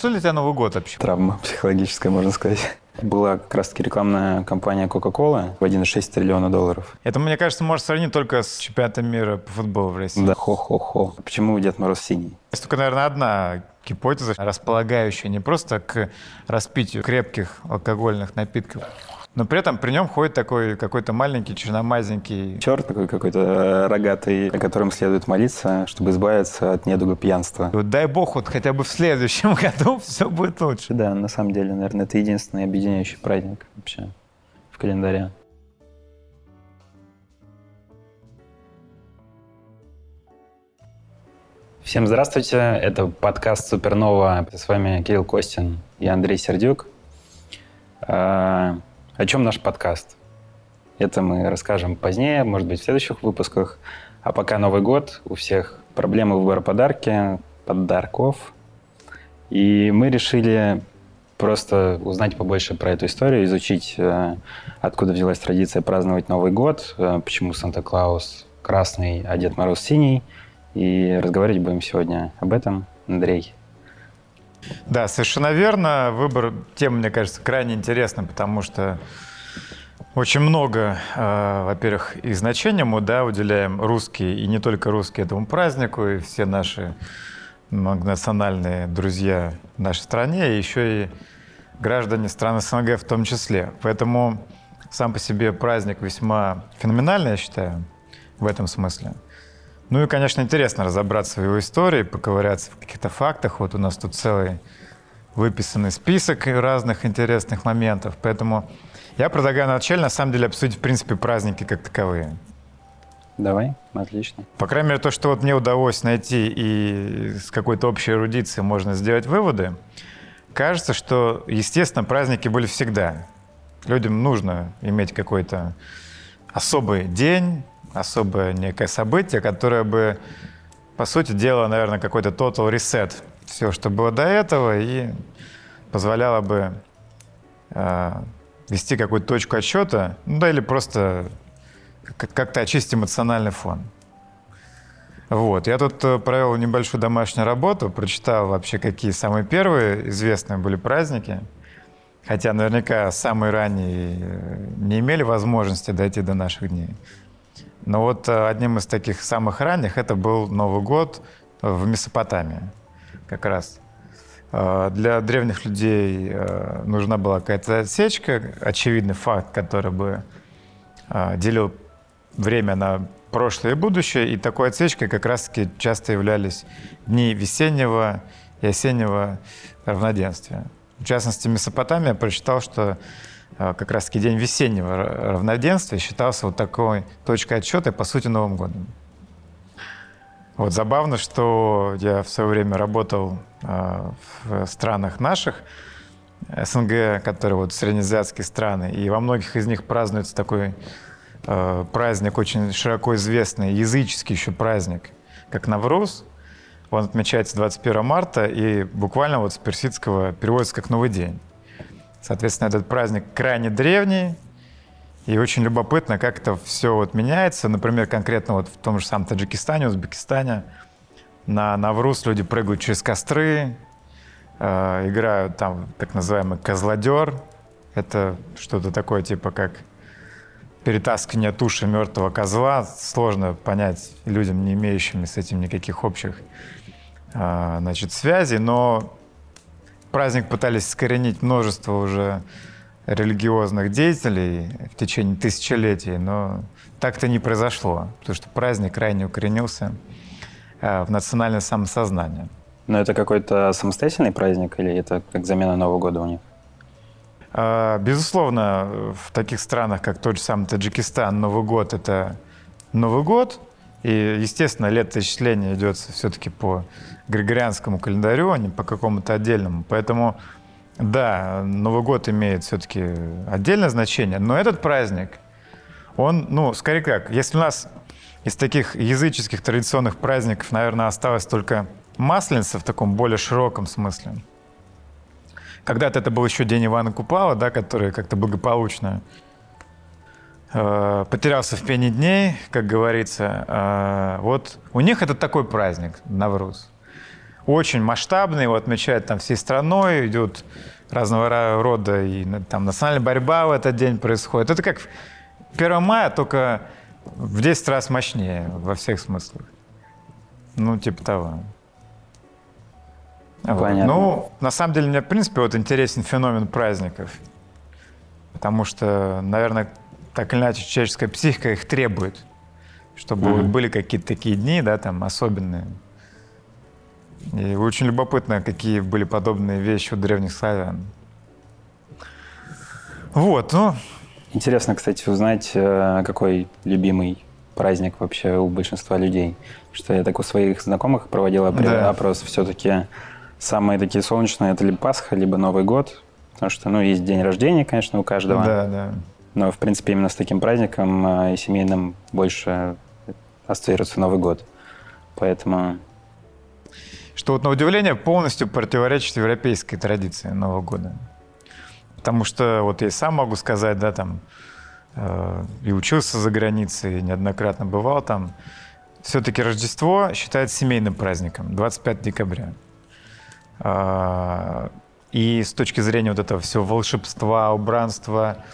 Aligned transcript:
Что 0.00 0.08
для 0.08 0.20
тебя 0.20 0.32
Новый 0.32 0.54
год 0.54 0.76
вообще? 0.76 0.98
Травма 0.98 1.38
психологическая, 1.42 2.10
можно 2.10 2.30
сказать. 2.30 2.78
Была 3.02 3.36
как 3.36 3.54
раз-таки 3.54 3.82
рекламная 3.82 4.42
кампания 4.44 4.86
Coca-Cola 4.86 5.58
в 5.60 5.62
1,6 5.62 6.10
триллиона 6.10 6.50
долларов. 6.50 6.96
Это, 7.04 7.18
мне 7.18 7.36
кажется, 7.36 7.64
можно 7.64 7.84
сравнить 7.84 8.10
только 8.10 8.42
с 8.42 8.56
чемпионатом 8.56 9.04
мира 9.04 9.36
по 9.36 9.52
футболу 9.52 9.90
в 9.90 9.98
России. 9.98 10.24
Да, 10.24 10.32
хо-хо-хо. 10.32 11.16
Почему 11.22 11.60
Дед 11.60 11.78
Мороз 11.78 12.00
синий? 12.00 12.38
Есть 12.50 12.62
только, 12.62 12.78
наверное, 12.78 13.04
одна 13.04 13.62
гипотеза, 13.84 14.32
располагающая 14.38 15.28
не 15.28 15.38
просто 15.38 15.80
к 15.80 16.08
распитию 16.46 17.02
крепких 17.02 17.58
алкогольных 17.68 18.36
напитков, 18.36 18.84
но 19.36 19.44
при 19.44 19.60
этом 19.60 19.78
при 19.78 19.92
нем 19.92 20.08
ходит 20.08 20.34
такой 20.34 20.76
какой-то 20.76 21.12
маленький 21.12 21.54
черномазенький... 21.54 22.58
Черт 22.58 22.86
такой 22.86 23.06
какой-то 23.06 23.38
э, 23.38 23.86
рогатый, 23.86 24.48
о 24.48 24.58
котором 24.58 24.90
следует 24.90 25.28
молиться, 25.28 25.86
чтобы 25.86 26.10
избавиться 26.10 26.72
от 26.72 26.84
недуга 26.86 27.14
пьянства. 27.14 27.70
Вот 27.72 27.88
дай 27.90 28.06
бог, 28.06 28.34
вот 28.34 28.48
хотя 28.48 28.72
бы 28.72 28.82
в 28.82 28.88
следующем 28.88 29.54
году 29.62 30.00
все 30.00 30.28
будет 30.28 30.60
лучше. 30.60 30.92
Да, 30.94 31.14
на 31.14 31.28
самом 31.28 31.52
деле, 31.52 31.72
наверное, 31.74 32.06
это 32.06 32.18
единственный 32.18 32.64
объединяющий 32.64 33.18
праздник 33.18 33.64
вообще 33.76 34.08
в 34.72 34.78
календаре. 34.78 35.30
Всем 41.84 42.06
здравствуйте, 42.06 42.56
это 42.56 43.06
подкаст 43.06 43.68
Супернова. 43.68 44.46
С 44.52 44.68
вами 44.68 45.02
Кирилл 45.02 45.24
Костин 45.24 45.78
и 45.98 46.08
Андрей 46.08 46.36
Сердюк. 46.36 46.86
О 49.20 49.26
чем 49.26 49.42
наш 49.42 49.60
подкаст? 49.60 50.16
Это 50.98 51.20
мы 51.20 51.50
расскажем 51.50 51.94
позднее, 51.94 52.42
может 52.42 52.66
быть, 52.66 52.80
в 52.80 52.84
следующих 52.84 53.22
выпусках. 53.22 53.78
А 54.22 54.32
пока 54.32 54.56
Новый 54.56 54.80
год, 54.80 55.20
у 55.26 55.34
всех 55.34 55.78
проблемы 55.94 56.38
выбора 56.38 56.62
подарки, 56.62 57.38
подарков. 57.66 58.54
И 59.50 59.90
мы 59.90 60.08
решили 60.08 60.80
просто 61.36 62.00
узнать 62.02 62.38
побольше 62.38 62.74
про 62.74 62.92
эту 62.92 63.04
историю, 63.04 63.44
изучить, 63.44 63.96
э, 63.98 64.36
откуда 64.80 65.12
взялась 65.12 65.38
традиция 65.38 65.82
праздновать 65.82 66.30
Новый 66.30 66.50
год, 66.50 66.94
э, 66.96 67.20
почему 67.22 67.52
Санта-Клаус 67.52 68.46
красный, 68.62 69.22
а 69.28 69.36
Дед 69.36 69.58
Мороз 69.58 69.80
синий. 69.80 70.22
И 70.72 71.20
разговаривать 71.22 71.60
будем 71.60 71.82
сегодня 71.82 72.32
об 72.40 72.54
этом. 72.54 72.86
Андрей, 73.06 73.52
да, 74.86 75.08
совершенно 75.08 75.52
верно. 75.52 76.10
Выбор 76.12 76.52
темы, 76.74 76.98
мне 76.98 77.10
кажется, 77.10 77.40
крайне 77.40 77.74
интересным, 77.74 78.26
потому 78.26 78.62
что 78.62 78.98
очень 80.14 80.40
много, 80.40 80.98
э, 81.14 81.64
во-первых, 81.64 82.16
и 82.16 82.32
значения 82.32 82.84
мы 82.84 83.00
да, 83.00 83.24
уделяем 83.24 83.80
русские, 83.80 84.38
и 84.38 84.46
не 84.46 84.58
только 84.58 84.90
русские 84.90 85.26
этому 85.26 85.46
празднику, 85.46 86.06
и 86.06 86.18
все 86.18 86.46
наши 86.46 86.94
многонациональные 87.70 88.88
друзья 88.88 89.54
в 89.76 89.80
нашей 89.80 90.00
стране, 90.00 90.54
и 90.54 90.58
еще 90.58 91.04
и 91.04 91.10
граждане 91.78 92.28
стран 92.28 92.60
СНГ 92.60 92.98
в 92.98 93.04
том 93.04 93.24
числе. 93.24 93.72
Поэтому 93.82 94.44
сам 94.90 95.12
по 95.12 95.18
себе 95.18 95.52
праздник 95.52 96.02
весьма 96.02 96.64
феноменальный, 96.78 97.32
я 97.32 97.36
считаю, 97.36 97.84
в 98.38 98.46
этом 98.46 98.66
смысле. 98.66 99.14
Ну 99.90 100.04
и, 100.04 100.06
конечно, 100.06 100.40
интересно 100.40 100.84
разобраться 100.84 101.40
в 101.40 101.44
его 101.44 101.58
истории, 101.58 102.04
поковыряться 102.04 102.70
в 102.70 102.76
каких-то 102.76 103.08
фактах. 103.08 103.58
Вот 103.58 103.74
у 103.74 103.78
нас 103.78 103.96
тут 103.96 104.14
целый 104.14 104.60
выписанный 105.34 105.90
список 105.90 106.46
разных 106.46 107.04
интересных 107.04 107.64
моментов. 107.64 108.16
Поэтому 108.22 108.70
я 109.16 109.28
предлагаю 109.28 109.66
начать, 109.68 110.00
на 110.00 110.08
самом 110.08 110.32
деле, 110.32 110.46
обсудить, 110.46 110.76
в 110.76 110.80
принципе, 110.80 111.16
праздники 111.16 111.64
как 111.64 111.82
таковые. 111.82 112.36
Давай, 113.36 113.74
отлично. 113.94 114.44
По 114.58 114.66
крайней 114.66 114.90
мере, 114.90 115.00
то, 115.00 115.10
что 115.10 115.30
вот 115.30 115.42
мне 115.42 115.54
удалось 115.54 116.02
найти 116.04 116.46
и 116.54 117.34
с 117.38 117.50
какой-то 117.50 117.88
общей 117.88 118.12
эрудицией 118.12 118.64
можно 118.64 118.94
сделать 118.94 119.26
выводы, 119.26 119.74
кажется, 120.52 120.92
что, 120.92 121.42
естественно, 121.48 122.04
праздники 122.04 122.48
были 122.48 122.66
всегда. 122.66 123.26
Людям 123.86 124.22
нужно 124.22 124.72
иметь 124.82 125.12
какой-то 125.12 125.74
особый 126.52 127.04
день, 127.04 127.64
особое 127.92 128.52
некое 128.52 128.86
событие, 128.86 129.40
которое 129.40 129.84
бы, 129.84 130.18
по 130.96 131.04
сути 131.04 131.32
дела, 131.32 131.68
наверное, 131.68 131.98
какой-то 131.98 132.30
total 132.30 132.70
reset 132.70 133.12
все, 133.46 133.72
что 133.72 133.90
было 133.90 134.10
до 134.10 134.22
этого, 134.22 134.78
и 134.78 135.10
позволяло 135.90 136.40
бы 136.40 136.74
э, 137.70 138.12
вести 138.68 138.96
какую-то 138.96 139.26
точку 139.26 139.56
отсчета, 139.56 140.16
ну 140.26 140.38
да, 140.38 140.50
или 140.50 140.60
просто 140.60 141.28
как-то 142.16 142.60
очистить 142.60 142.94
эмоциональный 142.94 143.50
фон. 143.50 143.82
Вот. 145.30 145.68
Я 145.68 145.78
тут 145.78 146.04
э, 146.04 146.18
провел 146.18 146.56
небольшую 146.56 147.00
домашнюю 147.00 147.46
работу, 147.46 147.88
прочитал 147.88 148.48
вообще, 148.48 148.78
какие 148.78 149.12
самые 149.12 149.44
первые 149.44 150.08
известные 150.08 150.58
были 150.58 150.74
праздники. 150.74 151.40
Хотя 152.26 152.52
наверняка 152.52 153.10
самые 153.12 153.50
ранние 153.50 154.18
э, 154.20 154.66
не 154.76 154.98
имели 154.98 155.22
возможности 155.22 155.92
дойти 155.92 156.20
до 156.20 156.34
наших 156.34 156.68
дней. 156.68 156.90
Но 157.90 158.02
вот 158.02 158.28
э, 158.28 158.46
одним 158.46 158.78
из 158.78 158.86
таких 158.86 159.20
самых 159.20 159.60
ранних 159.60 159.98
это 159.98 160.14
был 160.14 160.46
Новый 160.46 160.80
год 160.80 161.20
в 161.60 161.88
Месопотамии 161.88 162.60
как 163.26 163.44
раз. 163.44 163.80
Э, 164.52 164.90
для 164.92 165.20
древних 165.20 165.64
людей 165.64 166.30
э, 166.32 166.82
нужна 166.84 167.18
была 167.18 167.40
какая-то 167.40 167.80
отсечка, 167.80 168.54
очевидный 168.60 169.14
факт, 169.14 169.52
который 169.52 169.90
бы 169.90 170.22
делил 171.38 171.74
время 172.36 172.76
на 172.76 173.08
прошлое 173.32 173.72
и 173.72 173.74
будущее. 173.74 174.34
И 174.34 174.36
такой 174.36 174.68
отсечкой 174.68 175.08
как 175.08 175.26
раз-таки 175.26 175.68
часто 175.78 176.12
являлись 176.12 176.64
дни 177.08 177.34
весеннего 177.34 178.22
и 178.60 178.68
осеннего 178.68 179.40
равноденствия. 179.84 180.66
В 181.00 181.04
частности, 181.04 181.48
Месопотамия 181.48 182.14
прочитал, 182.14 182.60
что 182.60 182.98
как 183.60 183.90
раз-таки 183.90 184.18
день 184.18 184.38
весеннего 184.38 184.96
равноденствия 184.96 185.98
считался 185.98 186.46
вот 186.46 186.56
такой 186.56 187.04
точкой 187.26 187.58
отсчета, 187.58 187.92
по 187.92 188.04
сути, 188.04 188.26
Новым 188.26 188.56
годом. 188.56 188.86
Вот 190.56 190.72
забавно, 190.72 191.16
что 191.16 191.94
я 192.00 192.22
в 192.22 192.28
свое 192.28 192.50
время 192.50 192.76
работал 192.76 193.38
а, 193.62 194.12
в 194.44 194.66
странах 194.66 195.20
наших, 195.20 195.62
СНГ, 196.48 197.22
которые 197.22 197.56
вот 197.56 197.72
среднеазиатские 197.72 198.44
страны, 198.44 198.90
и 198.90 199.08
во 199.08 199.20
многих 199.20 199.56
из 199.56 199.66
них 199.66 199.84
празднуется 199.84 200.34
такой 200.34 200.74
а, 201.46 201.84
праздник, 201.84 202.38
очень 202.38 202.72
широко 202.72 203.14
известный, 203.14 203.72
языческий 203.72 204.34
еще 204.34 204.52
праздник, 204.52 205.10
как 205.50 205.66
Навруз. 205.66 206.24
Он 206.90 207.04
отмечается 207.04 207.56
21 207.56 208.04
марта, 208.04 208.46
и 208.46 208.84
буквально 208.84 209.40
вот 209.40 209.52
с 209.52 209.58
персидского 209.58 210.32
переводится 210.32 210.74
как 210.74 210.90
«Новый 210.90 211.08
день». 211.08 211.40
Соответственно, 212.22 212.68
этот 212.68 212.86
праздник 212.86 213.24
крайне 213.34 213.70
древний, 213.70 214.36
и 215.26 215.38
очень 215.38 215.62
любопытно, 215.62 216.18
как 216.18 216.38
это 216.38 216.56
все 216.56 216.94
вот 216.94 217.14
меняется. 217.14 217.68
Например, 217.68 218.06
конкретно 218.06 218.54
вот 218.54 218.68
в 218.68 218.76
том 218.78 218.98
же 218.98 219.06
самом 219.06 219.26
Таджикистане, 219.26 219.86
Узбекистане 219.86 220.64
на 221.46 221.76
Навруз 221.76 222.24
люди 222.26 222.42
прыгают 222.42 222.80
через 222.80 223.02
костры, 223.02 223.76
э, 224.58 225.08
играют 225.08 225.56
там 225.56 225.88
так 225.98 226.14
называемый 226.14 226.58
козлодер. 226.58 227.40
Это 227.94 228.36
что-то 228.58 228.90
такое 228.92 229.22
типа 229.22 229.50
как 229.50 229.72
перетаскивание 230.84 231.52
туши 231.52 231.86
мертвого 231.86 232.30
козла. 232.30 232.84
Сложно 232.84 233.54
понять 233.54 234.12
людям, 234.24 234.64
не 234.64 234.72
имеющим 234.72 235.26
с 235.26 235.36
этим 235.36 235.60
никаких 235.60 236.02
общих 236.02 236.40
э, 237.34 237.76
значит, 237.80 238.12
связей, 238.12 238.58
но 238.58 239.18
праздник 240.10 240.48
пытались 240.48 240.88
искоренить 240.88 241.42
множество 241.42 241.92
уже 241.94 242.42
религиозных 243.06 243.90
деятелей 243.90 244.68
в 244.92 244.94
течение 244.94 245.36
тысячелетий, 245.36 246.18
но 246.18 246.62
так-то 247.00 247.28
не 247.28 247.38
произошло, 247.38 248.08
потому 248.20 248.36
что 248.36 248.48
праздник 248.48 248.94
крайне 248.94 249.26
укоренился 249.26 249.92
э, 250.80 251.02
в 251.02 251.10
национальное 251.10 251.60
самосознание. 251.60 252.48
Но 252.86 253.00
это 253.00 253.14
какой-то 253.14 253.72
самостоятельный 253.72 254.32
праздник 254.32 254.78
или 254.78 254.94
это 254.94 255.22
как 255.32 255.46
замена 255.46 255.76
Нового 255.76 255.98
года 255.98 256.20
у 256.20 256.26
них? 256.26 256.40
Э, 257.52 257.98
безусловно, 258.00 259.14
в 259.14 259.32
таких 259.32 259.60
странах, 259.60 260.02
как 260.02 260.18
тот 260.18 260.36
же 260.36 260.42
самый 260.42 260.66
Таджикистан, 260.66 261.40
Новый 261.40 261.64
год— 261.64 261.92
это 261.94 262.36
Новый 262.92 263.22
год, 263.22 263.60
и, 264.02 264.38
естественно, 264.40 264.86
летоисчисление 264.86 265.74
идет 265.74 265.96
все-таки 265.96 266.50
по 266.50 266.84
григорианскому 267.28 267.98
календарю, 267.98 268.50
а 268.50 268.58
не 268.58 268.68
по 268.68 268.82
какому-то 268.82 269.34
отдельному. 269.34 269.84
Поэтому, 269.88 270.40
да, 270.96 271.62
Новый 271.64 272.02
год 272.02 272.28
имеет 272.28 272.64
все-таки 272.64 273.04
отдельное 273.46 273.90
значение, 273.90 274.38
но 274.38 274.56
этот 274.56 274.80
праздник, 274.80 275.38
он, 276.16 276.46
ну, 276.48 276.72
скорее 276.74 277.02
как, 277.02 277.30
если 277.30 277.56
у 277.56 277.60
нас 277.60 277.88
из 278.44 278.56
таких 278.56 278.96
языческих 278.96 279.60
традиционных 279.60 280.16
праздников, 280.16 280.72
наверное, 280.72 281.06
осталось 281.06 281.46
только 281.46 281.86
Масленица 282.16 282.78
в 282.78 282.84
таком 282.84 283.14
более 283.14 283.38
широком 283.38 283.86
смысле. 283.86 284.32
Когда-то 285.84 286.18
это 286.18 286.30
был 286.30 286.44
еще 286.44 286.64
день 286.64 286.84
Ивана 286.84 287.12
Купала, 287.12 287.54
да, 287.54 287.70
который 287.70 288.12
как-то 288.12 288.36
благополучно 288.36 289.22
потерялся 290.72 291.76
в 291.76 291.84
пене 291.84 292.10
дней, 292.10 292.56
как 292.70 292.86
говорится. 292.86 293.64
Э, 293.66 294.38
вот 294.40 294.78
у 294.92 295.00
них 295.00 295.22
это 295.22 295.34
такой 295.34 295.64
праздник, 295.64 296.20
Навруз. 296.26 296.90
очень 297.66 298.00
масштабный, 298.02 298.64
его 298.64 298.76
отмечают 298.76 299.26
там 299.26 299.38
всей 299.38 299.56
страной, 299.56 300.28
идет 300.28 300.64
разного 301.10 301.82
рода 301.82 302.22
и 302.22 302.44
там 302.68 302.84
национальная 302.84 303.24
борьба 303.24 303.66
в 303.66 303.72
этот 303.72 303.96
день 303.96 304.18
происходит. 304.18 304.70
Это 304.70 304.82
как 304.82 305.00
1 305.76 306.02
мая, 306.02 306.30
только 306.30 306.82
в 307.24 307.60
10 307.60 307.88
раз 307.88 308.10
мощнее 308.10 308.70
во 308.72 308.94
всех 308.94 309.18
смыслах. 309.20 309.64
Ну, 310.76 310.98
типа 310.98 311.24
того. 311.24 311.60
Понятно. 313.62 314.06
Ну, 314.06 314.52
на 314.60 314.70
самом 314.70 314.94
деле, 314.94 315.08
мне, 315.08 315.20
в 315.20 315.26
принципе, 315.26 315.60
вот 315.60 315.74
интересен 315.74 316.22
феномен 316.22 316.66
праздников. 316.66 317.32
Потому 318.52 318.84
что, 318.84 319.40
наверное, 319.42 319.92
так 320.34 320.52
или 320.52 320.60
иначе, 320.60 320.84
человеческая 320.84 321.28
психика 321.28 321.72
их 321.72 321.84
требует. 321.86 322.44
Чтобы 323.16 323.50
mm-hmm. 323.50 323.62
были 323.64 323.88
какие-то 323.88 324.26
такие 324.26 324.56
дни, 324.56 324.80
да, 324.80 324.96
там, 324.96 325.22
особенные. 325.24 325.86
И 327.52 327.74
очень 327.74 328.06
любопытно, 328.06 328.62
какие 328.62 329.00
были 329.00 329.24
подобные 329.24 329.80
вещи 329.80 330.14
у 330.14 330.16
древних 330.16 330.52
славян. 330.52 331.04
Вот, 333.34 333.72
ну... 333.72 333.94
Интересно, 334.52 334.94
кстати, 334.94 335.28
узнать, 335.28 335.70
э, 335.74 336.22
какой 336.26 336.66
любимый 336.84 337.38
праздник 337.76 338.14
вообще 338.18 338.56
у 338.56 338.68
большинства 338.68 339.16
людей. 339.16 339.56
Что 339.92 340.12
я 340.12 340.24
так 340.24 340.38
у 340.38 340.42
своих 340.42 340.82
знакомых 340.82 341.28
проводил 341.28 341.70
да. 341.72 342.10
опрос. 342.10 342.42
Все-таки 342.42 343.06
самые 343.58 343.98
такие 343.98 344.22
солнечные 344.22 344.72
это 344.72 344.84
либо 344.84 344.96
Пасха, 344.96 345.36
либо 345.36 345.56
Новый 345.56 345.84
год. 345.84 346.22
Потому 346.54 346.70
что, 346.70 346.88
ну, 346.88 347.00
есть 347.00 347.24
день 347.24 347.42
рождения, 347.42 347.84
конечно, 347.84 348.18
у 348.18 348.22
каждого. 348.22 348.64
Да, 348.64 348.86
да. 348.86 349.14
Но, 349.54 349.72
в 349.72 349.78
принципе, 349.78 350.12
именно 350.12 350.28
с 350.28 350.34
таким 350.34 350.60
праздником 350.60 351.26
э, 351.26 351.54
и 351.54 351.56
семейным 351.56 352.14
больше 352.32 352.96
ассоциируется 353.66 354.20
Новый 354.20 354.38
год. 354.38 354.64
Поэтому... 355.34 355.98
Что 357.34 357.54
вот 357.54 357.64
на 357.64 357.70
удивление 357.70 358.14
полностью 358.14 358.68
противоречит 358.68 359.36
европейской 359.36 359.96
традиции 359.96 360.48
Нового 360.48 360.82
года. 360.82 361.16
Потому 362.16 362.44
что 362.44 362.80
вот 362.82 363.00
я 363.00 363.10
сам 363.10 363.34
могу 363.34 363.56
сказать, 363.56 363.98
да, 363.98 364.12
там, 364.12 364.40
э, 365.14 365.64
и 365.82 365.92
учился 365.92 366.38
за 366.38 366.50
границей, 366.50 367.18
и 367.18 367.22
неоднократно 367.22 367.86
бывал 367.86 368.20
там. 368.22 368.52
Все-таки 369.22 369.62
Рождество 369.62 370.32
считается 370.34 370.76
семейным 370.76 371.14
праздником, 371.14 371.74
25 371.74 372.20
декабря. 372.20 372.72
Э, 373.80 374.88
и 375.32 375.62
с 375.62 375.72
точки 375.72 376.00
зрения 376.00 376.30
вот 376.30 376.38
этого 376.38 376.60
всего 376.60 376.84
волшебства, 376.84 377.72
убранства, 377.72 378.64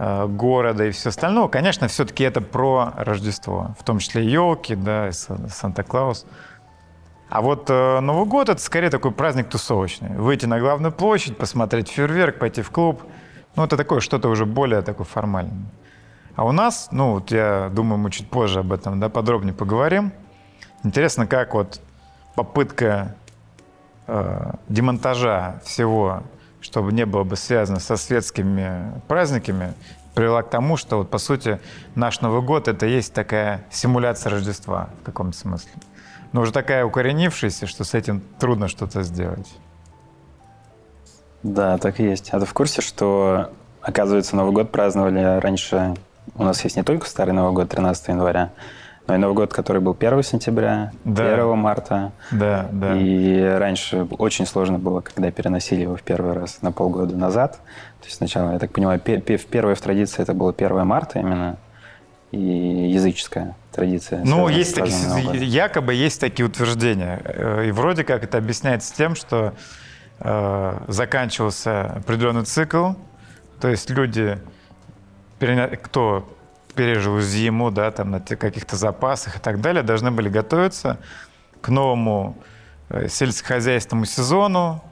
города 0.00 0.86
и 0.86 0.92
все 0.92 1.10
остальное, 1.10 1.48
конечно, 1.48 1.86
все-таки 1.86 2.24
это 2.24 2.40
про 2.40 2.94
Рождество, 2.96 3.74
в 3.78 3.84
том 3.84 3.98
числе 3.98 4.24
елки, 4.24 4.74
да, 4.74 5.10
Санта-Клаус. 5.12 6.24
А 7.28 7.42
вот 7.42 7.68
э, 7.68 8.00
Новый 8.00 8.26
год 8.26 8.48
это 8.48 8.60
скорее 8.60 8.90
такой 8.90 9.12
праздник 9.12 9.48
тусовочный. 9.48 10.16
Выйти 10.16 10.46
на 10.46 10.58
главную 10.58 10.90
площадь, 10.90 11.36
посмотреть 11.36 11.88
фейерверк, 11.88 12.38
пойти 12.38 12.62
в 12.62 12.70
клуб. 12.70 13.02
Ну, 13.54 13.64
это 13.64 13.76
такое 13.76 14.00
что-то 14.00 14.28
уже 14.28 14.46
более 14.46 14.82
такое 14.82 15.06
формальное. 15.06 15.70
А 16.34 16.44
у 16.44 16.52
нас, 16.52 16.88
ну, 16.90 17.12
вот 17.12 17.30
я 17.30 17.70
думаю, 17.72 17.98
мы 17.98 18.10
чуть 18.10 18.28
позже 18.28 18.60
об 18.60 18.72
этом 18.72 18.98
да, 18.98 19.08
подробнее 19.08 19.54
поговорим. 19.54 20.12
Интересно, 20.82 21.26
как 21.26 21.54
вот 21.54 21.80
попытка 22.34 23.14
э, 24.06 24.52
демонтажа 24.68 25.60
всего, 25.64 26.22
чтобы 26.60 26.92
не 26.92 27.06
было 27.06 27.24
бы 27.24 27.36
связано 27.36 27.80
со 27.80 27.96
светскими 27.96 29.00
праздниками, 29.08 29.74
привела 30.14 30.42
к 30.42 30.50
тому, 30.50 30.76
что 30.76 30.98
вот 30.98 31.10
по 31.10 31.18
сути 31.18 31.60
наш 31.94 32.20
Новый 32.20 32.42
год 32.42 32.68
это 32.68 32.86
есть 32.86 33.14
такая 33.14 33.64
симуляция 33.70 34.30
Рождества 34.30 34.90
в 35.00 35.04
каком-то 35.04 35.36
смысле 35.36 35.70
но 36.32 36.42
уже 36.42 36.52
такая 36.52 36.84
укоренившаяся, 36.84 37.66
что 37.66 37.84
с 37.84 37.94
этим 37.94 38.22
трудно 38.38 38.68
что-то 38.68 39.02
сделать. 39.02 39.48
Да, 41.42 41.78
так 41.78 42.00
и 42.00 42.04
есть. 42.04 42.30
А 42.32 42.40
ты 42.40 42.46
в 42.46 42.52
курсе, 42.52 42.82
что, 42.82 43.50
оказывается, 43.80 44.36
Новый 44.36 44.52
год 44.52 44.70
праздновали 44.70 45.40
раньше... 45.40 45.94
У 46.36 46.44
нас 46.44 46.62
есть 46.62 46.76
не 46.76 46.82
только 46.82 47.08
Старый 47.08 47.34
Новый 47.34 47.52
год 47.52 47.70
13 47.70 48.08
января, 48.08 48.52
но 49.06 49.14
и 49.14 49.18
Новый 49.18 49.34
год, 49.34 49.52
который 49.52 49.82
был 49.82 49.96
1 49.98 50.22
сентября, 50.22 50.92
да. 51.04 51.32
1 51.34 51.58
марта. 51.58 52.12
Да, 52.30 52.68
да. 52.70 52.96
И 52.96 53.42
раньше 53.42 54.06
очень 54.18 54.46
сложно 54.46 54.78
было, 54.78 55.00
когда 55.00 55.30
переносили 55.30 55.82
его 55.82 55.96
в 55.96 56.02
первый 56.02 56.32
раз 56.32 56.62
на 56.62 56.70
полгода 56.70 57.16
назад. 57.16 57.54
То 58.00 58.06
есть 58.06 58.18
сначала, 58.18 58.52
я 58.52 58.58
так 58.58 58.72
понимаю, 58.72 59.00
первая 59.00 59.74
в 59.74 59.80
традиции 59.80 60.22
это 60.22 60.32
было 60.32 60.54
1 60.56 60.86
марта 60.86 61.18
именно, 61.18 61.56
и 62.30 62.38
языческая 62.38 63.56
традиция. 63.72 64.22
Ну, 64.24 64.48
есть 64.48 64.76
такие, 64.76 65.44
якобы 65.44 65.94
есть 65.94 66.20
такие 66.20 66.46
утверждения. 66.46 67.20
Э, 67.24 67.66
и 67.66 67.72
вроде 67.72 68.04
как 68.04 68.22
это 68.22 68.38
объясняется 68.38 68.94
тем, 68.94 69.16
что 69.16 69.54
э, 70.20 70.78
заканчивался 70.86 71.86
определенный 71.86 72.44
цикл, 72.44 72.92
то 73.60 73.68
есть 73.68 73.90
люди, 73.90 74.38
кто 75.82 76.28
пережил 76.80 77.20
зиму, 77.20 77.70
да, 77.70 77.90
там 77.90 78.10
на 78.10 78.20
каких-то 78.20 78.74
запасах 78.74 79.36
и 79.36 79.38
так 79.38 79.60
далее, 79.60 79.82
должны 79.82 80.10
были 80.10 80.30
готовиться 80.30 80.96
к 81.60 81.68
новому 81.68 82.38
э, 82.88 83.06
сельскохозяйственному 83.06 84.06
сезону. 84.06 84.82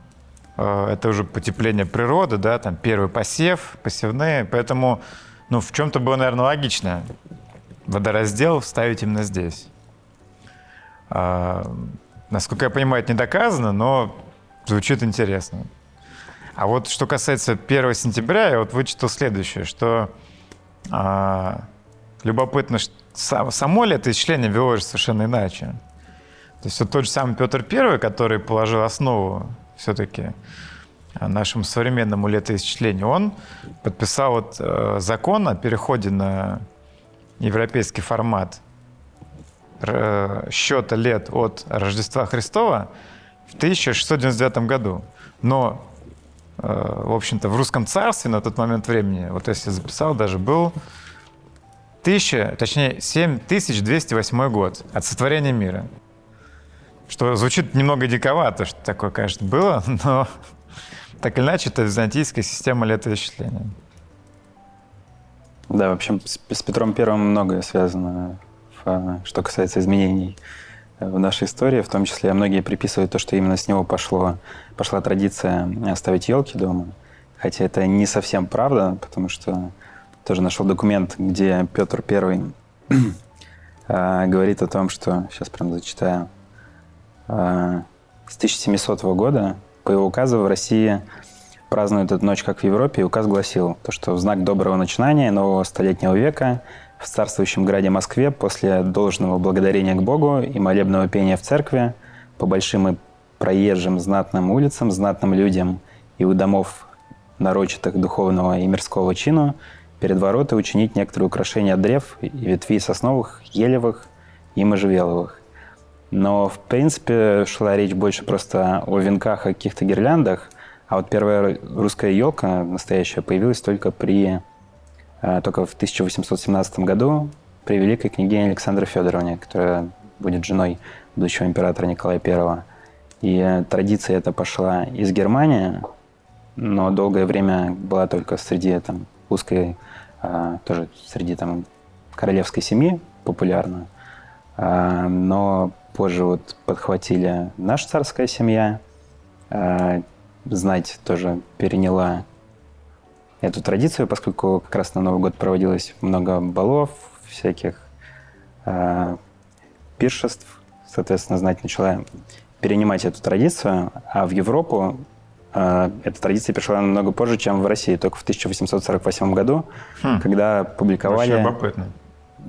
Э, 0.58 0.88
это 0.92 1.08
уже 1.08 1.24
потепление 1.24 1.86
природы, 1.86 2.36
да, 2.36 2.58
там 2.58 2.76
первый 2.76 3.08
посев, 3.08 3.78
посевные, 3.82 4.44
поэтому 4.44 5.00
ну, 5.48 5.62
в 5.62 5.72
чем-то 5.72 5.98
было, 5.98 6.16
наверное, 6.16 6.44
логично 6.44 7.04
водораздел 7.86 8.60
ставить 8.60 9.02
именно 9.02 9.22
здесь. 9.22 9.66
А, 11.08 11.74
насколько 12.28 12.66
я 12.66 12.70
понимаю, 12.70 13.02
это 13.02 13.14
не 13.14 13.18
доказано, 13.18 13.72
но 13.72 14.14
звучит 14.66 15.02
интересно. 15.02 15.64
А 16.54 16.66
вот 16.66 16.86
что 16.88 17.06
касается 17.06 17.52
1 17.52 17.94
сентября, 17.94 18.50
я 18.50 18.58
вот 18.58 18.74
вычитал 18.74 19.08
следующее, 19.08 19.64
что 19.64 20.10
а, 20.90 21.62
любопытно, 22.22 22.78
что 22.78 23.50
само 23.50 23.84
летоисчисление 23.84 24.50
велось 24.50 24.84
совершенно 24.84 25.24
иначе. 25.24 25.74
То 26.62 26.66
есть 26.66 26.80
вот 26.80 26.90
тот 26.90 27.04
же 27.04 27.10
самый 27.10 27.36
Петр 27.36 27.64
I, 27.70 27.98
который 27.98 28.38
положил 28.38 28.82
основу 28.82 29.46
все-таки 29.76 30.32
нашему 31.20 31.64
современному 31.64 32.28
летоисчислению, 32.28 33.08
он 33.08 33.32
подписал 33.82 34.32
вот 34.32 34.56
э, 34.58 34.96
закон 35.00 35.48
о 35.48 35.54
переходе 35.54 36.10
на 36.10 36.60
европейский 37.38 38.00
формат 38.00 38.60
счета 40.50 40.96
лет 40.96 41.28
от 41.30 41.64
Рождества 41.68 42.26
Христова 42.26 42.88
в 43.46 43.54
1699 43.54 44.66
году. 44.66 45.04
Но, 45.40 45.84
э, 46.58 47.02
в 47.04 47.12
общем-то, 47.12 47.48
в 47.48 47.56
русском 47.56 47.86
царстве 47.86 48.30
на 48.30 48.40
тот 48.40 48.58
момент 48.58 48.88
времени, 48.88 49.28
вот 49.30 49.46
если 49.46 49.70
записал, 49.70 50.14
даже 50.14 50.38
был 50.38 50.72
1000, 52.08 52.56
точнее, 52.58 53.00
7208 53.00 54.50
год 54.50 54.82
от 54.94 55.04
сотворения 55.04 55.52
мира. 55.52 55.86
Что 57.06 57.34
звучит 57.36 57.74
немного 57.74 58.06
диковато, 58.06 58.64
что 58.64 58.80
такое, 58.82 59.10
конечно, 59.10 59.46
было, 59.46 59.84
но 60.04 60.26
так 61.20 61.36
или 61.36 61.44
иначе, 61.44 61.68
это 61.68 61.82
византийская 61.82 62.42
система 62.42 62.86
летоисчисления. 62.86 63.66
Да, 65.68 65.90
в 65.90 65.92
общем, 65.92 66.22
с, 66.24 66.40
с 66.50 66.62
Петром 66.62 66.94
Первым 66.94 67.30
многое 67.30 67.60
связано, 67.60 68.38
в, 68.82 69.20
что 69.24 69.42
касается 69.42 69.80
изменений 69.80 70.34
в 71.00 71.18
нашей 71.18 71.44
истории. 71.44 71.82
В 71.82 71.88
том 71.88 72.06
числе 72.06 72.32
многие 72.32 72.62
приписывают 72.62 73.12
то, 73.12 73.18
что 73.18 73.36
именно 73.36 73.58
с 73.58 73.68
него 73.68 73.84
пошло, 73.84 74.38
пошла 74.78 75.02
традиция 75.02 75.94
ставить 75.94 76.30
елки 76.30 76.56
дома. 76.56 76.86
Хотя 77.36 77.66
это 77.66 77.86
не 77.86 78.06
совсем 78.06 78.46
правда, 78.46 78.96
потому 78.98 79.28
что 79.28 79.72
тоже 80.28 80.42
нашел 80.42 80.66
документ, 80.66 81.14
где 81.16 81.66
Петр 81.72 82.02
Первый 82.02 82.52
а, 83.88 84.26
говорит 84.26 84.60
о 84.60 84.66
том, 84.66 84.90
что, 84.90 85.26
сейчас 85.32 85.48
прям 85.48 85.72
зачитаю, 85.72 86.28
а, 87.28 87.84
с 88.28 88.36
1700 88.36 89.04
года 89.16 89.56
по 89.84 89.92
его 89.92 90.04
указу 90.04 90.40
в 90.40 90.46
России 90.46 91.00
празднуют 91.70 92.12
эту 92.12 92.26
ночь, 92.26 92.44
как 92.44 92.58
в 92.58 92.64
Европе, 92.64 93.00
и 93.00 93.04
указ 93.04 93.26
гласил, 93.26 93.78
то, 93.82 93.90
что 93.90 94.12
в 94.12 94.18
знак 94.18 94.44
доброго 94.44 94.76
начинания 94.76 95.30
нового 95.30 95.64
столетнего 95.64 96.14
века 96.14 96.60
в 96.98 97.06
царствующем 97.06 97.64
граде 97.64 97.88
Москве 97.88 98.30
после 98.30 98.82
должного 98.82 99.38
благодарения 99.38 99.94
к 99.94 100.02
Богу 100.02 100.40
и 100.40 100.58
молебного 100.58 101.08
пения 101.08 101.38
в 101.38 101.40
церкви 101.40 101.94
по 102.36 102.44
большим 102.44 102.88
и 102.88 102.96
проезжим 103.38 103.98
знатным 103.98 104.50
улицам, 104.50 104.90
знатным 104.90 105.32
людям 105.32 105.80
и 106.18 106.26
у 106.26 106.34
домов 106.34 106.86
нарочитых 107.38 107.98
духовного 107.98 108.58
и 108.58 108.66
мирского 108.66 109.14
чину 109.14 109.54
перед 110.00 110.18
ворота 110.18 110.56
учинить 110.56 110.96
некоторые 110.96 111.26
украшения 111.26 111.76
древ 111.76 112.18
и 112.20 112.28
ветвей 112.28 112.80
сосновых, 112.80 113.42
елевых 113.52 114.06
и 114.54 114.64
можжевеловых. 114.64 115.40
Но, 116.10 116.48
в 116.48 116.58
принципе, 116.58 117.44
шла 117.46 117.76
речь 117.76 117.92
больше 117.92 118.24
просто 118.24 118.82
о 118.86 118.98
венках, 118.98 119.46
о 119.46 119.54
каких-то 119.54 119.84
гирляндах– 119.84 120.50
а 120.88 120.96
вот 120.96 121.10
первая 121.10 121.58
русская 121.62 122.12
елка 122.12 122.64
настоящая 122.64 123.20
появилась 123.20 123.60
только 123.60 123.90
при 123.90 124.40
э, 125.20 125.40
только 125.42 125.66
в 125.66 125.74
1817 125.74 126.78
году 126.80 127.28
при 127.66 127.76
великой 127.76 128.08
княгине 128.08 128.46
Александре 128.46 128.86
Федоровне, 128.86 129.36
которая 129.36 129.90
будет 130.18 130.46
женой 130.46 130.78
будущего 131.14 131.44
императора 131.44 131.86
Николая 131.86 132.20
I. 132.24 132.62
И 133.20 133.64
традиция 133.68 134.16
эта 134.16 134.32
пошла 134.32 134.84
из 134.84 135.12
Германии, 135.12 135.82
но 136.56 136.90
долгое 136.90 137.26
время 137.26 137.72
была 137.72 138.06
только 138.06 138.38
среди 138.38 138.78
там, 138.80 139.04
узкой, 139.28 139.76
а, 140.20 140.58
тоже 140.64 140.88
среди 141.06 141.36
там, 141.36 141.64
королевской 142.14 142.62
семьи 142.62 143.00
популярна. 143.24 143.86
А, 144.56 145.08
но 145.08 145.72
позже 145.94 146.24
вот 146.24 146.56
подхватили 146.66 147.50
наша 147.56 147.88
царская 147.88 148.26
семья, 148.26 148.80
а, 149.50 150.02
знать 150.44 150.98
тоже 151.04 151.40
переняла 151.56 152.24
эту 153.40 153.62
традицию, 153.62 154.08
поскольку 154.08 154.60
как 154.60 154.74
раз 154.74 154.94
на 154.94 155.00
Новый 155.00 155.20
год 155.20 155.34
проводилось 155.34 155.94
много 156.00 156.40
балов, 156.40 156.90
всяких 157.26 157.80
пиршеств. 159.98 160.46
Соответственно, 160.86 161.38
знать 161.38 161.62
начала 161.62 162.04
перенимать 162.60 163.04
эту 163.04 163.22
традицию, 163.22 163.92
а 164.12 164.26
в 164.26 164.30
Европу 164.30 164.98
эта 166.04 166.20
традиция 166.20 166.54
пришла 166.54 166.80
намного 166.80 167.12
позже, 167.12 167.36
чем 167.36 167.62
в 167.62 167.66
России, 167.66 167.96
только 167.96 168.16
в 168.16 168.22
1848 168.22 169.34
году, 169.34 169.64
хм. 170.02 170.20
когда 170.20 170.64
публиковали... 170.64 171.32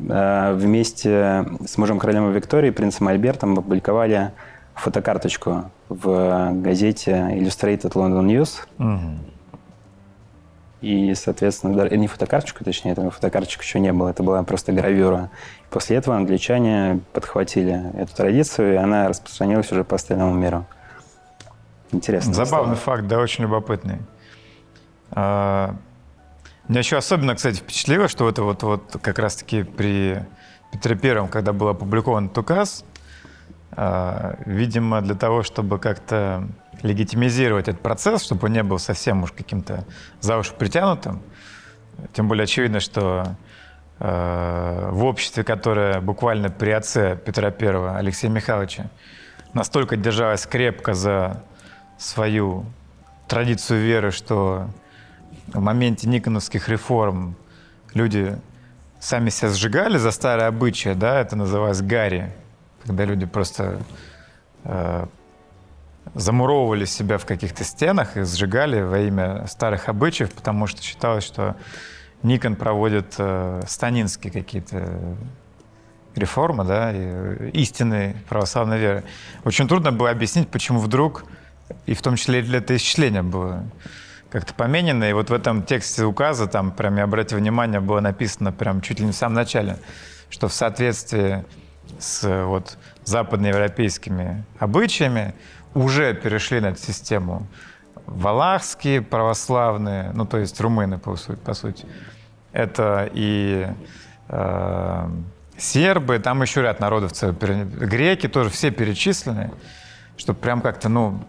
Э, 0.10 0.54
вместе 0.54 1.46
с 1.66 1.78
мужем 1.78 2.00
королем 2.00 2.32
Викторией, 2.32 2.72
принцем 2.72 3.08
Альбертом, 3.08 3.58
опубликовали 3.58 4.32
фотокарточку 4.76 5.66
в 5.90 6.52
газете 6.54 7.12
Illustrated 7.34 7.92
London 7.94 8.26
News. 8.26 8.60
Угу. 8.78 9.20
И, 10.82 11.14
соответственно, 11.16 11.90
не 11.90 12.08
фотокарточку, 12.08 12.64
точнее, 12.64 12.92
этого 12.92 13.12
фотокарточек 13.12 13.62
еще 13.64 13.82
не 13.82 13.92
было, 13.92 14.10
это 14.10 14.24
была 14.24 14.42
просто 14.44 14.72
гравюра. 14.72 15.30
После 15.70 15.98
этого 15.98 16.16
англичане 16.16 17.02
подхватили 17.12 17.92
эту 17.98 18.16
традицию, 18.16 18.76
и 18.76 18.78
она 18.78 19.10
распространилась 19.10 19.70
уже 19.74 19.84
по 19.84 19.96
остальному 19.96 20.34
миру. 20.34 20.66
Интересно. 21.92 22.34
Забавный 22.34 22.76
стало. 22.76 22.98
факт, 22.98 23.08
да, 23.08 23.20
очень 23.20 23.44
любопытный. 23.44 24.00
А, 25.12 25.76
меня 26.68 26.80
еще 26.80 26.98
особенно, 26.98 27.36
кстати, 27.36 27.58
впечатлило, 27.58 28.08
что 28.08 28.30
это 28.30 28.44
вот, 28.44 28.64
вот 28.64 28.98
как 29.02 29.18
раз-таки 29.18 29.64
при 29.64 30.24
Петре 30.72 30.96
Первом, 30.96 31.28
когда 31.28 31.52
был 31.52 31.70
опубликован 31.70 32.26
этот 32.26 32.38
указ, 32.40 32.86
а, 33.72 34.38
видимо, 34.46 35.02
для 35.02 35.16
того, 35.16 35.42
чтобы 35.44 35.80
как-то 35.80 36.48
легитимизировать 36.84 37.68
этот 37.68 37.82
процесс, 37.82 38.24
чтобы 38.24 38.48
он 38.48 38.54
не 38.54 38.64
был 38.64 38.80
совсем 38.80 39.24
уж 39.24 39.32
каким-то 39.32 39.86
за 40.22 40.38
уши 40.38 40.54
притянутым. 40.54 41.22
Тем 42.14 42.28
более 42.28 42.44
очевидно, 42.44 42.80
что 42.80 43.36
э, 44.00 44.90
в 44.92 45.04
обществе, 45.04 45.44
которое 45.44 46.00
буквально 46.00 46.50
при 46.50 46.72
отце 46.72 47.18
Петра 47.18 47.50
I, 47.50 47.98
Алексея 47.98 48.32
Михайловича, 48.32 48.90
настолько 49.54 49.98
держалось 49.98 50.46
крепко 50.46 50.94
за 50.94 51.44
свою 52.00 52.66
традицию 53.28 53.82
веры, 53.82 54.12
что 54.12 54.68
в 55.48 55.60
моменте 55.60 56.10
Никоновских 56.10 56.70
реформ 56.70 57.36
люди 57.94 58.40
сами 59.00 59.30
себя 59.30 59.50
сжигали 59.50 59.98
за 59.98 60.12
старые 60.12 60.48
обычаи, 60.48 60.94
да, 60.94 61.20
это 61.20 61.36
называлось 61.36 61.82
гарри, 61.82 62.32
когда 62.84 63.06
люди 63.06 63.26
просто 63.26 63.80
э, 64.64 65.06
замуровывали 66.16 66.86
себя 66.86 67.18
в 67.18 67.26
каких-то 67.26 67.64
стенах 67.64 68.18
и 68.18 68.24
сжигали 68.24 68.82
во 68.82 69.00
имя 69.00 69.46
старых 69.48 69.90
обычаев, 69.90 70.32
потому 70.32 70.68
что 70.68 70.82
считалось, 70.82 71.24
что 71.24 71.56
Никон 72.24 72.56
проводит 72.56 73.16
э, 73.18 73.62
станинские 73.68 74.32
какие-то 74.32 75.18
реформы, 76.16 76.66
да, 76.66 76.92
и 76.92 77.52
истинной 77.52 78.16
православной 78.28 78.80
веры. 78.80 79.04
Очень 79.46 79.68
трудно 79.68 79.92
было 79.92 80.10
объяснить, 80.10 80.50
почему 80.50 80.80
вдруг, 80.80 81.24
и 81.86 81.94
в 81.94 82.02
том 82.02 82.16
числе 82.16 82.42
для 82.42 82.62
тысячелетия 82.62 83.22
было 83.22 83.64
как-то 84.30 84.54
поменено. 84.54 85.10
И 85.10 85.14
вот 85.14 85.30
в 85.30 85.34
этом 85.34 85.64
тексте 85.64 86.06
указа, 86.06 86.48
там 86.48 86.72
прям, 86.72 86.98
я 86.98 87.04
обратил 87.04 87.40
внимание, 87.40 87.80
было 87.80 88.00
написано 88.00 88.52
прям 88.52 88.82
чуть 88.82 89.00
ли 89.00 89.06
не 89.06 89.12
в 89.12 89.16
самом 89.16 89.36
начале, 89.36 89.78
что 90.30 90.48
в 90.48 90.54
соответствии 90.54 91.44
с 91.98 92.46
вот 92.46 92.78
западноевропейскими 93.06 94.44
обычаями 94.60 95.34
уже 95.74 96.14
перешли 96.14 96.60
на 96.60 96.68
эту 96.68 96.82
систему 96.82 97.48
валахские 98.06 99.02
православные, 99.02 100.12
ну 100.14 100.26
то 100.26 100.38
есть 100.38 100.60
румыны 100.62 100.98
по 100.98 101.16
по 101.44 101.54
сути. 101.54 101.86
это 102.52 103.10
и 103.14 103.68
э, 104.28 105.10
сербы, 105.58 106.20
там 106.20 106.42
еще 106.42 106.62
ряд 106.62 106.80
народов, 106.80 107.12
греки 107.40 108.28
тоже 108.28 108.50
все 108.50 108.72
перечислены, 108.72 109.52
чтобы 110.18 110.40
прям 110.40 110.62
как-то, 110.62 110.90
ну, 110.90 111.24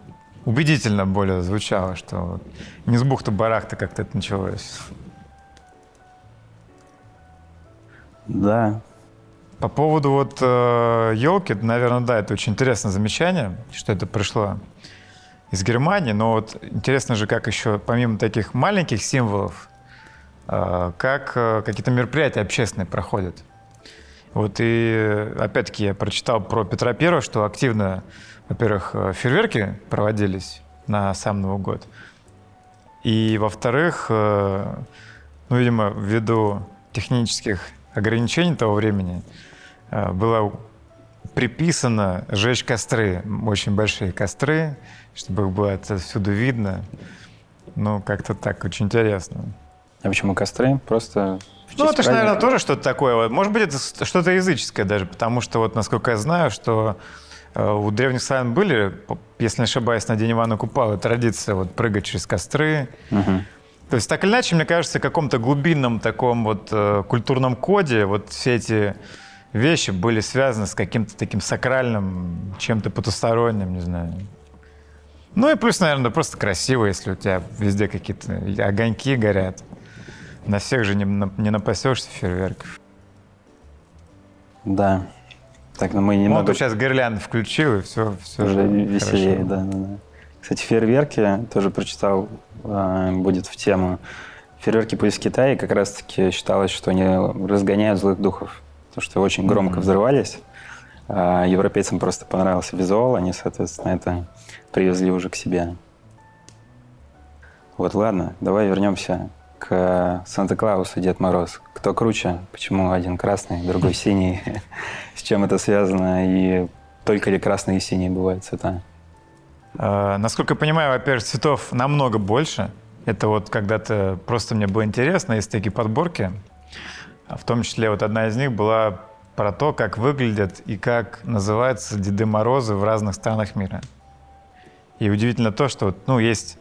убедительно 0.44 1.06
более 1.06 1.42
звучало, 1.42 1.96
что 1.96 2.40
не 2.86 2.96
с 2.96 3.02
бухты-барахта 3.02 3.76
как-то 3.76 4.02
это 4.02 4.16
началось. 4.16 4.78
Да, 8.26 8.80
по 9.60 9.68
поводу 9.68 10.10
вот 10.12 10.38
э, 10.40 11.12
елки, 11.16 11.52
наверное, 11.52 12.00
да, 12.00 12.18
это 12.18 12.32
очень 12.32 12.54
интересное 12.54 12.90
замечание, 12.90 13.58
что 13.72 13.92
это 13.92 14.06
пришло 14.06 14.56
из 15.50 15.62
Германии. 15.62 16.12
Но 16.12 16.32
вот 16.32 16.56
интересно 16.62 17.14
же, 17.14 17.26
как 17.26 17.46
еще 17.46 17.78
помимо 17.78 18.18
таких 18.18 18.54
маленьких 18.54 19.02
символов, 19.02 19.68
э, 20.48 20.92
как 20.96 21.32
э, 21.34 21.62
какие-то 21.64 21.90
мероприятия 21.90 22.40
общественные 22.40 22.86
проходят. 22.86 23.36
Вот 24.32 24.56
и 24.60 25.28
опять-таки 25.38 25.84
я 25.84 25.94
прочитал 25.94 26.40
про 26.40 26.64
Петра 26.64 26.94
Первого, 26.94 27.20
что 27.20 27.44
активно, 27.44 28.02
во-первых, 28.50 28.90
э, 28.92 29.12
фейерверки 29.14 29.74
проводились 29.88 30.60
на 30.86 31.14
сам 31.14 31.40
Новый 31.40 31.58
год. 31.58 31.86
И, 33.02 33.38
во-вторых, 33.40 34.06
э, 34.10 34.76
ну, 35.48 35.56
видимо, 35.56 35.94
ввиду 35.96 36.62
технических 36.92 37.62
ограничений 37.94 38.54
того 38.54 38.74
времени, 38.74 39.22
Э, 39.90 40.12
было 40.12 40.52
приписано 41.34 42.24
жечь 42.28 42.64
костры, 42.64 43.22
очень 43.46 43.74
большие 43.74 44.12
костры, 44.12 44.76
чтобы 45.14 45.44
их 45.44 45.50
было 45.50 45.72
отсюда 45.72 46.30
видно. 46.30 46.84
Ну, 47.76 48.00
как-то 48.00 48.34
так, 48.34 48.64
очень 48.64 48.86
интересно. 48.86 49.44
А 50.02 50.08
почему 50.08 50.34
костры? 50.34 50.78
Просто 50.86 51.38
ну, 51.76 51.88
это 51.88 52.02
же, 52.02 52.10
наверное, 52.10 52.40
тоже 52.40 52.58
что-то 52.58 52.82
такое. 52.82 53.28
Может 53.28 53.52
быть, 53.52 53.62
это 53.62 54.04
что-то 54.04 54.32
языческое 54.32 54.84
даже, 54.84 55.06
потому 55.06 55.40
что, 55.40 55.60
вот, 55.60 55.76
насколько 55.76 56.10
я 56.10 56.16
знаю, 56.16 56.50
что 56.50 56.96
у 57.54 57.90
древних 57.90 58.22
славян 58.22 58.54
были, 58.54 58.94
если 59.38 59.62
не 59.62 59.64
ошибаюсь, 59.64 60.06
на 60.08 60.16
День 60.16 60.32
Ивана 60.32 60.56
Купала 60.56 60.96
традиция 60.96 61.54
вот 61.54 61.74
прыгать 61.74 62.04
через 62.04 62.26
костры. 62.26 62.88
Угу. 63.10 63.44
То 63.90 63.96
есть, 63.96 64.08
так 64.08 64.22
или 64.22 64.30
иначе, 64.30 64.54
мне 64.54 64.64
кажется, 64.64 65.00
в 65.00 65.02
каком-то 65.02 65.38
глубинном 65.38 65.98
таком 65.98 66.44
вот 66.44 66.68
э, 66.70 67.02
культурном 67.08 67.56
коде 67.56 68.04
вот 68.04 68.28
все 68.28 68.54
эти 68.54 68.94
вещи 69.52 69.90
были 69.90 70.20
связаны 70.20 70.68
с 70.68 70.76
каким-то 70.76 71.16
таким 71.16 71.40
сакральным, 71.40 72.54
чем-то 72.58 72.90
потусторонним, 72.90 73.74
не 73.74 73.80
знаю. 73.80 74.14
Ну 75.34 75.50
и 75.50 75.56
плюс, 75.56 75.80
наверное, 75.80 76.10
просто 76.10 76.36
красиво, 76.36 76.86
если 76.86 77.12
у 77.12 77.14
тебя 77.16 77.42
везде 77.58 77.88
какие-то 77.88 78.32
огоньки 78.64 79.16
горят. 79.16 79.62
На 80.46 80.58
всех 80.58 80.84
же 80.84 80.94
не, 80.94 81.04
не 81.36 81.50
напасешься 81.50 82.08
фейерверков. 82.10 82.80
Да. 84.64 85.06
Так, 85.80 85.92
но 85.92 86.00
ну 86.00 86.06
мы 86.06 86.16
немного... 86.16 86.46
Вот 86.46 86.56
сейчас 86.56 86.74
гирлянды 86.74 87.20
включил, 87.20 87.78
и 87.78 87.80
все, 87.80 88.14
все 88.22 88.44
уже 88.44 88.66
веселее, 88.66 89.44
да, 89.44 89.56
да, 89.64 89.78
да. 89.78 89.88
Кстати, 90.40 90.62
фейерверки, 90.62 91.40
тоже 91.52 91.70
прочитал, 91.70 92.28
а, 92.62 93.10
будет 93.12 93.46
в 93.46 93.56
тему. 93.56 93.98
Фейерверки 94.60 94.94
пусть 94.94 95.16
в 95.16 95.20
Китае 95.20 95.56
как 95.56 95.72
раз-таки 95.72 96.30
считалось, 96.30 96.70
что 96.70 96.90
они 96.92 97.04
разгоняют 97.48 97.98
злых 97.98 98.20
духов 98.20 98.62
потому 98.90 99.02
что 99.02 99.20
очень 99.20 99.46
громко 99.46 99.78
mm-hmm. 99.78 99.82
взрывались. 99.82 100.38
А 101.08 101.44
европейцам 101.44 101.98
просто 101.98 102.24
понравился 102.24 102.76
визуал, 102.76 103.16
они, 103.16 103.32
соответственно, 103.32 103.92
это 103.92 104.26
привезли 104.72 105.10
уже 105.10 105.28
к 105.28 105.34
себе. 105.34 105.74
Вот, 107.76 107.94
ладно, 107.94 108.34
давай 108.40 108.68
вернемся 108.68 109.30
к 109.60 110.24
Санта-Клаусу, 110.26 111.00
Дед 111.00 111.20
Мороз. 111.20 111.60
Кто 111.74 111.94
круче? 111.94 112.38
Почему 112.50 112.90
один 112.90 113.16
красный, 113.16 113.62
другой 113.62 113.94
синий? 113.94 114.42
С 115.14 115.22
чем 115.22 115.44
это 115.44 115.58
связано? 115.58 116.26
И 116.26 116.66
только 117.04 117.30
ли 117.30 117.38
красные 117.38 117.78
и 117.78 117.80
синие 117.80 118.10
бывают 118.10 118.44
цвета? 118.44 118.82
А, 119.78 120.18
насколько 120.18 120.54
я 120.54 120.58
понимаю, 120.58 120.90
во-первых, 120.90 121.22
цветов 121.22 121.70
намного 121.70 122.18
больше. 122.18 122.72
Это 123.06 123.28
вот 123.28 123.48
когда-то 123.50 124.18
просто 124.26 124.56
мне 124.56 124.66
было 124.66 124.84
интересно, 124.84 125.34
есть 125.34 125.50
такие 125.50 125.70
подборки 125.70 126.32
а 127.30 127.36
в 127.36 127.44
том 127.44 127.62
числе 127.62 127.90
вот 127.90 128.02
одна 128.02 128.26
из 128.26 128.36
них 128.36 128.50
была 128.50 129.02
про 129.36 129.52
то, 129.52 129.72
как 129.72 129.98
выглядят 129.98 130.60
и 130.66 130.76
как 130.76 131.20
называются 131.22 131.96
Деды 131.96 132.26
Морозы 132.26 132.74
в 132.74 132.82
разных 132.82 133.14
странах 133.14 133.54
мира. 133.54 133.80
И 134.98 135.08
удивительно 135.08 135.52
то, 135.52 135.68
что 135.68 135.94
ну, 136.08 136.18
есть 136.18 136.58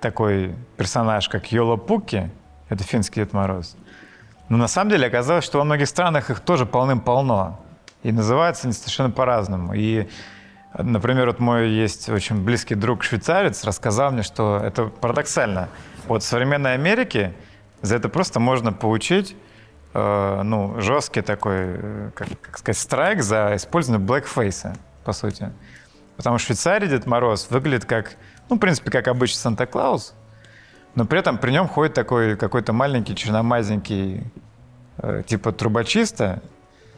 такой 0.00 0.54
персонаж, 0.76 1.28
как 1.28 1.52
Йола 1.52 1.76
Пуки, 1.76 2.30
это 2.68 2.84
финский 2.84 3.20
Дед 3.20 3.32
Мороз. 3.32 3.76
Но 4.48 4.56
на 4.56 4.68
самом 4.68 4.90
деле 4.90 5.06
оказалось, 5.06 5.44
что 5.44 5.58
во 5.58 5.64
многих 5.64 5.88
странах 5.88 6.30
их 6.30 6.40
тоже 6.40 6.66
полным-полно. 6.66 7.60
И 8.02 8.12
называются 8.12 8.66
они 8.66 8.72
совершенно 8.72 9.10
по-разному. 9.10 9.74
И 9.74 10.08
Например, 10.78 11.26
вот 11.26 11.40
мой 11.40 11.68
есть 11.70 12.08
очень 12.08 12.44
близкий 12.44 12.76
друг 12.76 13.02
швейцарец, 13.02 13.64
рассказал 13.64 14.12
мне, 14.12 14.22
что 14.22 14.60
это 14.62 14.86
парадоксально. 14.86 15.68
Вот 16.06 16.22
в 16.22 16.26
современной 16.26 16.74
Америке 16.74 17.34
за 17.82 17.96
это 17.96 18.08
просто 18.08 18.38
можно 18.38 18.72
получить 18.72 19.36
э, 19.94 20.42
ну, 20.44 20.80
жесткий 20.80 21.22
такой, 21.22 21.56
э, 21.56 22.10
как, 22.14 22.28
как 22.40 22.58
сказать, 22.58 22.78
страйк 22.78 23.22
за 23.22 23.56
использование 23.56 24.04
блэкфейса, 24.04 24.76
по 25.04 25.12
сути. 25.12 25.50
Потому 26.16 26.38
что 26.38 26.44
в 26.44 26.46
Швейцарии 26.46 26.86
Дед 26.86 27.06
Мороз 27.06 27.48
выглядит 27.50 27.84
как, 27.84 28.16
ну, 28.50 28.56
в 28.56 28.58
принципе, 28.58 28.90
как 28.90 29.08
обычный 29.08 29.38
Санта-Клаус, 29.38 30.14
но 30.94 31.04
при 31.04 31.20
этом 31.20 31.38
при 31.38 31.52
нем 31.52 31.68
ходит 31.68 31.94
такой 31.94 32.36
какой-то 32.36 32.72
маленький 32.72 33.14
черномазненький 33.14 34.24
э, 34.98 35.22
типа 35.26 35.52
трубочиста, 35.52 36.42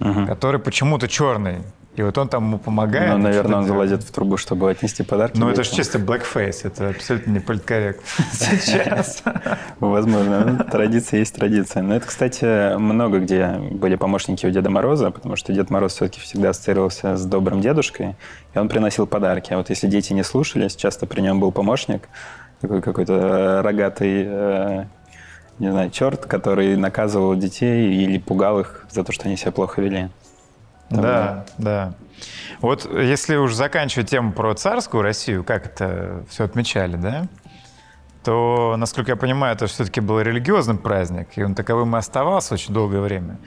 угу. 0.00 0.26
который 0.26 0.60
почему-то 0.60 1.08
черный. 1.08 1.58
И 1.94 2.02
вот 2.02 2.16
он 2.16 2.28
там 2.28 2.44
ему 2.44 2.58
помогает. 2.58 3.12
Ну, 3.12 3.18
наверное, 3.18 3.58
он 3.58 3.66
залазит 3.66 4.02
в 4.02 4.10
трубу, 4.10 4.38
чтобы 4.38 4.70
отнести 4.70 5.02
подарки. 5.02 5.38
Ну, 5.38 5.50
это 5.50 5.62
же 5.62 5.72
чисто 5.72 5.98
blackface, 5.98 6.60
это 6.64 6.88
абсолютно 6.88 7.32
не 7.32 7.40
политкорректно 7.40 8.06
сейчас. 8.32 9.22
Возможно, 9.78 10.44
ну, 10.44 10.64
традиция 10.70 11.20
есть 11.20 11.34
традиция. 11.34 11.82
Но 11.82 11.96
это, 11.96 12.06
кстати, 12.06 12.76
много 12.78 13.18
где 13.18 13.58
были 13.70 13.96
помощники 13.96 14.46
у 14.46 14.50
Деда 14.50 14.70
Мороза, 14.70 15.10
потому 15.10 15.36
что 15.36 15.52
Дед 15.52 15.68
Мороз 15.68 15.92
все-таки 15.94 16.20
всегда 16.20 16.50
ассоциировался 16.50 17.16
с 17.16 17.26
добрым 17.26 17.60
дедушкой, 17.60 18.16
и 18.54 18.58
он 18.58 18.70
приносил 18.70 19.06
подарки. 19.06 19.52
А 19.52 19.58
вот 19.58 19.68
если 19.68 19.86
дети 19.86 20.14
не 20.14 20.22
слушались, 20.22 20.74
часто 20.74 21.06
при 21.06 21.20
нем 21.20 21.40
был 21.40 21.52
помощник, 21.52 22.08
такой 22.62 22.80
какой-то 22.80 23.60
рогатый 23.62 24.24
э, 24.26 24.84
не 25.58 25.70
знаю, 25.70 25.90
черт, 25.90 26.24
который 26.24 26.76
наказывал 26.76 27.36
детей 27.36 27.92
или 27.92 28.18
пугал 28.18 28.60
их 28.60 28.86
за 28.90 29.04
то, 29.04 29.12
что 29.12 29.26
они 29.26 29.36
себя 29.36 29.52
плохо 29.52 29.82
вели. 29.82 30.08
Да, 31.00 31.44
да. 31.58 31.94
Вот 32.60 32.88
если 32.92 33.36
уж 33.36 33.54
заканчивать 33.54 34.10
тему 34.10 34.32
про 34.32 34.54
царскую 34.54 35.02
Россию, 35.02 35.44
как 35.44 35.66
это 35.66 36.24
все 36.28 36.44
отмечали, 36.44 36.96
да, 36.96 37.26
то, 38.22 38.76
насколько 38.78 39.12
я 39.12 39.16
понимаю, 39.16 39.54
это 39.56 39.66
все-таки 39.66 40.00
был 40.00 40.20
религиозный 40.20 40.76
праздник, 40.76 41.28
и 41.36 41.42
он 41.42 41.54
таковым 41.54 41.96
и 41.96 41.98
оставался 41.98 42.54
очень 42.54 42.72
долгое 42.72 43.00
время. 43.00 43.38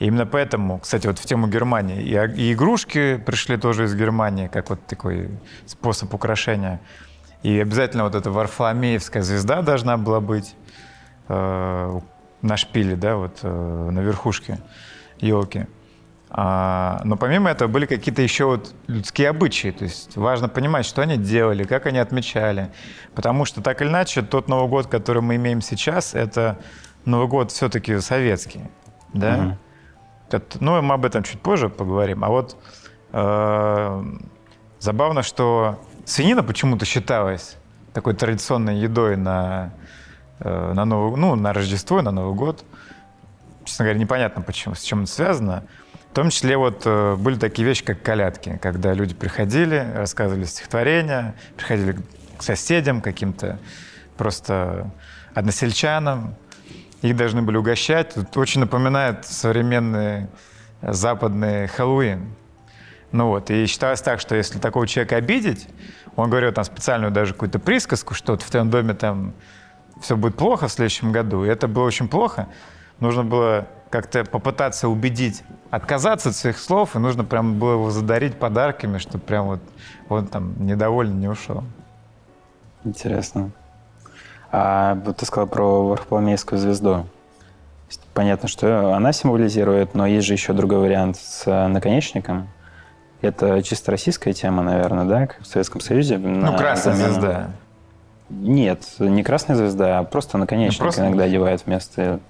И 0.00 0.06
именно 0.06 0.26
поэтому, 0.26 0.78
кстати, 0.78 1.06
вот 1.06 1.18
в 1.18 1.26
тему 1.26 1.46
Германии, 1.46 2.02
и 2.02 2.52
игрушки 2.52 3.18
пришли 3.18 3.56
тоже 3.56 3.84
из 3.84 3.94
Германии, 3.94 4.48
как 4.48 4.70
вот 4.70 4.84
такой 4.86 5.28
способ 5.66 6.12
украшения. 6.14 6.80
И 7.42 7.58
обязательно 7.58 8.04
вот 8.04 8.14
эта 8.14 8.30
Варфоломеевская 8.30 9.22
звезда 9.22 9.62
должна 9.62 9.96
была 9.96 10.20
быть 10.20 10.54
э, 11.28 12.00
на 12.42 12.56
шпиле, 12.56 12.96
да, 12.96 13.16
вот 13.16 13.38
э, 13.42 13.90
на 13.90 14.00
верхушке 14.00 14.58
елки. 15.20 15.66
А, 16.32 17.00
но 17.04 17.16
помимо 17.16 17.50
этого 17.50 17.68
были 17.68 17.86
какие-то 17.86 18.22
еще 18.22 18.44
вот 18.44 18.72
людские 18.86 19.28
обычаи. 19.30 19.72
То 19.72 19.84
есть 19.84 20.16
важно 20.16 20.48
понимать, 20.48 20.86
что 20.86 21.02
они 21.02 21.16
делали, 21.16 21.64
как 21.64 21.86
они 21.86 21.98
отмечали. 21.98 22.70
Потому 23.14 23.44
что 23.44 23.62
так 23.62 23.82
или 23.82 23.88
иначе, 23.88 24.22
тот 24.22 24.48
Новый 24.48 24.68
год, 24.68 24.86
который 24.86 25.22
мы 25.22 25.36
имеем 25.36 25.60
сейчас, 25.60 26.14
это 26.14 26.58
Новый 27.04 27.26
год 27.26 27.50
все-таки 27.50 27.98
советский. 27.98 28.62
Да? 29.12 29.36
Угу. 29.36 29.58
Это, 30.30 30.58
ну, 30.60 30.80
мы 30.80 30.94
об 30.94 31.04
этом 31.04 31.24
чуть 31.24 31.40
позже 31.40 31.68
поговорим. 31.68 32.24
А 32.24 32.28
вот 32.28 32.56
э, 33.12 34.04
забавно, 34.78 35.24
что 35.24 35.80
свинина 36.04 36.44
почему-то 36.44 36.84
считалась 36.84 37.56
такой 37.92 38.14
традиционной 38.14 38.78
едой 38.78 39.16
на, 39.16 39.72
э, 40.38 40.72
на, 40.74 40.84
Новый, 40.84 41.18
ну, 41.18 41.34
на 41.34 41.52
Рождество 41.52 41.98
и 41.98 42.02
на 42.02 42.12
Новый 42.12 42.36
год. 42.36 42.64
Честно 43.64 43.86
говоря, 43.86 43.98
непонятно, 43.98 44.42
почему, 44.42 44.76
с 44.76 44.82
чем 44.82 45.02
это 45.02 45.10
связано. 45.10 45.64
В 46.10 46.12
том 46.12 46.30
числе 46.30 46.56
вот 46.56 46.82
э, 46.86 47.14
были 47.14 47.36
такие 47.38 47.66
вещи, 47.66 47.84
как 47.84 48.02
колядки, 48.02 48.58
когда 48.60 48.92
люди 48.92 49.14
приходили, 49.14 49.92
рассказывали 49.94 50.44
стихотворения, 50.44 51.36
приходили 51.56 51.96
к 52.36 52.42
соседям, 52.42 53.00
каким-то 53.00 53.60
просто 54.16 54.90
односельчанам, 55.34 56.34
их 57.02 57.16
должны 57.16 57.42
были 57.42 57.58
угощать. 57.58 58.16
Это 58.16 58.40
очень 58.40 58.60
напоминает 58.60 59.24
современный 59.24 60.26
западный 60.82 61.68
Хэллоуин. 61.68 62.34
Ну 63.12 63.28
вот, 63.28 63.50
и 63.50 63.66
считалось 63.66 64.02
так, 64.02 64.18
что 64.18 64.34
если 64.34 64.58
такого 64.58 64.88
человека 64.88 65.14
обидеть, 65.14 65.68
он 66.16 66.28
говорил 66.28 66.52
там 66.52 66.64
специальную 66.64 67.12
даже 67.12 67.34
какую-то 67.34 67.60
присказку, 67.60 68.14
что 68.14 68.36
в 68.36 68.50
твоем 68.50 68.68
доме 68.68 68.94
там 68.94 69.32
все 70.00 70.16
будет 70.16 70.36
плохо 70.36 70.66
в 70.66 70.72
следующем 70.72 71.12
году, 71.12 71.44
и 71.44 71.48
это 71.48 71.68
было 71.68 71.84
очень 71.84 72.08
плохо, 72.08 72.48
нужно 73.00 73.24
было 73.24 73.66
как-то 73.90 74.24
попытаться 74.24 74.88
убедить 74.88 75.42
отказаться 75.70 76.30
от 76.30 76.36
своих 76.36 76.58
слов, 76.58 76.96
и 76.96 76.98
нужно 76.98 77.24
прям 77.24 77.58
было 77.58 77.72
его 77.72 77.90
задарить 77.90 78.36
подарками, 78.36 78.98
чтобы 78.98 79.24
прям 79.24 79.46
вот 79.46 79.60
он 80.08 80.26
там 80.26 80.66
недовольный 80.66 81.14
не 81.14 81.28
ушел. 81.28 81.64
Интересно. 82.84 83.50
А 84.52 84.94
вот 85.04 85.18
ты 85.18 85.26
сказал 85.26 85.46
про 85.46 85.88
Варфоломеевскую 85.88 86.58
звезду. 86.58 87.06
Понятно, 88.14 88.48
что 88.48 88.94
она 88.94 89.12
символизирует, 89.12 89.94
но 89.94 90.06
есть 90.06 90.26
же 90.26 90.32
еще 90.34 90.52
другой 90.52 90.78
вариант 90.78 91.16
с 91.16 91.46
наконечником. 91.68 92.48
Это 93.20 93.62
чисто 93.62 93.90
российская 93.90 94.32
тема, 94.32 94.62
наверное, 94.62 95.04
да, 95.04 95.26
как 95.26 95.42
в 95.42 95.46
Советском 95.46 95.80
Союзе. 95.80 96.18
Ну, 96.18 96.56
красная 96.56 96.94
замену... 96.94 97.12
звезда. 97.12 97.50
Нет, 98.30 98.84
не 98.98 99.22
красная 99.22 99.56
звезда, 99.56 99.98
а 99.98 100.04
просто 100.04 100.38
наконечник 100.38 100.80
ну, 100.80 100.84
просто... 100.86 101.02
иногда 101.02 101.24
одевают 101.24 101.66
вместо 101.66 102.20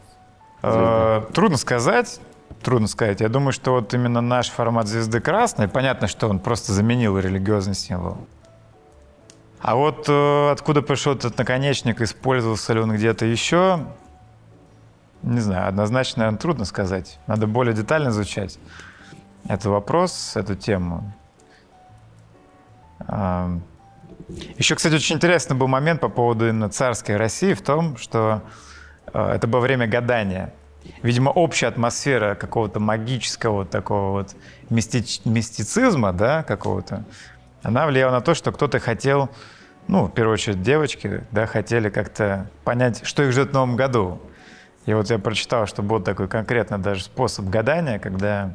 Э, 0.62 1.22
трудно 1.32 1.56
сказать. 1.56 2.20
Трудно 2.62 2.88
сказать. 2.88 3.20
Я 3.20 3.28
думаю, 3.28 3.52
что 3.52 3.72
вот 3.72 3.94
именно 3.94 4.20
наш 4.20 4.50
формат 4.50 4.86
звезды 4.86 5.20
красной, 5.20 5.68
понятно, 5.68 6.08
что 6.08 6.28
он 6.28 6.38
просто 6.38 6.72
заменил 6.72 7.18
религиозный 7.18 7.74
символ. 7.74 8.18
А 9.60 9.74
вот 9.74 10.06
э, 10.08 10.50
откуда 10.50 10.82
пришел 10.82 11.14
этот 11.14 11.36
наконечник, 11.38 12.00
использовался 12.00 12.72
ли 12.72 12.80
он 12.80 12.92
где-то 12.94 13.24
еще, 13.24 13.86
не 15.22 15.40
знаю, 15.40 15.68
однозначно, 15.68 16.20
наверное, 16.20 16.38
трудно 16.38 16.64
сказать. 16.64 17.18
Надо 17.26 17.46
более 17.46 17.74
детально 17.74 18.08
изучать 18.08 18.58
этот 19.44 19.66
вопрос, 19.66 20.32
эту 20.34 20.54
тему. 20.54 21.12
Э, 23.06 23.58
еще, 24.58 24.74
кстати, 24.76 24.94
очень 24.94 25.16
интересный 25.16 25.56
был 25.56 25.66
момент 25.66 26.00
по 26.00 26.08
поводу 26.08 26.48
именно 26.48 26.68
царской 26.68 27.16
России 27.16 27.54
в 27.54 27.62
том, 27.62 27.96
что 27.96 28.42
это 29.12 29.46
было 29.46 29.60
время 29.60 29.86
гадания. 29.86 30.52
Видимо, 31.02 31.30
общая 31.30 31.66
атмосфера 31.68 32.34
какого-то 32.34 32.80
магического 32.80 33.64
такого 33.66 34.12
вот 34.12 34.36
мисти- 34.70 35.20
мистицизма, 35.28 36.12
да, 36.12 36.42
какого-то, 36.42 37.04
она 37.62 37.86
влияла 37.86 38.12
на 38.12 38.20
то, 38.20 38.34
что 38.34 38.50
кто-то 38.52 38.78
хотел, 38.78 39.28
ну, 39.88 40.06
в 40.06 40.12
первую 40.12 40.34
очередь 40.34 40.62
девочки, 40.62 41.24
да, 41.32 41.46
хотели 41.46 41.90
как-то 41.90 42.48
понять, 42.64 43.04
что 43.04 43.22
их 43.22 43.32
ждет 43.32 43.50
в 43.50 43.52
новом 43.52 43.76
году. 43.76 44.20
И 44.86 44.94
вот 44.94 45.10
я 45.10 45.18
прочитал, 45.18 45.66
что 45.66 45.82
был 45.82 46.00
такой 46.00 46.28
конкретно 46.28 46.78
даже 46.78 47.04
способ 47.04 47.46
гадания, 47.46 47.98
когда 47.98 48.54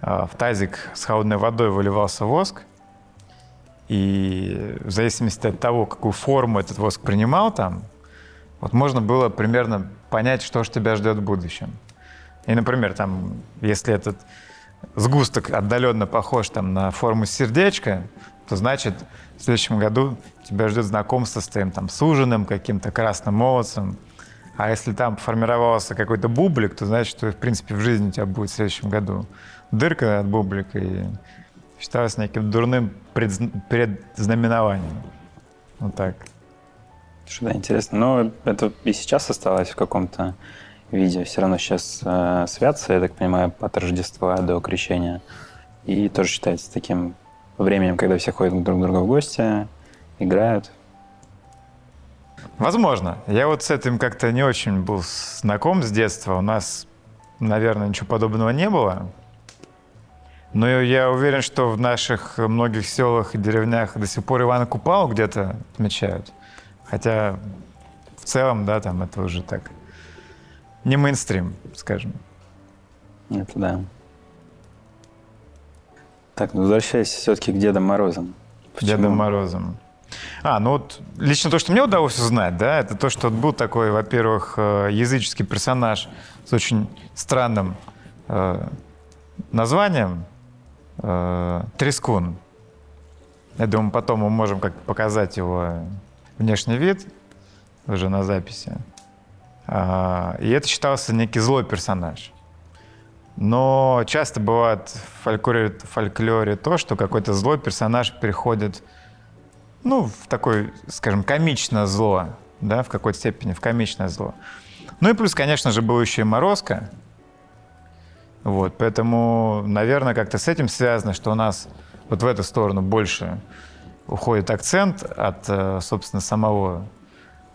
э, 0.00 0.26
в 0.30 0.36
тазик 0.36 0.78
с 0.94 1.04
холодной 1.04 1.36
водой 1.36 1.70
выливался 1.70 2.24
воск, 2.24 2.62
и 3.88 4.78
в 4.80 4.90
зависимости 4.90 5.46
от 5.46 5.60
того, 5.60 5.84
какую 5.84 6.12
форму 6.12 6.58
этот 6.58 6.78
воск 6.78 7.02
принимал 7.02 7.52
там, 7.52 7.82
вот 8.62 8.72
можно 8.72 9.00
было 9.00 9.28
примерно 9.28 9.88
понять, 10.08 10.40
что 10.40 10.62
же 10.62 10.70
тебя 10.70 10.94
ждет 10.94 11.16
в 11.16 11.22
будущем. 11.22 11.72
И, 12.46 12.54
например, 12.54 12.94
там, 12.94 13.42
если 13.60 13.92
этот 13.92 14.16
сгусток 14.94 15.50
отдаленно 15.50 16.06
похож 16.06 16.48
там, 16.48 16.72
на 16.72 16.92
форму 16.92 17.26
сердечка, 17.26 18.04
то 18.48 18.54
значит 18.54 18.94
в 19.36 19.42
следующем 19.42 19.80
году 19.80 20.16
тебя 20.44 20.68
ждет 20.68 20.84
знакомство 20.84 21.40
с 21.40 21.48
твоим 21.48 21.72
там, 21.72 21.88
суженым, 21.88 22.46
каким-то 22.46 22.92
красным 22.92 23.34
молодцем. 23.34 23.98
А 24.56 24.70
если 24.70 24.92
там 24.92 25.16
формировался 25.16 25.96
какой-то 25.96 26.28
бублик, 26.28 26.76
то 26.76 26.86
значит, 26.86 27.16
что, 27.16 27.32
в 27.32 27.36
принципе, 27.36 27.74
в 27.74 27.80
жизни 27.80 28.10
у 28.10 28.12
тебя 28.12 28.26
будет 28.26 28.50
в 28.50 28.54
следующем 28.54 28.90
году 28.90 29.26
дырка 29.72 30.20
от 30.20 30.26
бублика 30.26 30.78
и 30.78 31.04
считалось 31.80 32.16
неким 32.16 32.52
дурным 32.52 32.92
предзнаменованием. 33.12 35.02
Вот 35.80 35.96
так. 35.96 36.14
Что 37.32 37.46
да, 37.46 37.52
интересно. 37.52 37.98
Но 37.98 38.30
это 38.44 38.72
и 38.84 38.92
сейчас 38.92 39.30
осталось 39.30 39.70
в 39.70 39.76
каком-то 39.76 40.34
виде. 40.90 41.24
Все 41.24 41.40
равно 41.40 41.56
сейчас 41.56 42.00
э, 42.04 42.44
святся, 42.46 42.92
я 42.92 43.00
так 43.00 43.14
понимаю, 43.14 43.54
от 43.58 43.76
Рождества 43.78 44.36
до 44.36 44.60
Крещения. 44.60 45.22
И 45.86 46.10
тоже 46.10 46.28
считается 46.28 46.70
таким 46.70 47.14
временем, 47.56 47.96
когда 47.96 48.18
все 48.18 48.32
ходят 48.32 48.62
друг 48.62 48.78
к 48.78 48.82
другу 48.82 48.98
в 48.98 49.06
гости, 49.06 49.66
играют. 50.18 50.70
Возможно. 52.58 53.16
Я 53.26 53.46
вот 53.46 53.62
с 53.62 53.70
этим 53.70 53.98
как-то 53.98 54.30
не 54.30 54.42
очень 54.42 54.82
был 54.82 55.02
знаком 55.02 55.82
с 55.82 55.90
детства. 55.90 56.36
У 56.36 56.42
нас, 56.42 56.86
наверное, 57.40 57.88
ничего 57.88 58.06
подобного 58.06 58.50
не 58.50 58.68
было. 58.68 59.08
Но 60.52 60.68
я 60.68 61.10
уверен, 61.10 61.40
что 61.40 61.70
в 61.70 61.80
наших 61.80 62.36
многих 62.36 62.86
селах 62.86 63.34
и 63.34 63.38
деревнях 63.38 63.96
до 63.96 64.06
сих 64.06 64.22
пор 64.22 64.42
Ивана 64.42 64.66
Купалу 64.66 65.08
где-то 65.08 65.56
отмечают. 65.72 66.30
Хотя 66.92 67.38
в 68.18 68.24
целом, 68.26 68.66
да, 68.66 68.78
там 68.78 69.02
это 69.02 69.22
уже 69.22 69.42
так 69.42 69.70
не 70.84 70.98
мейнстрим, 70.98 71.54
скажем. 71.74 72.12
Это 73.30 73.52
да. 73.54 73.80
Так, 76.34 76.52
ну 76.52 76.60
возвращаясь 76.60 77.08
все-таки 77.08 77.50
к 77.50 77.56
Дедам 77.56 77.84
Морозам. 77.84 78.34
Почему? 78.74 78.90
Дедом 78.90 79.16
Морозом. 79.16 79.78
А, 80.42 80.60
ну 80.60 80.72
вот 80.72 81.00
лично 81.16 81.50
то, 81.50 81.58
что 81.58 81.72
мне 81.72 81.82
удалось 81.82 82.18
узнать, 82.18 82.58
да, 82.58 82.80
это 82.80 82.94
то, 82.94 83.08
что 83.08 83.30
был 83.30 83.54
такой, 83.54 83.90
во-первых, 83.90 84.56
э, 84.58 84.88
языческий 84.92 85.46
персонаж 85.46 86.10
с 86.44 86.52
очень 86.52 86.86
странным 87.14 87.74
э, 88.28 88.68
названием 89.50 90.26
э, 90.98 91.62
Трескун. 91.78 92.36
Я 93.56 93.66
думаю, 93.66 93.92
потом 93.92 94.20
мы 94.20 94.28
можем 94.28 94.60
как 94.60 94.74
показать 94.74 95.38
его 95.38 95.86
внешний 96.42 96.76
вид 96.76 97.06
уже 97.86 98.08
на 98.08 98.22
записи. 98.24 98.76
А, 99.66 100.36
и 100.40 100.50
это 100.50 100.68
считался 100.68 101.14
некий 101.14 101.40
злой 101.40 101.64
персонаж. 101.64 102.32
Но 103.36 104.02
часто 104.06 104.40
бывает 104.40 104.88
в 104.88 105.22
фольклоре, 105.22 105.70
в 105.70 105.88
фольклоре 105.88 106.56
то, 106.56 106.76
что 106.76 106.96
какой-то 106.96 107.32
злой 107.32 107.58
персонаж 107.58 108.12
переходит 108.20 108.82
ну, 109.84 110.04
в 110.04 110.28
такой, 110.28 110.72
скажем, 110.88 111.24
комичное 111.24 111.86
зло, 111.86 112.28
да, 112.60 112.82
в 112.82 112.88
какой-то 112.88 113.18
степени, 113.18 113.52
в 113.52 113.60
комичное 113.60 114.08
зло. 114.08 114.34
Ну 115.00 115.10
и 115.10 115.14
плюс, 115.14 115.34
конечно 115.34 115.72
же, 115.72 115.82
был 115.82 116.00
еще 116.00 116.22
и 116.22 116.24
Морозко. 116.24 116.90
Вот, 118.44 118.76
поэтому, 118.76 119.64
наверное, 119.66 120.14
как-то 120.14 120.38
с 120.38 120.48
этим 120.48 120.68
связано, 120.68 121.14
что 121.14 121.30
у 121.30 121.34
нас 121.34 121.68
вот 122.08 122.22
в 122.22 122.26
эту 122.26 122.42
сторону 122.42 122.82
больше 122.82 123.40
уходит 124.06 124.50
акцент 124.50 125.02
от, 125.02 125.44
э, 125.48 125.78
собственно, 125.80 126.20
самого 126.20 126.86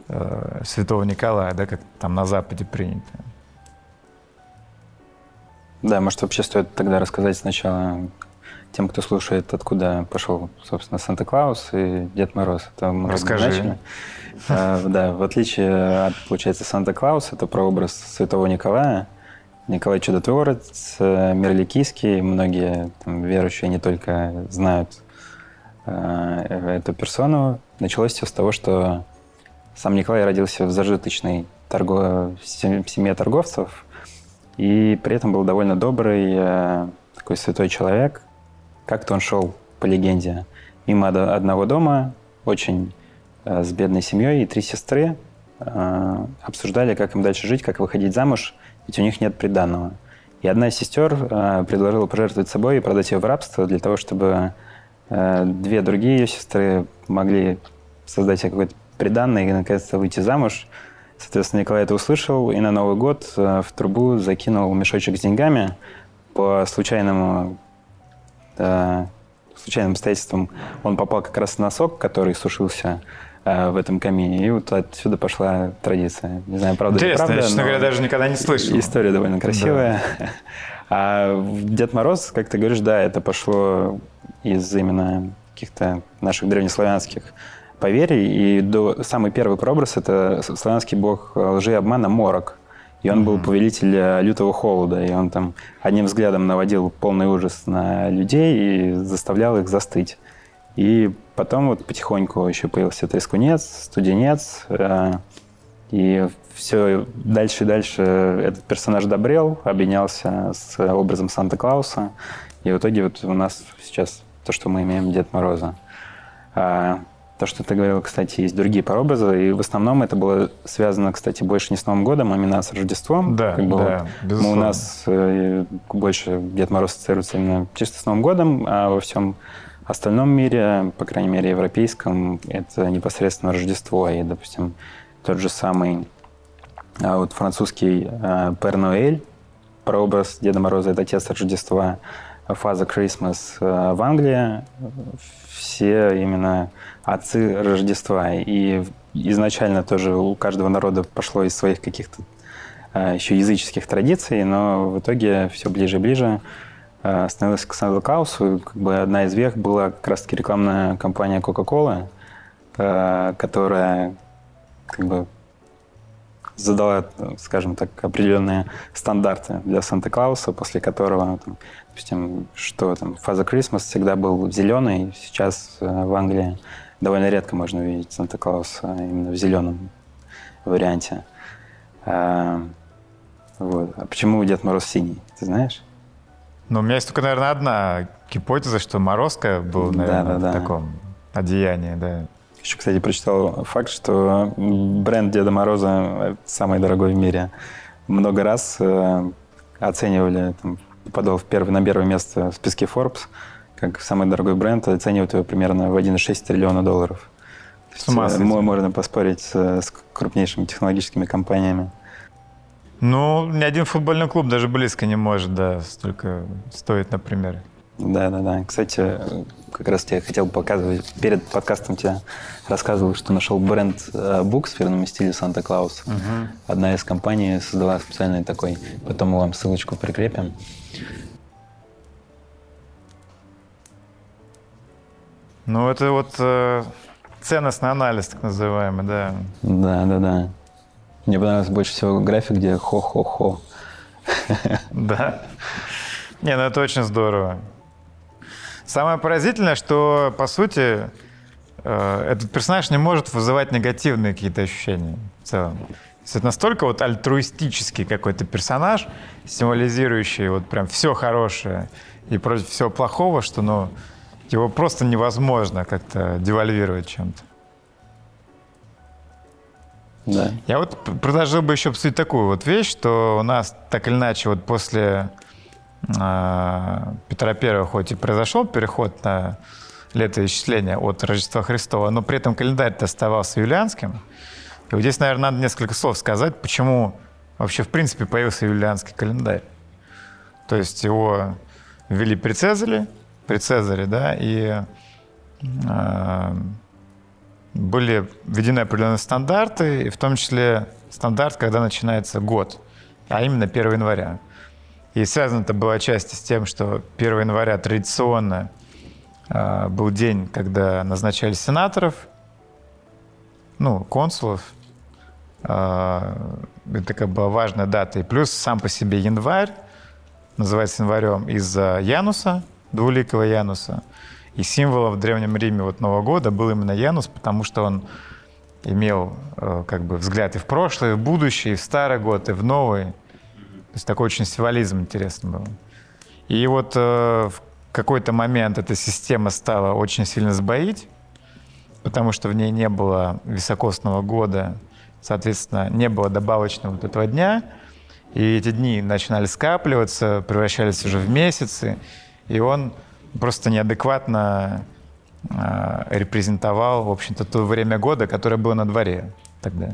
э, 0.07 0.61
Святого 0.65 1.03
Николая, 1.03 1.53
да, 1.53 1.65
как 1.65 1.81
там 1.99 2.15
на 2.15 2.25
Западе 2.25 2.65
принято. 2.65 3.11
Да, 5.81 6.01
может, 6.01 6.21
вообще 6.21 6.43
стоит 6.43 6.73
тогда 6.73 6.99
рассказать 6.99 7.37
сначала 7.37 8.09
тем, 8.71 8.87
кто 8.89 9.01
слушает, 9.01 9.53
откуда 9.53 10.05
пошел, 10.09 10.49
собственно, 10.63 10.97
Санта-Клаус 10.97 11.69
и 11.73 12.07
Дед 12.13 12.35
Мороз. 12.35 12.69
Это 12.75 12.91
мы 12.91 13.11
Расскажи. 13.11 13.77
А, 14.49 14.81
да, 14.85 15.13
в 15.13 15.23
отличие 15.23 16.05
от, 16.05 16.13
получается, 16.27 16.63
Санта-Клауса, 16.63 17.35
это 17.35 17.47
прообраз 17.47 17.93
Святого 17.93 18.45
Николая. 18.47 19.07
Николай 19.67 19.99
Чудотворец, 19.99 20.95
э, 20.99 21.33
Мерликийский. 21.33 22.21
Многие 22.21 22.91
там, 23.03 23.23
верующие 23.23 23.69
не 23.69 23.79
только 23.79 24.45
знают 24.49 25.01
эту 25.87 26.93
персону. 26.93 27.59
Началось 27.79 28.13
все 28.13 28.25
с 28.25 28.31
того, 28.31 28.51
что 28.51 29.05
сам 29.75 29.95
Николай 29.95 30.25
родился 30.25 30.65
в 30.65 30.71
зажиточной 30.71 31.45
торгов... 31.69 32.33
семье 32.43 33.15
торговцев, 33.15 33.85
и 34.57 34.99
при 35.03 35.15
этом 35.15 35.31
был 35.31 35.43
довольно 35.43 35.75
добрый, 35.75 36.33
э, 36.35 36.87
такой 37.15 37.37
святой 37.37 37.69
человек. 37.69 38.21
Как-то 38.85 39.13
он 39.13 39.19
шел, 39.19 39.53
по 39.79 39.85
легенде, 39.85 40.45
мимо 40.87 41.09
одного 41.09 41.65
дома, 41.65 42.13
очень 42.45 42.93
э, 43.45 43.63
с 43.63 43.71
бедной 43.71 44.01
семьей, 44.01 44.43
и 44.43 44.45
три 44.47 44.61
сестры 44.63 45.15
э, 45.59 46.25
обсуждали, 46.41 46.95
как 46.95 47.15
им 47.15 47.21
дальше 47.21 47.47
жить, 47.47 47.61
как 47.61 47.79
выходить 47.79 48.13
замуж, 48.13 48.55
ведь 48.87 48.97
у 48.97 49.03
них 49.03 49.21
нет 49.21 49.37
приданного. 49.37 49.91
И 50.41 50.47
одна 50.47 50.69
из 50.69 50.75
сестер 50.75 51.13
э, 51.13 51.65
предложила 51.67 52.07
пожертвовать 52.07 52.49
собой 52.49 52.77
и 52.77 52.79
продать 52.79 53.11
ее 53.11 53.19
в 53.19 53.25
рабство 53.25 53.67
для 53.67 53.79
того, 53.79 53.97
чтобы 53.97 54.25
э, 54.25 54.51
две 55.09 55.81
другие 55.81 56.19
ее 56.19 56.27
сестры 56.27 56.85
могли 57.07 57.57
создать 58.05 58.39
себе 58.39 58.51
какой-то 58.51 58.75
приданный 58.97 59.49
и 59.49 59.53
наконец-то 59.53 59.97
выйти 59.97 60.19
замуж. 60.19 60.67
Соответственно, 61.17 61.61
Николай 61.61 61.83
это 61.83 61.95
услышал 61.95 62.51
и 62.51 62.59
на 62.59 62.71
Новый 62.71 62.95
год 62.95 63.33
э, 63.37 63.61
в 63.65 63.71
трубу 63.71 64.17
закинул 64.17 64.73
мешочек 64.75 65.17
с 65.17 65.21
деньгами 65.21 65.75
по 66.33 66.63
случайному 66.67 67.57
э, 68.57 69.05
случайным 69.55 69.93
обстоятельствам 69.93 70.49
он 70.83 70.95
попал 70.95 71.23
как 71.23 71.35
раз 71.37 71.57
на 71.57 71.71
сок, 71.71 71.97
который 71.97 72.35
сушился 72.35 73.01
э, 73.45 73.69
в 73.71 73.77
этом 73.77 73.99
камине, 73.99 74.45
и 74.45 74.49
вот 74.51 74.71
отсюда 74.71 75.17
пошла 75.17 75.71
традиция. 75.81 76.43
Не 76.45 76.59
знаю, 76.59 76.75
правда 76.75 76.97
Интересно, 76.97 77.25
правда, 77.25 77.41
я, 77.41 77.47
честно 77.47 77.63
говоря, 77.63 77.79
даже 77.79 78.01
никогда 78.03 78.27
не 78.29 78.35
слышал. 78.35 78.77
История 78.77 79.11
довольно 79.11 79.39
красивая. 79.39 80.01
Да. 80.19 80.29
А 80.89 81.43
Дед 81.63 81.91
Мороз, 81.91 82.31
как 82.31 82.47
ты 82.47 82.57
говоришь, 82.57 82.79
да, 82.79 83.01
это 83.01 83.19
пошло 83.19 83.99
из 84.43 84.73
именно 84.75 85.31
каких-то 85.53 86.01
наших 86.21 86.49
древнеславянских 86.49 87.33
поверий. 87.79 88.59
И 88.59 88.61
до, 88.61 89.03
самый 89.03 89.31
первый 89.31 89.57
прообраз– 89.57 89.93
это 89.97 90.41
славянский 90.41 90.97
бог 90.97 91.31
лжи 91.35 91.71
и 91.71 91.75
обмана 91.75 92.09
Морок. 92.09 92.57
И 93.03 93.09
он 93.09 93.23
был 93.23 93.39
повелитель 93.39 93.95
э, 93.95 94.21
лютого 94.21 94.51
холода, 94.51 95.03
и 95.03 95.11
он 95.11 95.29
там 95.29 95.53
одним 95.81 96.05
взглядом 96.05 96.47
наводил 96.47 96.89
полный 96.89 97.27
ужас 97.27 97.63
на 97.67 98.09
людей 98.09 98.57
и 98.57 98.93
заставлял 98.93 99.57
их 99.57 99.69
застыть. 99.69 100.17
И 100.75 101.11
потом 101.35 101.69
вот 101.69 101.85
потихоньку 101.85 102.47
еще 102.47 102.67
появился 102.67 103.07
трескунец, 103.07 103.83
студенец, 103.83 104.65
э, 104.69 105.13
и 105.91 106.27
все 106.53 107.05
дальше 107.15 107.63
и 107.63 107.67
дальше 107.67 108.01
этот 108.01 108.63
персонаж 108.63 109.05
добрел, 109.05 109.59
объединялся 109.63 110.51
с 110.53 110.79
образом 110.79 111.29
Санта-Клауса, 111.29 112.11
и 112.63 112.71
в 112.71 112.77
итоге 112.77 113.03
вот 113.03 113.23
у 113.23 113.33
нас 113.33 113.63
сейчас 113.81 114.23
то, 114.47 114.53
что 114.53 114.69
мы 114.69 114.83
имеем 114.83 115.11
Дед 115.11 115.33
Мороза. 115.33 115.75
А, 116.55 117.01
то, 117.37 117.45
что 117.45 117.63
ты 117.63 117.75
говорил, 117.75 118.01
кстати, 118.01 118.39
есть 118.41 118.55
другие 118.55 118.81
прообразы, 118.81 119.49
и 119.49 119.51
в 119.51 119.59
основном 119.59 120.03
это 120.03 120.15
было 120.15 120.49
связано, 120.63 121.11
кстати, 121.11 121.43
больше 121.43 121.67
не 121.71 121.77
с 121.77 121.85
Новым 121.85 122.05
годом, 122.05 122.31
а 122.31 122.37
именно 122.37 122.61
с 122.61 122.71
Рождеством. 122.71 123.35
Да, 123.35 123.55
как 123.55 123.65
бы 123.65 123.77
да, 123.77 123.99
вот 123.99 124.29
безусловно. 124.29 124.55
Мы, 124.55 124.61
у 124.61 124.65
нас 124.65 125.03
э, 125.05 125.65
больше 125.89 126.39
Дед 126.41 126.69
Мороз 126.69 126.93
ассоциируется 126.93 127.37
именно 127.37 127.67
чисто 127.75 127.99
с 127.99 128.05
Новым 128.05 128.21
годом, 128.21 128.65
а 128.65 128.89
во 128.89 129.01
всем 129.01 129.35
остальном 129.83 130.29
мире, 130.29 130.93
по 130.97 131.03
крайней 131.03 131.29
мере, 131.29 131.49
европейском, 131.49 132.39
это 132.47 132.89
непосредственно 132.89 133.51
Рождество. 133.51 134.07
И, 134.09 134.23
допустим, 134.23 134.75
тот 135.23 135.39
же 135.39 135.49
самый 135.49 136.07
а 137.03 137.17
вот 137.17 137.33
французский 137.33 138.07
э, 138.09 138.55
Пер 138.61 138.77
Ноэль, 138.77 139.21
прообраз 139.83 140.37
Деда 140.39 140.59
Мороза, 140.59 140.91
это 140.91 141.01
отец 141.01 141.29
Рождества, 141.29 141.99
фаза 142.47 142.85
Christmas 142.85 143.57
э, 143.59 143.93
в 143.93 144.01
Англии, 144.01 144.63
все 145.49 146.15
именно 146.21 146.69
отцы 147.03 147.61
Рождества. 147.61 148.33
И 148.33 148.83
изначально 149.13 149.83
тоже 149.83 150.15
у 150.15 150.35
каждого 150.35 150.69
народа 150.69 151.03
пошло 151.03 151.43
из 151.43 151.55
своих 151.55 151.81
каких-то 151.81 152.21
а, 152.93 153.13
еще 153.13 153.37
языческих 153.37 153.87
традиций, 153.87 154.43
но 154.43 154.89
в 154.89 154.99
итоге 154.99 155.49
все 155.49 155.69
ближе 155.69 155.97
и 155.97 155.99
ближе 155.99 156.41
а, 157.03 157.27
становилось 157.29 157.65
к 157.65 157.73
Санта-Клаусу. 157.73 158.61
Как 158.63 158.75
бы 158.75 158.97
одна 158.97 159.25
из 159.25 159.33
вех 159.33 159.57
была 159.57 159.91
как 159.91 160.07
раз-таки 160.07 160.35
рекламная 160.35 160.95
кампания 160.97 161.39
Coca-Cola, 161.39 162.07
которая 163.37 164.15
как 164.85 165.05
бы 165.05 165.25
задала, 166.57 167.05
скажем 167.37 167.75
так, 167.75 167.89
определенные 168.03 168.65
стандарты 168.93 169.61
для 169.63 169.81
Санта-Клауса, 169.81 170.51
после 170.51 170.81
которого, 170.81 171.37
там, 171.37 171.57
допустим, 171.89 172.47
что 172.55 172.95
там, 172.95 173.15
фаза 173.15 173.43
Christmas 173.43 173.79
всегда 173.79 174.15
был 174.15 174.51
зеленый, 174.51 175.13
сейчас 175.15 175.77
в 175.79 176.13
Англии 176.15 176.57
довольно 177.01 177.29
редко 177.29 177.55
можно 177.55 177.79
увидеть 177.79 178.11
Санта-Клауса 178.11 178.95
именно 178.99 179.31
в 179.31 179.35
зеленом 179.35 179.89
варианте. 180.65 181.23
А, 182.05 182.61
вот. 183.59 183.93
а 183.97 184.05
почему 184.05 184.43
Дед 184.43 184.63
Мороз 184.63 184.85
синий, 184.85 185.21
ты 185.39 185.45
знаешь? 185.45 185.83
Ну, 186.69 186.79
у 186.79 186.81
меня 186.81 186.95
есть 186.95 187.07
только, 187.07 187.21
наверное, 187.21 187.51
одна 187.51 188.07
гипотеза, 188.29 188.79
что 188.79 188.99
Морозко 188.99 189.61
был, 189.61 189.91
наверное, 189.91 190.23
да, 190.23 190.39
да, 190.39 190.39
да. 190.39 190.49
в 190.51 190.53
таком 190.53 190.99
одеянии, 191.33 191.95
да. 191.95 192.25
Еще, 192.67 192.77
кстати, 192.77 192.99
прочитал 192.99 193.63
факт, 193.63 193.87
что 193.87 194.53
бренд 194.57 195.31
Деда 195.31 195.51
Мороза 195.51 196.35
самый 196.45 196.79
дорогой 196.79 197.13
в 197.13 197.17
мире. 197.17 197.49
Много 198.07 198.43
раз 198.43 198.75
э, 198.79 199.31
оценивали, 199.79 200.53
там, 200.61 200.77
попадал 201.05 201.37
в 201.37 201.45
первый, 201.45 201.71
на 201.71 201.81
первое 201.81 202.05
место 202.05 202.51
в 202.51 202.55
списке 202.55 202.85
Forbes– 202.85 203.27
как 203.77 204.01
самый 204.01 204.27
дорогой 204.27 204.55
бренд, 204.55 204.85
оценивают 204.87 205.33
его 205.33 205.45
примерно 205.45 205.89
в 205.89 205.95
1,6 205.95 206.45
триллиона 206.45 206.83
долларов. 206.83 207.29
С 207.95 208.07
ума 208.09 208.25
есть, 208.25 208.37
можно 208.39 208.91
поспорить 208.91 209.41
с 209.53 209.93
крупнейшими 210.11 210.65
технологическими 210.65 211.25
компаниями. 211.25 211.89
Ну, 212.99 213.47
ни 213.47 213.63
один 213.63 213.85
футбольный 213.85 214.27
клуб 214.27 214.47
даже 214.47 214.67
близко 214.67 215.05
не 215.05 215.15
может, 215.15 215.53
да, 215.53 215.79
столько 215.81 216.45
стоит, 216.73 217.11
например. 217.11 217.61
Да, 217.97 218.29
да, 218.29 218.39
да. 218.39 218.63
Кстати, 218.63 219.19
как 219.71 219.87
раз 219.87 220.05
тебе 220.05 220.21
хотел 220.21 220.47
показывать, 220.47 221.13
перед 221.15 221.43
подкастом 221.47 221.95
тебе 221.95 222.21
рассказывал, 222.67 223.15
что 223.15 223.33
нашел 223.33 223.59
бренд 223.59 224.09
э, 224.13 224.43
Букс 224.43 224.73
в 224.73 224.77
фирменном 224.77 225.07
стиле 225.07 225.33
Санта-Клаус. 225.33 226.03
Угу. 226.05 226.47
Одна 226.67 226.93
из 226.93 227.03
компаний 227.03 227.59
создала 227.59 227.99
специальный 227.99 228.43
такой, 228.43 228.77
потом 229.05 229.29
мы 229.29 229.39
вам 229.39 229.53
ссылочку 229.53 229.95
прикрепим. 229.95 230.53
Ну, 235.65 235.89
это 235.89 236.11
вот 236.11 236.35
э, 236.39 236.83
ценностный 237.41 237.91
анализ, 237.91 238.27
так 238.27 238.43
называемый, 238.43 239.05
да. 239.05 239.35
Да, 239.63 240.05
да, 240.05 240.19
да. 240.19 240.49
Мне 241.25 241.39
понравился 241.39 241.71
больше 241.71 241.91
всего 241.91 242.19
график, 242.19 242.57
где 242.57 242.77
хо-хо-хо. 242.77 243.59
Да. 244.91 245.41
Не, 246.41 246.55
ну 246.55 246.63
это 246.63 246.79
очень 246.81 247.03
здорово. 247.03 247.57
Самое 248.87 249.17
поразительное, 249.17 249.75
что, 249.75 250.33
по 250.37 250.47
сути, 250.47 251.09
э, 251.83 252.31
этот 252.31 252.49
персонаж 252.49 252.89
не 252.89 252.97
может 252.97 253.33
вызывать 253.33 253.73
негативные 253.73 254.33
какие-то 254.33 254.61
ощущения 254.61 255.17
в 255.43 255.47
целом. 255.47 255.77
это 256.23 256.45
настолько 256.45 256.85
вот 256.85 257.01
альтруистический 257.01 258.05
какой-то 258.05 258.45
персонаж, 258.45 259.05
символизирующий 259.45 260.47
вот 260.47 260.69
прям 260.69 260.87
все 260.87 261.13
хорошее 261.13 261.89
и 262.29 262.37
против 262.37 262.69
всего 262.69 262.89
плохого, 262.89 263.41
что, 263.41 263.61
ну, 263.61 263.89
его 264.49 264.69
просто 264.69 265.03
невозможно 265.03 265.83
как-то 265.83 266.37
девальвировать 266.39 267.07
чем-то. 267.07 267.43
Да. 270.25 270.51
Я 270.65 270.79
вот 270.79 270.97
предложил 271.21 271.61
бы 271.61 271.73
еще 271.73 271.89
обсудить 271.89 272.15
такую 272.15 272.47
вот 272.47 272.65
вещь, 272.65 272.89
что 272.89 273.37
у 273.39 273.43
нас 273.43 273.75
так 273.89 274.07
или 274.07 274.15
иначе 274.15 274.47
вот 274.47 274.63
после 274.63 275.29
Петра 276.01 277.53
Первого 277.53 277.85
хоть 277.85 278.11
и 278.11 278.15
произошел 278.15 278.65
переход 278.65 279.23
на 279.23 279.57
летоисчисление 280.13 280.97
от 280.97 281.23
Рождества 281.23 281.63
Христова, 281.63 282.09
но 282.09 282.21
при 282.21 282.37
этом 282.37 282.55
календарь-то 282.55 283.05
оставался 283.05 283.59
юлианским. 283.59 284.19
И 284.89 284.95
вот 284.95 285.01
здесь, 285.01 285.19
наверное, 285.19 285.51
надо 285.51 285.61
несколько 285.61 285.93
слов 285.93 286.17
сказать, 286.17 286.61
почему 286.61 287.19
вообще 287.57 287.83
в 287.83 287.89
принципе 287.89 288.25
появился 288.25 288.65
юлианский 288.65 289.13
календарь. 289.13 289.63
То 290.67 290.75
есть 290.75 291.03
его 291.03 291.55
ввели 292.09 292.35
при 292.35 292.53
Цезаре, 292.53 293.07
при 293.47 293.57
Цезаре, 293.57 294.05
да, 294.05 294.33
и 294.33 294.83
э, 295.61 296.55
были 297.73 298.29
введены 298.45 298.81
определенные 298.81 299.17
стандарты, 299.17 300.03
и 300.03 300.09
в 300.09 300.17
том 300.17 300.35
числе 300.35 300.87
стандарт, 301.09 301.57
когда 301.57 301.81
начинается 301.81 302.39
год, 302.39 302.81
а 303.29 303.41
именно 303.41 303.65
1 303.65 303.93
января. 303.93 304.39
И 305.17 305.25
связано 305.25 305.61
это 305.61 305.73
было 305.73 305.95
отчасти 305.95 306.35
с 306.35 306.41
тем, 306.41 306.67
что 306.67 307.01
1 307.17 307.39
января 307.39 307.79
традиционно 307.79 308.69
э, 309.49 309.87
был 309.87 310.11
день, 310.11 310.47
когда 310.47 311.03
назначали 311.03 311.53
сенаторов, 311.53 312.27
ну, 313.79 314.03
консулов. 314.03 314.61
Э, 315.63 316.35
это 316.93 317.03
такая 317.03 317.27
была 317.27 317.47
важная 317.47 317.87
дата. 317.87 318.19
И 318.19 318.23
плюс 318.23 318.51
сам 318.51 318.79
по 318.79 318.89
себе 318.89 319.17
январь, 319.17 319.71
называется 320.55 321.01
январем 321.01 321.49
из-за 321.49 321.97
Януса, 321.99 322.63
двуликого 322.91 323.41
Януса– 323.41 324.03
и 324.57 324.63
символом 324.63 325.13
в 325.13 325.19
Древнем 325.19 325.55
Риме 325.55 325.83
вот 325.83 325.99
Нового 325.99 326.21
года 326.21 326.49
был 326.49 326.69
именно 326.71 326.91
Янус, 326.91 327.27
потому 327.27 327.63
что 327.63 327.83
он 327.83 328.03
имел 328.83 329.35
э, 329.55 329.83
как 329.87 330.03
бы 330.03 330.17
взгляд 330.17 330.55
и 330.55 330.59
в 330.59 330.65
прошлое, 330.65 331.11
и 331.11 331.13
в 331.15 331.19
будущее, 331.19 331.75
и 331.75 331.77
в 331.77 331.79
старый 331.79 332.19
год, 332.19 332.49
и 332.49 332.53
в 332.53 332.63
новый. 332.63 333.13
Есть 333.97 334.05
такой 334.05 334.27
очень 334.27 334.45
символизм 334.45 334.99
интересный 334.99 335.49
был. 335.49 335.63
И 336.49 336.67
вот 336.67 336.93
э, 336.95 337.49
в 337.49 337.61
какой-то 337.91 338.31
момент 338.31 338.77
эта 338.77 338.93
система 338.93 339.49
стала 339.49 339.93
очень 339.93 340.23
сильно 340.23 340.53
сбоить, 340.53 341.07
потому 342.03 342.31
что 342.31 342.47
в 342.47 342.53
ней 342.53 342.69
не 342.69 342.89
было 342.89 343.39
високосного 343.43 344.21
года, 344.21 344.77
соответственно, 345.19 345.89
не 345.89 346.09
было 346.09 346.29
добавочного 346.29 346.93
вот 346.93 347.05
этого 347.05 347.25
дня, 347.25 347.63
и 348.35 348.57
эти 348.57 348.69
дни 348.69 349.01
начинали 349.01 349.47
скапливаться, 349.47 350.45
превращались 350.47 351.03
уже 351.03 351.17
в 351.17 351.27
месяцы, 351.27 351.97
и 352.49 352.59
он 352.59 352.93
просто 353.39 353.71
неадекватно 353.71 354.85
э, 355.49 356.03
репрезентовал, 356.11 357.05
в 357.05 357.09
общем-то, 357.09 357.45
то 357.45 357.65
время 357.65 357.97
года, 357.97 358.27
которое 358.27 358.57
было 358.57 358.75
на 358.75 358.87
дворе 358.87 359.33
тогда. 359.59 359.89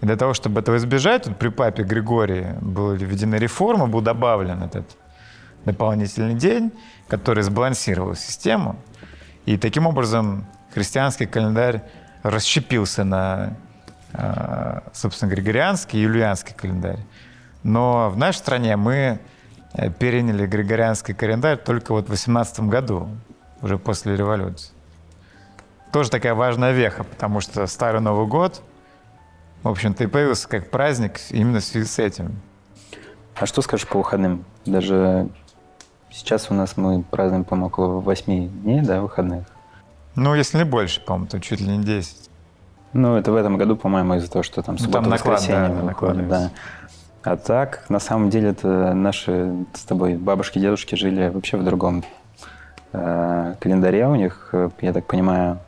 И 0.00 0.06
для 0.06 0.16
того, 0.16 0.34
чтобы 0.34 0.60
этого 0.60 0.76
избежать, 0.76 1.24
тут 1.24 1.36
при 1.36 1.48
папе 1.48 1.82
Григории 1.82 2.54
были 2.60 3.04
введены 3.04 3.36
реформы, 3.36 3.86
был 3.86 4.00
добавлен 4.00 4.62
этот 4.62 4.96
дополнительный 5.64 6.34
день, 6.34 6.72
который 7.08 7.42
сбалансировал 7.42 8.14
систему. 8.14 8.76
И 9.46 9.58
таким 9.58 9.86
образом 9.86 10.46
христианский 10.72 11.26
календарь 11.26 11.82
расщепился 12.22 13.04
на, 13.04 13.56
э, 14.12 14.80
собственно, 14.92 15.30
григорианский 15.30 15.98
и 15.98 16.02
юлианский 16.02 16.54
календарь. 16.54 17.00
Но 17.62 18.10
в 18.10 18.16
нашей 18.16 18.38
стране 18.38 18.76
мы 18.76 19.20
Э, 19.72 19.88
переняли 19.88 20.46
григорианский 20.46 21.14
календарь 21.14 21.56
только 21.56 21.92
вот 21.92 22.06
в 22.06 22.10
18 22.10 22.68
году, 22.68 23.08
уже 23.62 23.78
после 23.78 24.16
революции. 24.16 24.72
Тоже 25.92 26.10
такая 26.10 26.34
важная 26.34 26.72
веха, 26.72 27.04
потому 27.04 27.40
что 27.40 27.66
Старый 27.66 28.00
Новый 28.00 28.26
год, 28.26 28.62
в 29.62 29.68
общем-то, 29.68 30.04
и 30.04 30.06
появился 30.06 30.48
как 30.48 30.70
праздник 30.70 31.20
именно 31.30 31.60
в 31.60 31.64
связи 31.64 31.86
с 31.86 31.98
этим. 31.98 32.40
А 33.34 33.46
что 33.46 33.62
скажешь 33.62 33.86
по 33.86 33.98
выходным? 33.98 34.44
Даже 34.66 35.28
сейчас 36.10 36.50
у 36.50 36.54
нас 36.54 36.76
мы 36.76 37.02
празднуем, 37.02 37.44
по-моему, 37.44 37.66
около 37.68 38.00
8 38.00 38.48
дней, 38.62 38.80
да, 38.82 39.00
выходных. 39.00 39.46
Ну, 40.16 40.34
если 40.34 40.58
не 40.58 40.64
больше, 40.64 41.00
по-моему, 41.00 41.26
то 41.28 41.40
чуть 41.40 41.60
ли 41.60 41.76
не 41.76 41.84
10. 41.84 42.30
Ну, 42.92 43.16
это 43.16 43.30
в 43.30 43.36
этом 43.36 43.56
году, 43.56 43.76
по-моему, 43.76 44.14
из-за 44.16 44.30
того, 44.30 44.42
что 44.42 44.62
там 44.62 44.76
суббота, 44.76 44.98
ну, 44.98 45.02
там 45.04 45.10
наклад, 45.10 45.38
воскресенье 45.38 45.68
да, 45.68 45.82
выходит, 45.82 46.28
да. 46.28 46.50
А 47.22 47.36
так, 47.36 47.88
на 47.88 48.00
самом 48.00 48.30
деле, 48.30 48.50
это 48.50 48.94
наши 48.94 49.54
с 49.74 49.82
тобой 49.82 50.16
бабушки, 50.16 50.58
дедушки 50.58 50.94
жили 50.94 51.28
вообще 51.28 51.58
в 51.58 51.64
другом 51.64 52.02
э, 52.92 53.54
календаре. 53.60 54.06
У 54.06 54.14
них, 54.16 54.48
э, 54.52 54.70
я 54.80 54.92
так 54.92 55.06
понимаю, 55.06 55.58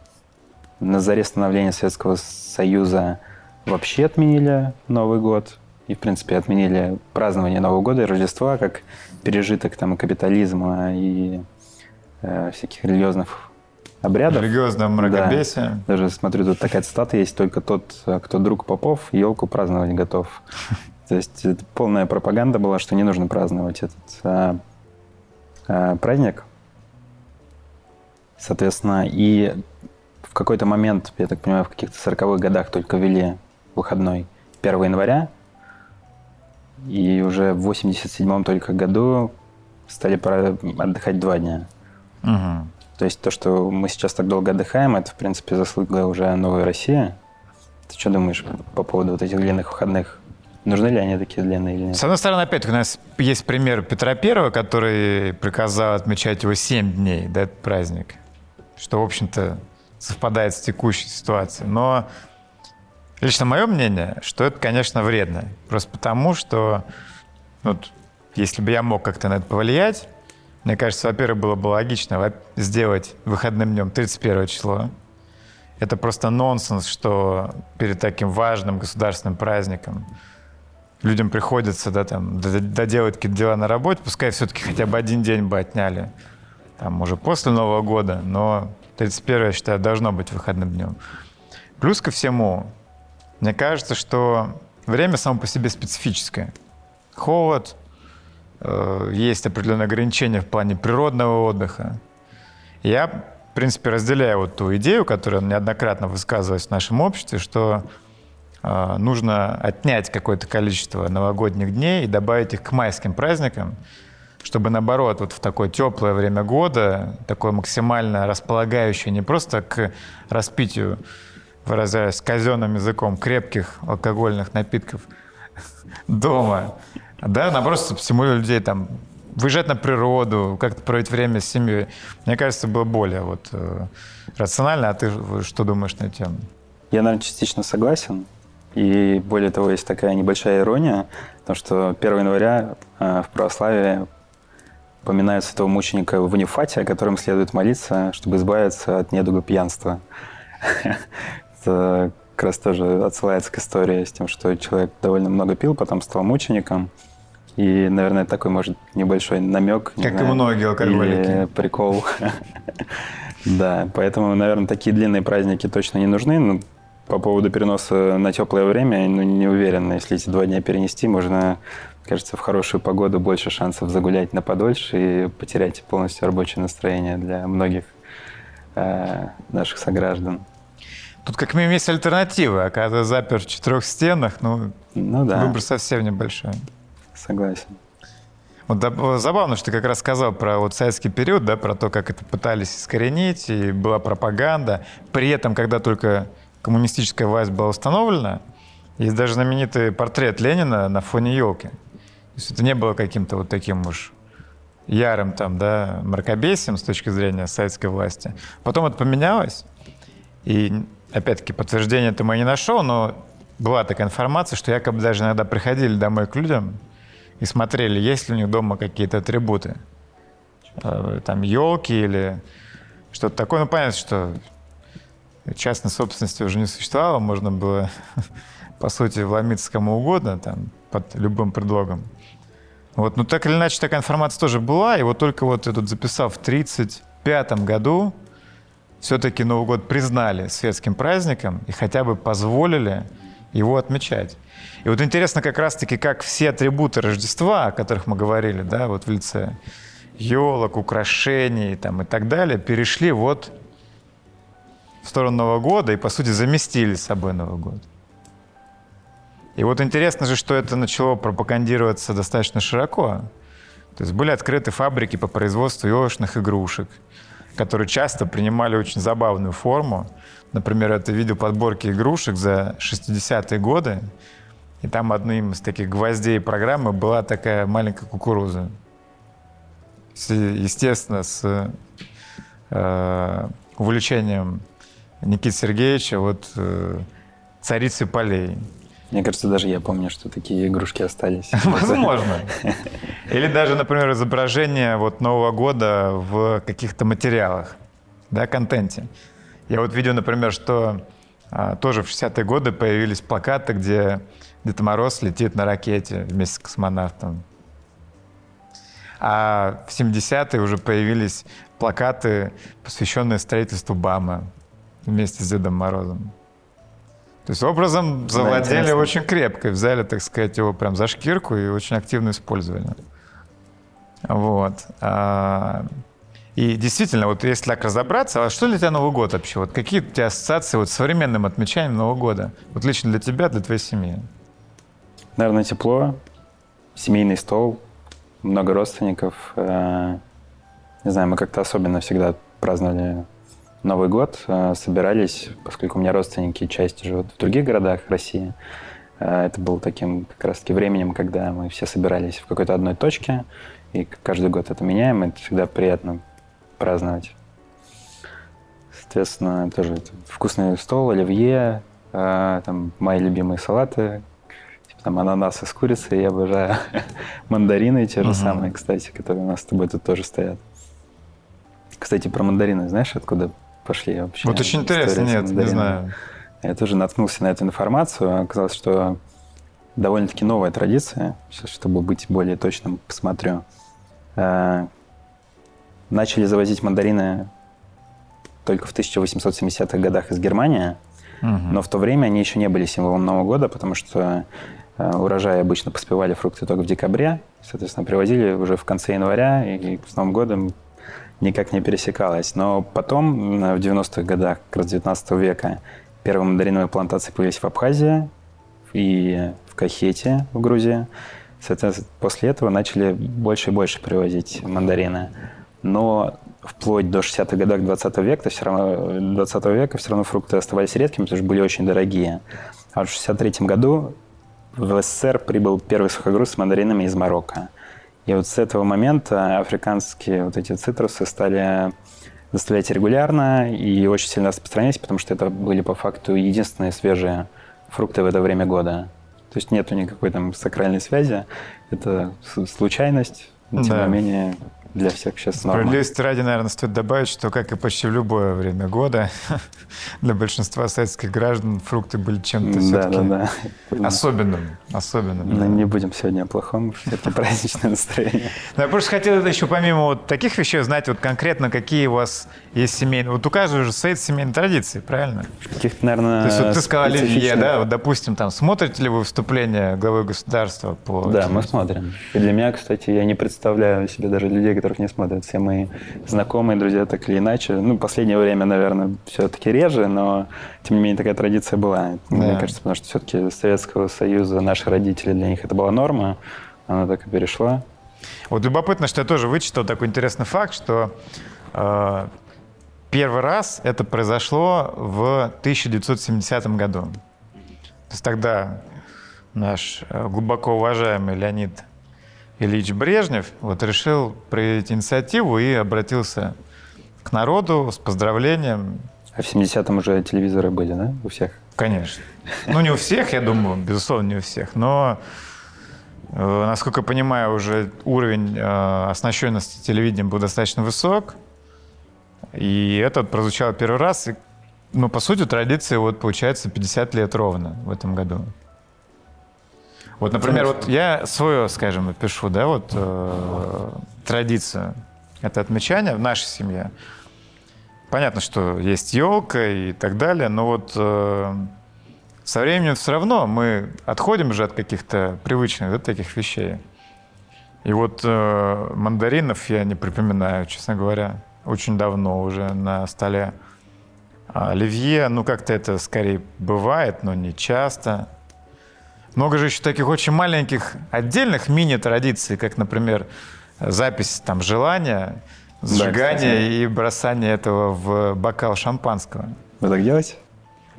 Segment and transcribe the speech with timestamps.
[0.81, 3.21] на заре становления Советского Союза
[3.67, 5.59] вообще отменили Новый год.
[5.89, 8.83] И, в принципе, отменили празднование Нового года и Рождества как
[9.23, 11.41] пережиток там, капитализма и
[12.23, 13.51] э, всяких религиозных
[14.01, 14.43] обрядов.
[14.43, 15.81] Религиозное мракобесие.
[15.87, 15.95] Да.
[15.95, 20.43] Даже смотрю, тут такая цитата есть, только тот, кто друг попов, елку праздновать готов.
[21.09, 24.57] То есть это полная пропаганда была, что не нужно праздновать этот а,
[25.69, 26.45] а, праздник.
[28.39, 29.55] Соответственно, и
[30.23, 33.37] в какой-то момент, я так понимаю, в каких-то 40-х годах только ввели
[33.75, 34.27] выходной
[34.63, 35.29] 1 января,
[36.89, 39.33] и уже в 87-м только году
[39.89, 40.21] стали
[40.79, 41.67] отдыхать два дня.
[42.23, 42.67] Угу.
[42.99, 46.65] То есть то, что мы сейчас так долго отдыхаем, это, в принципе, заслуга уже новой
[46.65, 47.15] России.
[47.89, 50.19] Ты что думаешь по поводу вот этих длинных выходных?
[50.65, 51.97] Нужны ли они такие длинные или нет?
[51.97, 56.93] С одной стороны, опять у нас есть пример Петра Первого, который приказал отмечать его 7
[56.93, 58.15] дней, да, этот праздник,
[58.77, 59.59] что, в общем-то,
[59.99, 61.69] совпадает с текущей ситуацией.
[61.69, 62.07] Но
[63.23, 65.45] лично мое мнение, что это, конечно, вредно.
[65.69, 66.85] Просто потому, что
[67.63, 67.91] вот,
[68.35, 70.09] если бы я мог как-то на это повлиять,
[70.65, 74.91] мне кажется, во-первых, было бы логично сделать выходным днем 31 число.
[75.79, 80.07] Это просто нонсенс, что перед таким важным государственным праздником
[81.03, 85.43] людям приходится, да, там, доделать какие-то дела на работе, пускай все-таки хотя бы один день
[85.43, 86.13] бы отняли,
[86.79, 90.97] там, уже после Нового года, но 31 я считаю, должно быть выходным днем.
[91.81, 92.67] Плюс ко всему,
[93.43, 96.55] мне кажется, что время само по себе специфическое.
[97.13, 97.75] Холод,
[98.61, 101.99] э, есть определенные ограничения в плане природного отдыха.
[102.85, 107.83] Я, в принципе, разделяю вот ту идею, которая неоднократно высказывалась в нашем обществе, что
[108.63, 113.75] а, нужно отнять какое-то количество новогодних дней и добавить их к майским праздникам,
[114.45, 119.91] чтобы наоборот вот в такое теплое время года, такое максимально располагающее не просто к
[120.29, 121.01] распитию,
[121.67, 125.03] выражаясь казенным языком, крепких алкогольных напитков
[126.09, 126.75] дома,
[127.21, 128.89] да, наоборот, стимулировать людей там
[129.37, 131.87] выезжать на природу, как-то проводить время с семьей.
[132.27, 133.87] Мне кажется, было более вот, э,
[134.37, 134.91] рационально.
[134.91, 135.11] А ты
[135.43, 136.37] что думаешь на тему?
[136.91, 138.27] Я, наверное, частично согласен.
[138.75, 141.07] И более того, есть такая небольшая ирония,
[141.41, 144.07] потому что 1 января э, в православии
[145.05, 150.01] поминают святого мученика в Ванифате, о котором следует молиться, чтобы избавиться от недуга пьянства.
[151.63, 156.03] Это как раз тоже отсылается к истории с тем, что человек довольно много пил, потом
[156.03, 156.91] стал мучеником.
[157.57, 159.93] И, наверное, такой, может, небольшой намек.
[159.95, 161.29] Как знаю, и многие алкоголики.
[161.29, 162.05] Или прикол.
[163.45, 166.39] Да, поэтому, наверное, такие длинные праздники точно не нужны.
[166.39, 166.61] Но
[167.09, 169.93] по поводу переноса на теплое время, ну, не уверен.
[169.93, 171.59] Если эти два дня перенести, можно,
[172.05, 177.49] кажется, в хорошую погоду больше шансов загулять на подольше и потерять полностью рабочее настроение для
[177.49, 177.83] многих
[178.77, 180.43] э, наших сограждан.
[181.25, 185.45] Тут как минимум есть альтернативы, а когда запер в четырех стенах, ну, ну да.
[185.45, 186.53] выбор совсем небольшой.
[187.15, 187.67] Согласен.
[188.69, 192.11] Вот забавно, что ты как раз сказал про вот советский период, да, про то, как
[192.11, 194.85] это пытались искоренить, и была пропаганда.
[195.13, 196.29] При этом, когда только
[196.63, 198.41] коммунистическая власть была установлена,
[198.99, 201.69] есть даже знаменитый портрет Ленина на фоне елки.
[201.69, 204.13] То есть это не было каким-то вот таким уж
[204.87, 208.35] ярым там, да, мракобесием с точки зрения советской власти.
[208.63, 209.65] Потом это поменялось,
[210.45, 213.15] и опять-таки подтверждения этого я не нашел, но
[213.59, 216.79] была такая информация, что якобы даже иногда приходили домой к людям
[217.41, 219.77] и смотрели, есть ли у них дома какие-то атрибуты.
[220.83, 222.41] Э, там елки или
[223.13, 223.61] что-то такое.
[223.61, 224.35] Ну, понятно, что
[225.57, 227.91] частной собственности уже не существовало, можно было,
[228.79, 232.05] по сути, вломиться кому угодно, там, под любым предлогом.
[232.95, 235.89] Вот, ну так или иначе, такая информация тоже была, и вот только вот я тут
[235.89, 238.13] записал в 1935 году
[239.03, 243.03] все-таки Новый год признали светским праздником и хотя бы позволили
[243.53, 244.37] его отмечать.
[244.85, 249.07] И вот интересно как раз-таки, как все атрибуты Рождества, о которых мы говорили, да, вот
[249.07, 249.57] в лице
[250.19, 253.51] елок, украшений там, и так далее, перешли вот
[255.03, 257.83] в сторону Нового года и, по сути, заместили с собой Новый год.
[259.57, 263.23] И вот интересно же, что это начало пропагандироваться достаточно широко.
[263.97, 266.89] То есть были открыты фабрики по производству елочных игрушек–
[267.57, 270.07] которые часто принимали очень забавную форму.
[270.53, 274.01] Например, это видео подборки игрушек за 60-е годы.
[274.83, 278.69] И там одним из таких гвоздей программы была такая маленькая кукуруза.
[280.29, 281.71] Естественно, с
[282.71, 284.61] э, увлечением
[285.23, 287.01] Никиты Сергеевича вот э,
[287.61, 288.59] царицы полей.
[289.13, 291.51] Мне кажется, даже я помню, что такие игрушки остались.
[291.65, 292.41] Возможно.
[293.31, 297.77] Или даже, например, изображение вот Нового года в каких-то материалах,
[298.31, 299.07] да, контенте.
[299.69, 301.07] Я вот видел, например, что
[301.51, 304.21] а, тоже в 60-е годы появились плакаты, где
[304.65, 307.43] Дед Мороз летит на ракете вместе с космонавтом.
[309.21, 311.45] А в 70-е уже появились
[311.79, 312.51] плакаты,
[312.83, 314.45] посвященные строительству БАМа
[315.05, 316.33] вместе с Дедом Морозом.
[317.45, 321.69] То есть образом завладели да, очень крепко, взяли, так сказать, его прям за шкирку и
[321.69, 322.87] очень активно использовали.
[324.29, 324.87] Вот.
[325.01, 325.85] А,
[326.55, 329.59] и действительно, вот если так разобраться, а что для тебя Новый год вообще?
[329.59, 332.53] Вот какие у тебя ассоциации вот с современным отмечанием Нового года?
[332.75, 334.19] Вот лично для тебя, для твоей семьи?
[335.37, 336.15] Наверное, тепло,
[336.95, 337.81] семейный стол,
[338.43, 339.53] много родственников.
[339.57, 340.19] Э,
[341.05, 343.25] не знаю, мы как-то особенно всегда праздновали
[343.83, 348.55] Новый год э, собирались, поскольку у меня родственники часть живут в других городах России.
[349.19, 353.45] Э, это было таким как раз-таки временем, когда мы все собирались в какой-то одной точке,
[353.93, 356.21] и каждый год это меняем, и это всегда приятно
[356.79, 357.35] праздновать.
[358.93, 364.23] Соответственно, тоже вкусный стол, оливье, э, там мои любимые салаты,
[364.87, 366.77] типа там ананасы с курицей, я обожаю
[367.49, 368.35] мандарины те же uh-huh.
[368.35, 370.59] самые, кстати, которые у нас с тобой тут тоже стоят.
[371.99, 373.51] Кстати, про мандарины знаешь, откуда
[373.85, 374.49] пошли вообще.
[374.49, 376.13] Вот очень интересно, нет, не знаю.
[376.63, 378.43] Я тоже наткнулся на эту информацию.
[378.43, 379.17] Оказалось, что
[379.97, 381.37] довольно-таки новая традиция.
[381.51, 383.65] Сейчас, чтобы быть более точным, посмотрю.
[384.37, 384.87] Э,
[386.11, 387.49] начали завозить мандарины
[388.65, 390.97] только в 1870-х годах из Германии,
[391.43, 391.51] угу.
[391.73, 394.45] но в то время они еще не были символом Нового года, потому что
[394.99, 399.99] э, урожаи обычно поспевали фрукты только в декабре, соответственно, привозили уже в конце января, и
[400.07, 400.73] с Новым годом
[401.41, 402.55] никак не пересекалось.
[402.55, 405.81] Но потом, в 90-х годах, как раз 19 века,
[406.23, 408.29] первые мандариновые плантации появились в Абхазии
[408.93, 411.07] и в Кахете в Грузии.
[411.61, 415.31] Соответственно, после этого начали больше и больше привозить мандарины.
[415.83, 420.95] Но вплоть до 60-х годов 20 века, все равно, 20 века все равно фрукты оставались
[420.95, 422.41] редкими, потому что были очень дорогие.
[422.95, 424.15] А в 63 году
[424.77, 427.69] в СССР прибыл первый сухогруз с мандаринами из Марокко.
[428.27, 431.93] И вот с этого момента африканские вот эти цитрусы стали
[432.53, 437.49] доставлять регулярно и очень сильно распространялись, потому что это были по факту единственные свежие
[437.89, 439.09] фрукты в это время года.
[439.51, 441.45] То есть нету никакой там сакральной связи.
[441.91, 442.33] Это
[442.67, 444.07] случайность, но тем да.
[444.07, 444.55] не менее
[444.95, 445.81] для всех сейчас норма.
[445.81, 449.31] Справедливости ради, наверное, стоит добавить, что, как и почти в любое время года,
[450.21, 453.51] для большинства советских граждан фрукты были чем-то да, все-таки да,
[453.91, 454.07] да.
[454.07, 454.77] особенным.
[454.93, 455.67] особенным Но да.
[455.67, 458.51] не будем сегодня о плохом, все-таки праздничное настроение.
[458.77, 462.95] Я просто хотел еще помимо вот таких вещей узнать вот конкретно, какие у вас есть
[462.95, 463.33] семейные...
[463.33, 465.47] Вот у каждого же свои семейные традиции, правильно?
[465.73, 467.79] Каких-то, наверное, То есть вот ты сказал Оливье, да?
[467.79, 471.27] Вот, допустим, там, смотрите ли вы выступление главы государства по...
[471.27, 472.15] Да, мы смотрим.
[472.35, 475.45] И для меня, кстати, я не представляю себе даже людей, которых не смотрят.
[475.45, 475.87] Все мои
[476.27, 477.75] знакомые, друзья, так или иначе.
[477.75, 480.49] Ну, последнее время, наверное, все-таки реже, но,
[480.83, 482.19] тем не менее, такая традиция была.
[482.29, 482.37] Да.
[482.37, 486.37] Мне кажется, потому что все-таки Советского Союза наши родители, для них это была норма,
[486.89, 487.85] она так и перешла.
[488.51, 491.15] Вот любопытно, что я тоже вычитал такой интересный факт, что
[491.73, 492.27] э,
[493.11, 497.03] первый раз это произошло в 1970 году.
[497.03, 498.83] То есть тогда
[499.55, 501.85] наш э, глубоко уважаемый Леонид
[502.63, 506.55] Ильич Брежнев вот решил проявить инициативу и обратился
[507.25, 509.01] к народу с поздравлением.
[509.35, 511.51] А в 70-м уже телевизоры были, да, у всех?
[511.75, 512.23] Конечно.
[512.69, 515.19] Ну, не у всех, я думаю, безусловно, не у всех, но,
[516.31, 521.35] э, насколько я понимаю, уже уровень э, оснащенности телевидением был достаточно высок,
[522.53, 524.37] и этот прозвучал первый раз, и,
[524.93, 528.45] ну, по сути, традиция, вот, получается, 50 лет ровно в этом году.
[530.21, 533.91] Вот, например, вот я свое, скажем, пишу, да, вот э,
[534.25, 534.95] традицию.
[535.41, 536.91] Это отмечание в нашей семье.
[538.11, 541.55] Понятно, что есть елка и так далее, но вот э,
[542.45, 546.77] со временем все равно мы отходим же от каких-то привычных да, таких вещей.
[547.85, 553.55] И вот э, мандаринов я не припоминаю, честно говоря, очень давно уже на столе.
[554.49, 558.29] А оливье, ну как-то это скорее бывает, но не часто.
[559.35, 563.27] Много же еще таких очень маленьких отдельных мини-традиций, как, например,
[563.81, 565.43] запись там желания,
[565.83, 569.49] сжигание да, и бросание этого в бокал шампанского.
[569.81, 570.35] Вы так делаете?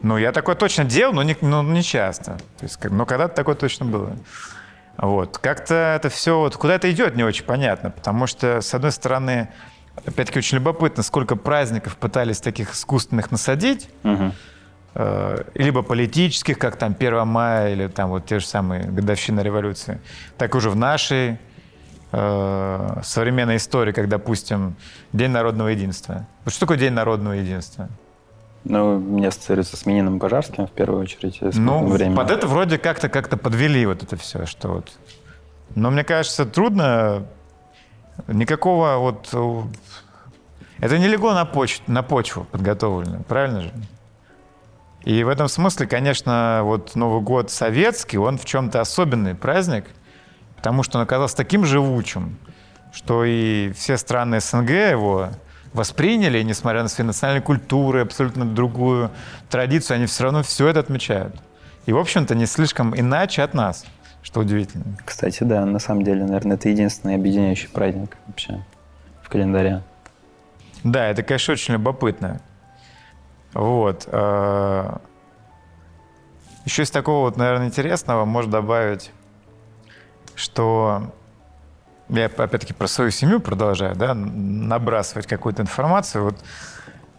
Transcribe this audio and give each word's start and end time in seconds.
Ну, 0.02 0.18
я 0.18 0.32
такое 0.32 0.56
точно 0.56 0.84
делал, 0.84 1.14
но 1.14 1.24
не, 1.24 1.38
но 1.42 1.64
не 1.64 1.84
часто. 1.84 2.38
То 2.58 2.64
есть, 2.64 2.84
но 2.84 3.06
когда-то 3.06 3.36
такое 3.36 3.56
точно 3.56 3.86
было. 3.86 4.18
Вот. 4.98 5.38
Как-то 5.38 5.96
это 5.96 6.10
все, 6.10 6.38
вот, 6.38 6.58
куда 6.58 6.76
это 6.76 6.92
идет, 6.92 7.16
не 7.16 7.24
очень 7.24 7.46
понятно, 7.46 7.90
потому 7.90 8.28
что, 8.28 8.62
с 8.62 8.74
одной 8.74 8.92
стороны, 8.92 9.50
опять-таки 10.06 10.40
очень 10.40 10.58
любопытно, 10.58 11.04
сколько 11.04 11.36
праздников 11.36 11.98
пытались 11.98 12.42
таких 12.42 12.74
искусственных 12.74 13.32
насадить, 13.32 13.90
угу. 14.04 14.34
Э, 14.96 15.44
либо 15.56 15.82
политических, 15.82 16.60
как 16.60 16.76
там 16.76 16.96
1 16.98 17.28
мая 17.28 17.74
или 17.74 17.88
там 17.88 18.10
вот 18.10 18.26
те 18.28 18.40
же 18.40 18.46
самые 18.46 18.84
годовщина 18.84 19.42
революции, 19.42 20.00
так 20.38 20.54
уже 20.54 20.70
в 20.70 20.76
нашей 20.76 21.40
э, 22.12 23.02
современной 23.04 23.56
истории, 23.56 23.92
как, 23.92 24.08
допустим, 24.08 24.76
День 25.12 25.32
народного 25.32 25.70
единства. 25.70 26.28
Вот 26.46 26.54
что 26.54 26.62
такое 26.62 26.78
День 26.78 26.94
народного 26.94 27.34
единства? 27.34 27.90
Ну, 28.66 29.00
мне 29.00 29.30
ассоциируется 29.30 29.78
с 29.78 29.86
Мининым 29.88 30.20
Пожарским 30.20 30.68
в 30.68 30.72
первую 30.72 31.02
очередь. 31.02 31.40
Ну, 31.42 31.88
время. 31.88 32.16
под 32.16 32.30
это 32.30 32.46
вроде 32.46 32.78
как-то 32.78 33.10
как-то 33.10 33.36
подвели 33.36 33.86
вот 33.88 34.04
это 34.04 34.16
все, 34.16 34.46
что 34.46 34.68
вот. 34.70 34.92
Но 35.74 35.90
мне 35.90 36.04
кажется, 36.04 36.46
трудно 36.46 37.26
никакого 38.28 38.98
вот... 38.98 39.34
Это 40.80 40.98
не 40.98 41.08
легло 41.08 41.34
на 41.34 41.46
почву, 41.46 41.84
на 41.88 42.04
почву 42.04 42.46
подготовлено, 42.52 43.24
правильно 43.28 43.62
же? 43.62 43.72
И 45.04 45.24
в 45.24 45.28
этом 45.28 45.50
смысле, 45.50 45.86
конечно, 45.86 46.62
вот 46.64 46.96
Новый 46.96 47.22
год 47.22 47.52
советский, 47.52 48.18
он 48.18 48.38
в 48.38 48.46
чем-то 48.46 48.80
особенный 48.80 49.36
праздник, 49.36 49.86
потому 50.56 50.84
что 50.84 50.98
он 50.98 51.04
оказался 51.04 51.36
таким 51.36 51.66
живучим, 51.66 52.38
что 52.94 53.26
и 53.26 53.72
все 53.74 53.98
страны 53.98 54.40
СНГ 54.40 54.70
его 54.70 55.30
восприняли, 55.74 56.40
и 56.40 56.44
несмотря 56.44 56.84
на 56.84 56.88
свои 56.88 57.06
национальные 57.06 57.42
культуры, 57.42 58.02
абсолютно 58.02 58.46
другую 58.46 59.12
традицию, 59.50 59.96
они 59.96 60.06
все 60.06 60.24
равно 60.24 60.44
все 60.44 60.68
это 60.68 60.80
отмечают. 60.80 61.36
И, 61.86 61.92
в 61.92 61.98
общем-то, 61.98 62.34
не 62.36 62.46
слишком 62.46 62.98
иначе 62.98 63.42
от 63.42 63.54
нас, 63.54 63.86
что 64.22 64.40
удивительно. 64.40 64.86
Кстати, 65.04 65.44
да, 65.44 65.66
на 65.66 65.80
самом 65.80 66.04
деле, 66.04 66.24
наверное, 66.24 66.56
это 66.56 66.70
единственный 66.70 67.16
объединяющий 67.16 67.68
праздник 67.68 68.16
вообще 68.28 68.64
в 69.22 69.28
календаре. 69.28 69.82
Да, 70.86 71.08
это, 71.08 71.24
конечно, 71.24 71.54
очень 71.54 71.74
любопытно. 71.74 72.40
Вот. 73.54 74.08
Э, 74.08 74.98
Еще 76.66 76.84
из 76.84 76.92
такого 76.92 77.26
вот, 77.26 77.38
наверное, 77.38 77.68
интересного 77.68 78.26
можно 78.26 78.52
добавить, 78.52 79.12
что 80.36 81.14
я 82.10 82.26
опять-таки 82.26 82.74
про 82.74 82.88
свою 82.88 83.12
семью 83.12 83.40
продолжаю, 83.40 83.96
да, 83.96 84.14
набрасывать 84.14 85.28
какую-то 85.28 85.62
информацию. 85.62 86.24
Вот 86.26 86.44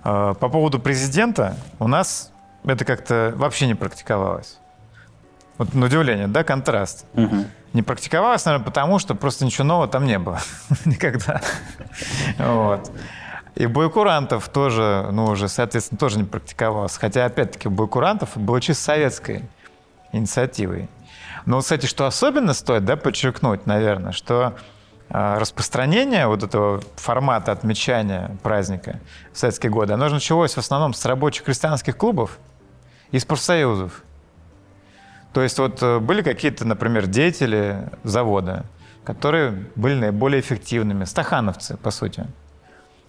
э, 0.05 0.35
по 0.39 0.49
поводу 0.49 0.78
президента 0.78 1.57
у 1.78 1.89
нас 1.89 2.32
это 2.64 2.85
как-то 2.85 3.32
вообще 3.37 3.66
не 3.66 3.74
практиковалось. 3.74 4.59
Вот 5.59 5.74
на 5.74 5.87
удивление, 5.87 6.26
да, 6.26 6.43
контраст. 6.43 7.07
Угу. 7.14 7.45
Не 7.74 7.82
практиковалось, 7.82 8.45
наверное, 8.45 8.64
потому 8.64 8.99
что 8.99 9.14
просто 9.14 9.45
ничего 9.45 9.64
нового 9.64 9.89
там 9.89 10.05
не 10.05 10.18
было 10.18 10.41
никогда. 10.85 11.41
Вот. 12.39 12.91
И 13.55 13.66
боекурантов 13.66 14.48
тоже, 14.48 15.09
ну, 15.12 15.26
уже, 15.26 15.48
соответственно, 15.48 15.98
тоже 15.98 16.18
не 16.18 16.24
практиковалось. 16.24 16.96
Хотя, 16.96 17.24
опять-таки, 17.24 17.68
боекурантов 17.68 18.36
было 18.36 18.61
чисто 18.61 18.82
советской 18.82 19.48
инициативой. 20.12 20.88
Но, 21.46 21.61
кстати, 21.61 21.86
что 21.86 22.07
особенно 22.07 22.52
стоит 22.52 22.84
да, 22.84 22.96
подчеркнуть, 22.96 23.66
наверное, 23.66 24.12
что 24.12 24.55
э, 25.09 25.38
распространение 25.38 26.26
вот 26.26 26.42
этого 26.42 26.82
формата 26.96 27.52
отмечания 27.52 28.36
праздника 28.42 29.00
в 29.32 29.38
советские 29.38 29.70
годы, 29.70 29.92
оно 29.92 30.09
же 30.09 30.14
началось 30.14 30.55
в 30.55 30.59
основном 30.59 30.92
с 30.94 31.05
рабочих 31.05 31.44
крестьянских 31.44 31.96
клубов 31.96 32.38
и 33.12 33.18
с 33.18 33.24
профсоюзов. 33.24 34.02
То 35.32 35.42
есть 35.42 35.59
вот 35.59 35.80
э, 35.80 36.00
были 36.00 36.22
какие-то, 36.22 36.64
например, 36.64 37.07
деятели 37.07 37.88
завода, 38.02 38.64
которые 39.05 39.68
были 39.76 39.94
наиболее 39.94 40.40
эффективными, 40.40 41.05
стахановцы, 41.05 41.76
по 41.76 41.90
сути. 41.90 42.26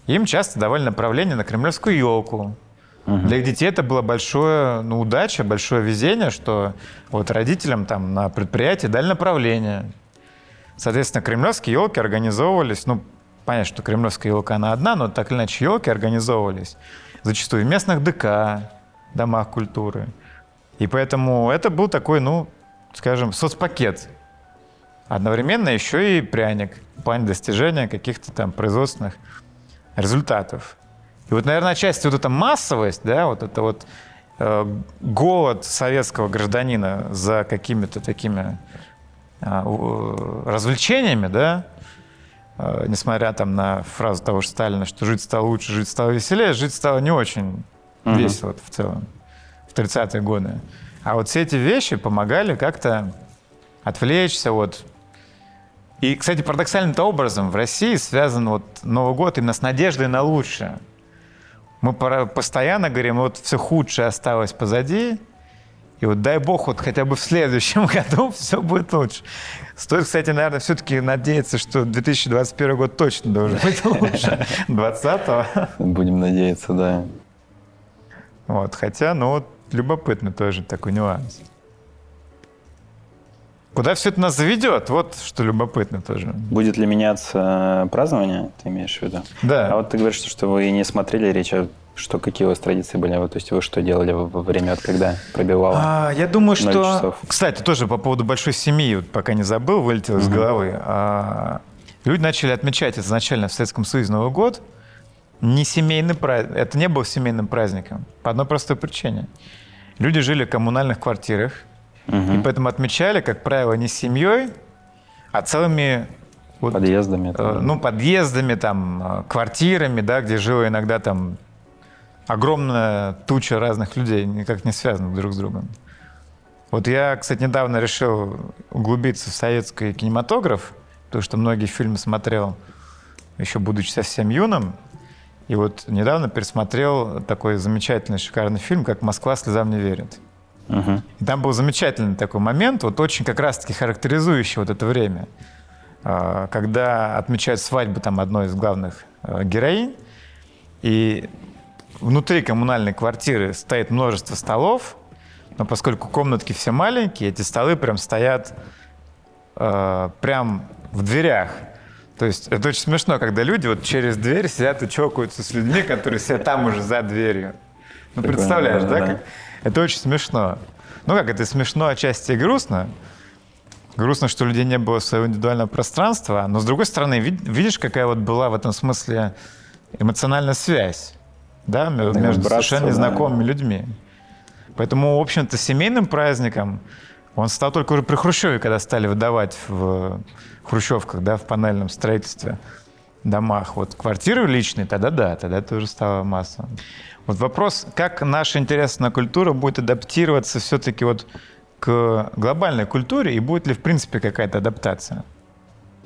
Им 0.06 0.24
часто 0.24 0.58
давали 0.58 0.82
направление 0.84 1.34
на 1.34 1.44
кремлевскую 1.44 1.96
елку. 1.96 2.56
Угу. 3.06 3.18
Для 3.18 3.38
их 3.38 3.44
детей 3.44 3.68
это 3.68 3.82
было 3.82 4.02
большое, 4.02 4.80
ну, 4.82 5.00
удача, 5.00 5.44
большое 5.44 5.82
везение, 5.82 6.30
что 6.30 6.74
вот 7.10 7.30
родителям 7.30 7.86
там 7.86 8.14
на 8.14 8.28
предприятии 8.28 8.86
дали 8.86 9.06
направление. 9.06 9.90
Соответственно, 10.76 11.22
кремлевские 11.22 11.74
елки 11.74 12.00
организовывались, 12.00 12.86
ну, 12.86 13.02
понятно, 13.44 13.66
что 13.66 13.82
кремлевская 13.82 14.32
елка, 14.32 14.56
она 14.56 14.72
одна, 14.72 14.96
но 14.96 15.08
так 15.08 15.30
или 15.30 15.38
иначе 15.38 15.64
елки 15.64 15.90
организовывались 15.90 16.76
зачастую 17.22 17.64
в 17.64 17.68
местных 17.68 18.02
ДК, 18.02 18.70
домах 19.14 19.50
культуры. 19.50 20.08
И 20.78 20.86
поэтому 20.86 21.50
это 21.50 21.70
был 21.70 21.88
такой, 21.88 22.20
ну, 22.20 22.48
скажем, 22.92 23.32
соцпакет 23.32 24.08
одновременно 25.08 25.68
еще 25.68 26.18
и 26.18 26.20
пряник 26.20 26.76
в 26.96 27.02
плане 27.02 27.26
достижения 27.26 27.88
каких-то 27.88 28.32
там 28.32 28.52
производственных 28.52 29.16
результатов. 29.96 30.76
И 31.28 31.34
вот, 31.34 31.44
наверное, 31.44 31.72
отчасти 31.72 32.06
вот 32.06 32.14
эта 32.14 32.28
массовость, 32.28 33.00
да, 33.04 33.26
вот 33.26 33.42
это 33.42 33.62
вот 33.62 33.86
э, 34.38 34.80
голод 35.00 35.64
советского 35.64 36.28
гражданина 36.28 37.08
за 37.10 37.44
какими-то 37.44 38.00
такими 38.00 38.58
э, 39.40 40.42
развлечениями, 40.46 41.26
да, 41.26 41.66
э, 42.58 42.84
несмотря 42.86 43.32
там 43.32 43.54
на 43.56 43.82
фразу 43.82 44.22
того 44.22 44.40
же 44.40 44.48
Сталина, 44.48 44.84
что 44.84 45.04
жить 45.04 45.22
стало 45.22 45.46
лучше, 45.46 45.72
жить 45.72 45.88
стало 45.88 46.10
веселее, 46.10 46.52
жить 46.52 46.74
стало 46.74 46.98
не 46.98 47.10
очень 47.10 47.64
угу. 48.04 48.14
весело 48.14 48.54
в 48.64 48.70
целом 48.70 49.06
в 49.68 49.76
30-е 49.76 50.20
годы. 50.22 50.60
А 51.02 51.14
вот 51.14 51.28
все 51.28 51.42
эти 51.42 51.56
вещи 51.56 51.96
помогали 51.96 52.54
как-то 52.54 53.12
отвлечься 53.84 54.52
вот 54.52 54.84
и, 56.00 56.14
кстати, 56.14 56.42
парадоксальным-то 56.42 57.04
образом 57.04 57.50
в 57.50 57.56
России 57.56 57.96
связан 57.96 58.48
вот 58.48 58.62
Новый 58.82 59.14
год 59.14 59.38
именно 59.38 59.52
с 59.52 59.62
надеждой 59.62 60.08
на 60.08 60.22
лучшее. 60.22 60.78
Мы 61.80 61.92
постоянно 61.92 62.90
говорим, 62.90 63.16
вот 63.16 63.38
все 63.38 63.58
худшее 63.58 64.08
осталось 64.08 64.52
позади, 64.52 65.18
и 66.00 66.06
вот 66.06 66.20
дай 66.20 66.38
бог, 66.38 66.66
вот 66.66 66.80
хотя 66.80 67.04
бы 67.04 67.16
в 67.16 67.20
следующем 67.20 67.86
году 68.10 68.30
все 68.30 68.60
будет 68.60 68.92
лучше. 68.92 69.22
Стоит, 69.74 70.04
кстати, 70.04 70.30
наверное, 70.30 70.60
все-таки 70.60 71.00
надеяться, 71.00 71.58
что 71.58 71.84
2021 71.84 72.76
год 72.76 72.96
точно 72.96 73.32
должен 73.32 73.58
быть 73.62 73.84
лучше 73.84 74.46
2020. 74.68 75.78
Будем 75.78 76.20
надеяться, 76.20 76.72
да. 76.72 77.04
Вот, 78.46 78.74
хотя, 78.74 79.14
ну 79.14 79.30
вот, 79.30 79.48
любопытный 79.72 80.32
тоже 80.32 80.62
такой 80.62 80.92
нюанс. 80.92 81.40
Куда 83.76 83.94
все 83.94 84.08
это 84.08 84.18
нас 84.18 84.34
заведет? 84.34 84.88
Вот 84.88 85.18
что 85.22 85.42
любопытно 85.42 86.00
тоже. 86.00 86.28
Будет 86.28 86.78
ли 86.78 86.86
меняться 86.86 87.86
празднование, 87.92 88.48
ты 88.62 88.70
имеешь 88.70 88.98
в 88.98 89.02
виду? 89.02 89.18
Да. 89.42 89.68
А 89.68 89.76
вот 89.76 89.90
ты 89.90 89.98
говоришь, 89.98 90.22
что 90.22 90.46
вы 90.46 90.70
не 90.70 90.82
смотрели 90.82 91.26
речь, 91.30 91.52
а 91.52 91.68
что 91.94 92.18
какие 92.18 92.46
у 92.46 92.48
вас 92.48 92.58
традиции 92.58 92.96
были? 92.96 93.12
То 93.12 93.30
есть 93.34 93.50
вы 93.50 93.60
что 93.60 93.82
делали 93.82 94.12
во 94.12 94.40
время, 94.40 94.76
вот, 94.76 94.80
когда 94.80 95.16
пробивало? 95.34 95.76
А, 95.78 96.10
я 96.12 96.26
думаю, 96.26 96.56
что... 96.56 96.72
Часов? 96.72 97.18
Кстати, 97.28 97.62
тоже 97.62 97.86
по 97.86 97.98
поводу 97.98 98.24
большой 98.24 98.54
семьи, 98.54 98.94
вот 98.94 99.10
пока 99.10 99.34
не 99.34 99.42
забыл, 99.42 99.82
вылетел 99.82 100.16
из 100.16 100.28
головы. 100.28 100.74
А, 100.74 101.60
люди 102.06 102.22
начали 102.22 102.52
отмечать 102.52 102.98
изначально 102.98 103.48
в 103.48 103.52
Советском 103.52 103.84
Союзе 103.84 104.10
Новый 104.10 104.30
год. 104.30 104.62
Не 105.42 105.66
семейный 105.66 106.14
праздник. 106.14 106.56
Это 106.56 106.78
не 106.78 106.88
был 106.88 107.04
семейным 107.04 107.46
праздником. 107.46 108.06
По 108.22 108.30
одной 108.30 108.46
простой 108.46 108.76
причине. 108.76 109.26
Люди 109.98 110.20
жили 110.20 110.46
в 110.46 110.48
коммунальных 110.48 110.98
квартирах, 110.98 111.52
Угу. 112.08 112.32
И 112.32 112.42
поэтому 112.42 112.68
отмечали, 112.68 113.20
как 113.20 113.42
правило, 113.42 113.72
не 113.74 113.88
семьей, 113.88 114.50
а 115.32 115.42
целыми 115.42 116.06
вот, 116.60 116.72
подъездами. 116.72 117.34
Э, 117.36 117.58
ну, 117.60 117.78
подъездами, 117.78 118.54
там, 118.54 119.02
э, 119.02 119.22
квартирами, 119.28 120.00
да, 120.00 120.20
где 120.20 120.38
жило 120.38 120.66
иногда 120.66 120.98
там 120.98 121.36
огромная 122.26 123.12
туча 123.26 123.58
разных 123.58 123.96
людей, 123.96 124.24
никак 124.24 124.64
не 124.64 124.72
связанных 124.72 125.14
друг 125.14 125.32
с 125.32 125.36
другом. 125.36 125.68
Вот 126.70 126.88
я, 126.88 127.16
кстати, 127.16 127.42
недавно 127.42 127.78
решил 127.78 128.52
углубиться 128.70 129.30
в 129.30 129.34
советский 129.34 129.92
кинематограф, 129.92 130.72
потому 131.06 131.22
что 131.22 131.36
многие 131.36 131.66
фильмы 131.66 131.98
смотрел 131.98 132.56
еще 133.38 133.58
будучи 133.58 133.90
совсем 133.90 134.30
юным. 134.30 134.74
И 135.48 135.54
вот 135.54 135.84
недавно 135.86 136.28
пересмотрел 136.28 137.20
такой 137.20 137.56
замечательный, 137.56 138.18
шикарный 138.18 138.58
фильм, 138.58 138.84
как 138.84 139.02
«Москва 139.02 139.36
слезам 139.36 139.70
не 139.70 139.78
верит». 139.78 140.18
Угу. 140.68 141.02
И 141.20 141.24
там 141.24 141.42
был 141.42 141.52
замечательный 141.52 142.16
такой 142.16 142.40
момент, 142.40 142.82
вот 142.82 142.98
очень 143.00 143.24
как 143.24 143.38
раз-таки 143.40 143.72
характеризующий 143.72 144.60
вот 144.60 144.70
это 144.70 144.84
время, 144.86 145.28
а, 146.02 146.48
когда 146.48 147.18
отмечают 147.18 147.60
свадьбу 147.60 148.00
там 148.00 148.18
одной 148.20 148.46
из 148.46 148.54
главных 148.54 149.04
а, 149.22 149.44
героинь, 149.44 149.94
и 150.82 151.28
внутри 152.00 152.42
коммунальной 152.42 152.92
квартиры 152.92 153.52
стоит 153.52 153.90
множество 153.90 154.34
столов, 154.34 154.96
но 155.58 155.64
поскольку 155.64 156.08
комнатки 156.08 156.52
все 156.52 156.70
маленькие, 156.70 157.30
эти 157.30 157.42
столы 157.42 157.76
прям 157.76 157.96
стоят 157.96 158.52
э, 159.56 160.10
прям 160.20 160.68
в 160.92 161.02
дверях. 161.02 161.50
То 162.18 162.26
есть 162.26 162.48
это 162.48 162.68
очень 162.68 162.82
смешно, 162.82 163.18
когда 163.18 163.42
люди 163.42 163.66
вот 163.66 163.82
через 163.82 164.16
дверь 164.16 164.48
сидят 164.48 164.82
и 164.82 164.88
чокаются 164.88 165.42
с 165.42 165.52
людьми, 165.52 165.82
которые 165.82 166.20
сидят 166.20 166.44
там 166.44 166.66
уже 166.66 166.82
за 166.82 167.02
дверью. 167.02 167.54
Ну, 168.16 168.22
представляешь, 168.22 168.82
да? 168.82 168.88
да? 168.88 169.06
Как, 169.06 169.24
это 169.62 169.80
очень 169.80 169.98
смешно. 169.98 170.58
Ну 171.06 171.14
как, 171.14 171.28
это 171.28 171.46
смешно 171.46 171.86
отчасти 171.86 172.32
и 172.32 172.36
грустно. 172.36 172.88
Грустно, 173.96 174.28
что 174.28 174.44
у 174.44 174.48
людей 174.48 174.64
не 174.64 174.78
было 174.78 174.98
своего 174.98 175.26
индивидуального 175.26 175.68
пространства, 175.68 176.46
но 176.48 176.60
с 176.60 176.64
другой 176.64 176.86
стороны, 176.86 177.18
видишь, 177.20 177.78
какая 177.78 178.06
вот 178.06 178.18
была 178.18 178.50
в 178.50 178.54
этом 178.54 178.72
смысле 178.72 179.34
эмоциональная 179.98 180.54
связь 180.54 181.14
да, 181.66 181.88
между 181.88 182.12
братство, 182.20 182.48
совершенно 182.48 182.86
незнакомыми 182.88 183.42
да. 183.42 183.48
людьми. 183.48 183.86
Поэтому, 184.76 185.16
в 185.18 185.20
общем-то, 185.20 185.56
семейным 185.56 186.06
праздником 186.06 186.80
он 187.34 187.48
стал 187.48 187.72
только 187.72 187.92
уже 187.92 188.02
при 188.02 188.16
Хрущеве, 188.16 188.58
когда 188.58 188.78
стали 188.78 189.06
выдавать 189.06 189.56
в 189.68 190.20
хрущевках, 190.64 191.22
да, 191.22 191.36
в 191.36 191.42
панельном 191.42 191.88
строительстве 191.88 192.58
домах. 193.24 193.76
Вот 193.76 193.94
квартиры 193.94 194.46
личные, 194.46 194.86
тогда 194.86 195.10
да, 195.10 195.36
тогда 195.36 195.58
это 195.58 195.76
уже 195.76 195.86
стало 195.86 196.22
массовым. 196.22 196.76
Вот 197.26 197.38
вопрос, 197.38 197.86
как 197.94 198.22
наша 198.22 198.58
интересная 198.58 199.10
культура 199.10 199.52
будет 199.52 199.80
адаптироваться 199.80 200.60
все-таки 200.60 201.04
вот 201.04 201.26
к 201.80 202.30
глобальной 202.36 202.86
культуре 202.86 203.34
и 203.34 203.40
будет 203.40 203.66
ли 203.66 203.74
в 203.74 203.80
принципе 203.80 204.20
какая-то 204.20 204.58
адаптация? 204.58 205.24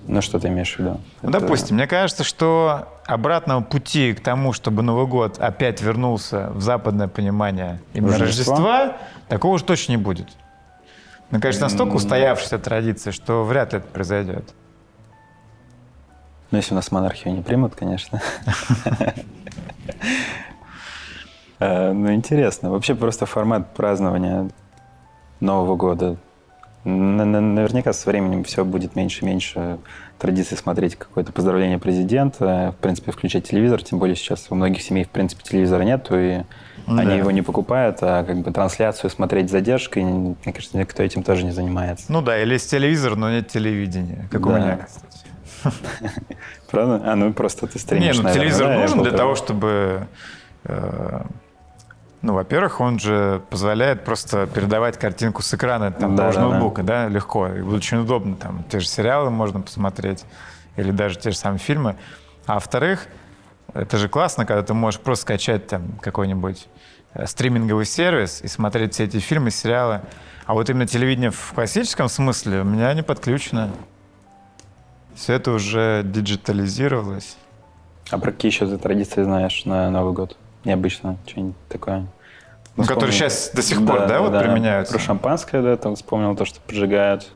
Ну, 0.07 0.23
что 0.23 0.39
ты 0.41 0.49
имеешь 0.49 0.75
в 0.75 0.79
виду? 0.79 1.01
Ну, 1.23 1.29
Это... 1.29 1.41
допустим, 1.41 1.77
мне 1.77 1.87
кажется, 1.87 2.25
что 2.25 2.89
обратного 3.07 3.61
пути 3.61 4.14
к 4.14 4.21
тому, 4.21 4.55
чтобы 4.55 4.83
Новый 4.83 5.07
год 5.07 5.39
опять 5.39 5.83
вернулся 5.83 6.51
в 6.55 6.62
западное 6.62 7.07
понимание 7.07 7.81
именно 7.93 8.16
Рождества, 8.16 8.57
Рождества 8.57 8.97
такого 9.29 9.55
уж 9.55 9.62
точно 9.62 9.93
не 9.93 9.99
будет. 9.99 10.29
Мне 11.31 11.41
кажется, 11.41 11.64
настолько 11.64 11.95
устоявшаяся 11.95 12.59
традиция, 12.59 13.12
что 13.12 13.45
вряд 13.45 13.73
ли 13.73 13.79
это 13.79 13.87
произойдет. 13.87 14.55
Ну, 16.51 16.59
если 16.59 16.73
у 16.73 16.77
нас 16.77 16.91
монархию 16.91 17.35
не 17.35 17.43
примут, 17.43 17.77
конечно. 17.77 18.21
Э, 21.61 21.93
ну, 21.93 22.13
интересно. 22.13 22.71
Вообще 22.71 22.95
просто 22.95 23.27
формат 23.27 23.73
празднования 23.75 24.51
Нового 25.41 25.77
года. 25.77 26.17
Наверняка 26.85 27.93
со 27.93 28.09
временем 28.09 28.43
все 28.43 28.65
будет 28.65 28.97
меньше 28.97 29.23
и 29.23 29.27
меньше 29.27 29.79
традиции 30.19 30.57
смотреть 30.57 30.97
какое-то 30.97 31.31
поздравление 31.31 31.79
президента, 31.79 32.75
в 32.77 32.83
принципе, 32.83 33.13
включать 33.13 33.49
телевизор, 33.49 33.83
тем 33.83 33.99
более 33.99 34.17
сейчас 34.17 34.47
у 34.49 34.55
многих 34.55 34.81
семей, 34.81 35.05
в 35.05 35.11
принципе, 35.11 35.43
телевизора 35.43 35.83
нету, 35.83 36.19
и 36.19 36.43
да. 36.87 37.03
они 37.03 37.19
его 37.19 37.31
не 37.31 37.43
покупают, 37.43 37.99
а 38.01 38.25
как 38.25 38.39
бы 38.39 38.51
трансляцию 38.51 39.11
смотреть 39.11 39.49
с 39.49 39.53
задержкой, 39.53 40.05
мне 40.05 40.37
кажется, 40.55 40.79
никто 40.79 41.03
этим 41.03 41.23
тоже 41.23 41.45
не 41.45 41.51
занимается. 41.51 42.07
Ну 42.09 42.23
да, 42.23 42.41
или 42.41 42.55
есть 42.55 42.71
телевизор, 42.71 43.15
но 43.17 43.31
нет 43.31 43.49
телевидения, 43.49 44.27
как 44.31 44.43
да. 44.43 44.49
у 44.49 44.53
меня, 44.57 44.79
кстати. 44.87 45.21
Правда? 46.71 47.03
А, 47.05 47.15
ну 47.15 47.33
просто 47.35 47.67
ты 47.67 47.79
стримишь, 47.79 48.17
Не, 48.17 48.23
ну 48.23 48.33
телевизор 48.33 48.79
нужен 48.79 49.03
для 49.03 49.13
того, 49.13 49.35
чтобы 49.35 50.07
э, 50.65 51.21
ну, 52.23 52.35
во-первых, 52.35 52.81
он 52.81 52.99
же 52.99 53.43
позволяет 53.49 54.05
просто 54.05 54.47
передавать 54.47 54.99
картинку 54.99 55.43
с 55.43 55.55
экрана 55.55 55.91
там, 55.91 56.16
да, 56.16 56.23
того 56.25 56.33
же 56.33 56.39
да, 56.39 56.49
ноутбука, 56.49 56.83
да. 56.83 57.05
да, 57.05 57.09
легко. 57.09 57.49
И 57.49 57.62
очень 57.62 57.99
удобно. 57.99 58.37
Там 58.37 58.62
те 58.64 58.81
же 58.81 58.87
сериалы 58.87 59.31
можно 59.31 59.61
посмотреть 59.62 60.25
или 60.77 60.91
даже 60.91 61.18
те 61.18 61.31
же 61.31 61.37
самые 61.37 61.59
фильмы. 61.59 61.97
А 62.45 62.55
во-вторых, 62.55 63.07
это 63.73 63.97
же 63.97 64.09
классно, 64.09 64.45
когда 64.45 64.62
ты 64.62 64.75
можешь 64.75 65.01
просто 65.01 65.23
скачать 65.23 65.66
там 65.66 65.99
какой-нибудь 66.03 66.68
э, 67.14 67.27
стриминговый 67.27 67.87
сервис 67.87 68.43
и 68.43 68.49
смотреть 68.49 68.95
все 68.95 69.05
эти 69.05 69.18
фильмы, 69.18 69.51
сериалы. 69.51 70.03
А 70.45 70.53
вот 70.53 70.68
именно 70.68 70.87
телевидение 70.87 71.31
в 71.31 71.53
классическом 71.55 72.11
смысле 72.11 72.61
у 72.61 72.64
меня 72.64 72.93
не 72.93 73.03
подключено. 73.03 73.71
Все 75.14 75.35
это 75.35 75.53
уже 75.53 76.03
диджитализировалось. 76.05 77.37
А 78.11 78.18
про 78.18 78.33
какие 78.33 78.51
еще 78.51 78.66
ты 78.66 78.77
традиции 78.77 79.23
знаешь 79.23 79.64
на 79.64 79.89
Новый 79.91 80.12
год? 80.12 80.37
Необычно, 80.65 81.17
что-нибудь 81.27 81.57
такое. 81.69 82.07
Ну, 82.77 82.85
которые 82.85 83.13
сейчас 83.13 83.51
до 83.53 83.63
сих 83.63 83.85
пор, 83.85 84.01
да, 84.01 84.07
да 84.07 84.21
вот 84.21 84.33
да, 84.33 84.41
применяются? 84.41 84.95
Про 84.95 85.03
шампанское, 85.03 85.63
да, 85.63 85.77
там 85.77 85.97
вспомнил 85.97 86.35
то, 86.37 86.45
что 86.45 86.61
поджигают. 86.61 87.31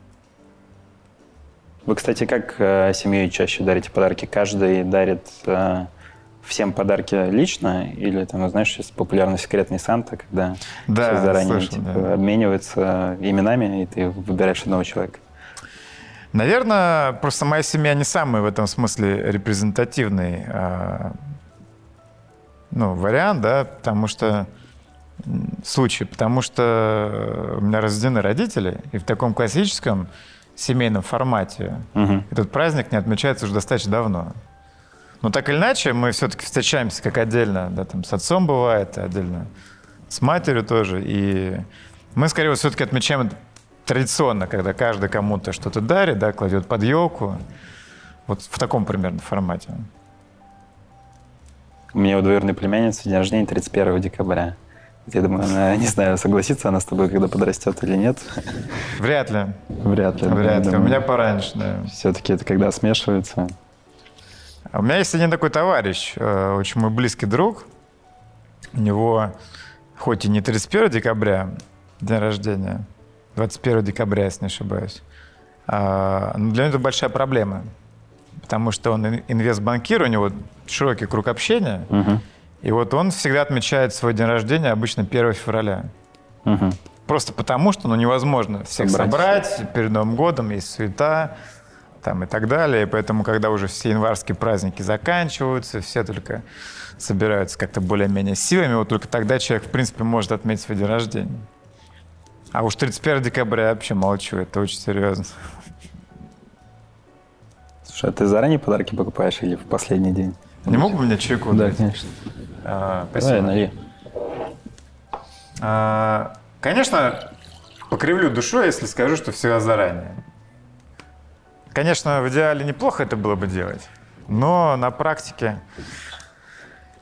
Вы, 1.85 1.95
кстати, 1.95 2.25
как 2.25 2.55
э, 2.57 2.93
семьей 2.95 3.29
чаще 3.29 3.63
дарите 3.63 3.91
подарки? 3.91 4.25
Каждый 4.25 4.83
дарит 4.83 5.27
э, 5.45 5.85
всем 6.43 6.73
подарки 6.73 7.29
лично? 7.29 7.91
Или, 7.91 8.25
там, 8.25 8.49
знаешь, 8.49 8.69
сейчас 8.69 8.87
популярный 8.87 9.37
секретный 9.37 9.77
Санта, 9.77 10.17
когда 10.17 10.55
да, 10.87 11.13
все 11.13 11.21
заранее 11.21 11.59
слышал, 11.59 11.75
типа, 11.75 11.93
да. 11.93 12.13
обмениваются 12.13 13.17
именами, 13.19 13.83
и 13.83 13.85
ты 13.85 14.09
выбираешь 14.09 14.63
одного 14.63 14.83
человека? 14.83 15.19
Наверное, 16.33 17.13
просто 17.13 17.45
моя 17.45 17.61
семья 17.61 17.93
не 17.93 18.03
самая 18.03 18.41
в 18.41 18.45
этом 18.45 18.67
смысле 18.67 19.31
репрезентативный 19.31 20.43
а, 20.47 21.13
ну, 22.71 22.93
вариант, 22.93 23.41
да, 23.41 23.65
потому 23.65 24.07
что 24.07 24.47
случай, 25.63 26.03
потому 26.03 26.41
что 26.41 27.55
у 27.57 27.61
меня 27.61 27.81
рождены 27.81 28.21
родители, 28.21 28.81
и 28.91 28.97
в 28.97 29.03
таком 29.03 29.33
классическом 29.33 30.07
семейном 30.55 31.01
формате. 31.01 31.75
Мгм. 31.93 32.25
Этот 32.31 32.51
праздник 32.51 32.91
не 32.91 32.97
отмечается 32.97 33.45
уже 33.45 33.53
достаточно 33.53 33.91
давно. 33.91 34.33
Но 35.21 35.29
так 35.29 35.49
или 35.49 35.57
иначе, 35.57 35.93
мы 35.93 36.11
все-таки 36.11 36.45
встречаемся 36.45 37.01
как 37.01 37.17
отдельно, 37.17 37.69
да, 37.71 37.85
там 37.85 38.03
с 38.03 38.13
отцом 38.13 38.45
бывает, 38.45 38.97
отдельно 38.97 39.47
с 40.07 40.21
матерью 40.21 40.63
тоже. 40.63 41.01
И 41.03 41.57
мы, 42.13 42.29
скорее 42.29 42.49
всего, 42.49 42.69
все-таки 42.69 42.83
отмечаем 42.83 43.27
это 43.27 43.35
традиционно, 43.85 44.47
когда 44.47 44.73
каждый 44.73 45.09
кому-то 45.09 45.51
что-то 45.51 45.81
дарит, 45.81 46.19
да, 46.19 46.31
кладет 46.31 46.67
под 46.67 46.83
елку. 46.83 47.37
Вот 48.27 48.41
в 48.41 48.59
таком 48.59 48.85
примерно 48.85 49.19
формате. 49.19 49.69
У 51.95 51.99
меня 51.99 52.17
у 52.17 52.21
двоюродной 52.21 52.53
племянницы 52.53 53.03
день 53.05 53.15
рождения 53.15 53.45
31 53.45 54.01
декабря. 54.01 54.57
Я 55.13 55.21
думаю, 55.21 55.45
она, 55.45 55.75
не 55.77 55.87
знаю, 55.87 56.17
согласится 56.17 56.67
она 56.67 56.81
с 56.81 56.85
тобой, 56.85 57.07
когда 57.07 57.29
подрастет 57.29 57.81
или 57.85 57.95
нет. 57.95 58.17
Вряд 58.99 59.29
ли. 59.31 59.45
Вряд 59.69 60.21
ли. 60.21 60.27
Вряд 60.27 60.65
ли. 60.65 60.75
У 60.75 60.81
меня 60.81 60.99
пораньше, 60.99 61.53
да. 61.55 61.77
Все-таки 61.89 62.33
это 62.33 62.43
когда 62.43 62.69
смешивается. 62.73 63.47
А 64.73 64.79
У 64.79 64.81
меня 64.81 64.97
есть 64.97 65.15
один 65.15 65.31
такой 65.31 65.49
товарищ, 65.49 66.15
э, 66.17 66.55
очень 66.55 66.81
мой 66.81 66.89
близкий 66.89 67.27
друг. 67.27 67.63
У 68.73 68.81
него, 68.81 69.31
хоть 69.97 70.25
и 70.25 70.29
не 70.29 70.41
31 70.41 70.89
декабря 70.89 71.51
день 72.01 72.19
рождения, 72.19 72.81
21 73.37 73.85
декабря, 73.85 74.25
если 74.25 74.41
не 74.41 74.47
ошибаюсь, 74.47 75.01
а, 75.65 76.33
но 76.35 76.51
для 76.51 76.65
него 76.65 76.71
это 76.71 76.79
большая 76.79 77.09
проблема. 77.09 77.63
Потому 78.45 78.71
что 78.71 78.91
он 78.91 79.07
ин- 79.07 79.23
инвестбанкир, 79.27 80.03
у 80.03 80.05
него 80.05 80.29
широкий 80.67 81.07
круг 81.07 81.27
общения. 81.27 81.83
Мгм. 81.89 82.21
И 82.61 82.71
вот 82.71 82.93
он 82.93 83.09
всегда 83.09 83.41
отмечает 83.41 83.91
свой 83.91 84.13
день 84.13 84.27
рождения 84.27 84.69
обычно 84.69 85.03
1 85.03 85.33
февраля. 85.33 85.85
Мгм. 86.43 86.71
Просто 87.07 87.33
потому, 87.33 87.71
что 87.71 87.87
ну, 87.87 87.95
невозможно 87.95 88.63
всех 88.63 88.91
Собрать. 88.91 89.47
собрать. 89.47 89.73
Перед 89.73 89.89
Новым 89.89 90.15
годом 90.15 90.51
есть 90.51 90.69
суета 90.69 91.37
там, 92.03 92.23
и 92.23 92.27
так 92.27 92.47
далее. 92.47 92.83
И 92.83 92.85
поэтому, 92.85 93.23
когда 93.23 93.49
уже 93.49 93.65
все 93.65 93.89
январские 93.89 94.35
праздники 94.35 94.83
заканчиваются, 94.83 95.81
все 95.81 96.03
только 96.03 96.43
собираются 96.99 97.57
как-то 97.57 97.81
более-менее 97.81 98.35
силами, 98.35 98.75
вот 98.75 98.89
только 98.89 99.07
тогда 99.07 99.39
человек, 99.39 99.67
в 99.67 99.71
принципе, 99.71 100.03
может 100.03 100.31
отметить 100.31 100.61
свой 100.61 100.77
день 100.77 100.87
рождения. 100.87 101.39
А 102.51 102.61
уж 102.63 102.75
31 102.75 103.23
декабря 103.23 103.69
я 103.69 103.73
вообще 103.73 103.95
молчу, 103.95 104.37
это 104.37 104.59
очень 104.59 104.77
серьезно. 104.79 105.25
Слушай, 107.95 108.09
а 108.09 108.11
ты 108.11 108.25
заранее 108.25 108.59
подарки 108.59 108.93
покупаешь 108.93 109.37
или 109.41 109.55
в 109.55 109.63
последний 109.67 110.11
день? 110.11 110.35
Не 110.65 110.75
мог 110.75 110.93
бы 110.95 111.03
мне 111.03 111.17
чайку 111.17 111.53
Да, 111.53 111.67
дать? 111.67 111.77
конечно. 111.77 112.09
А, 112.65 113.07
Давай, 113.13 113.21
спасибо. 113.21 113.41
налей. 113.47 113.71
А, 115.61 116.33
Конечно, 116.59 117.31
покривлю 117.89 118.29
душой, 118.31 118.65
если 118.65 118.85
скажу, 118.85 119.15
что 119.15 119.31
всегда 119.31 119.61
заранее. 119.61 120.13
Конечно, 121.71 122.21
в 122.21 122.27
идеале 122.27 122.65
неплохо 122.65 123.03
это 123.03 123.15
было 123.15 123.35
бы 123.35 123.47
делать, 123.47 123.87
но 124.27 124.75
на 124.75 124.91
практике 124.91 125.61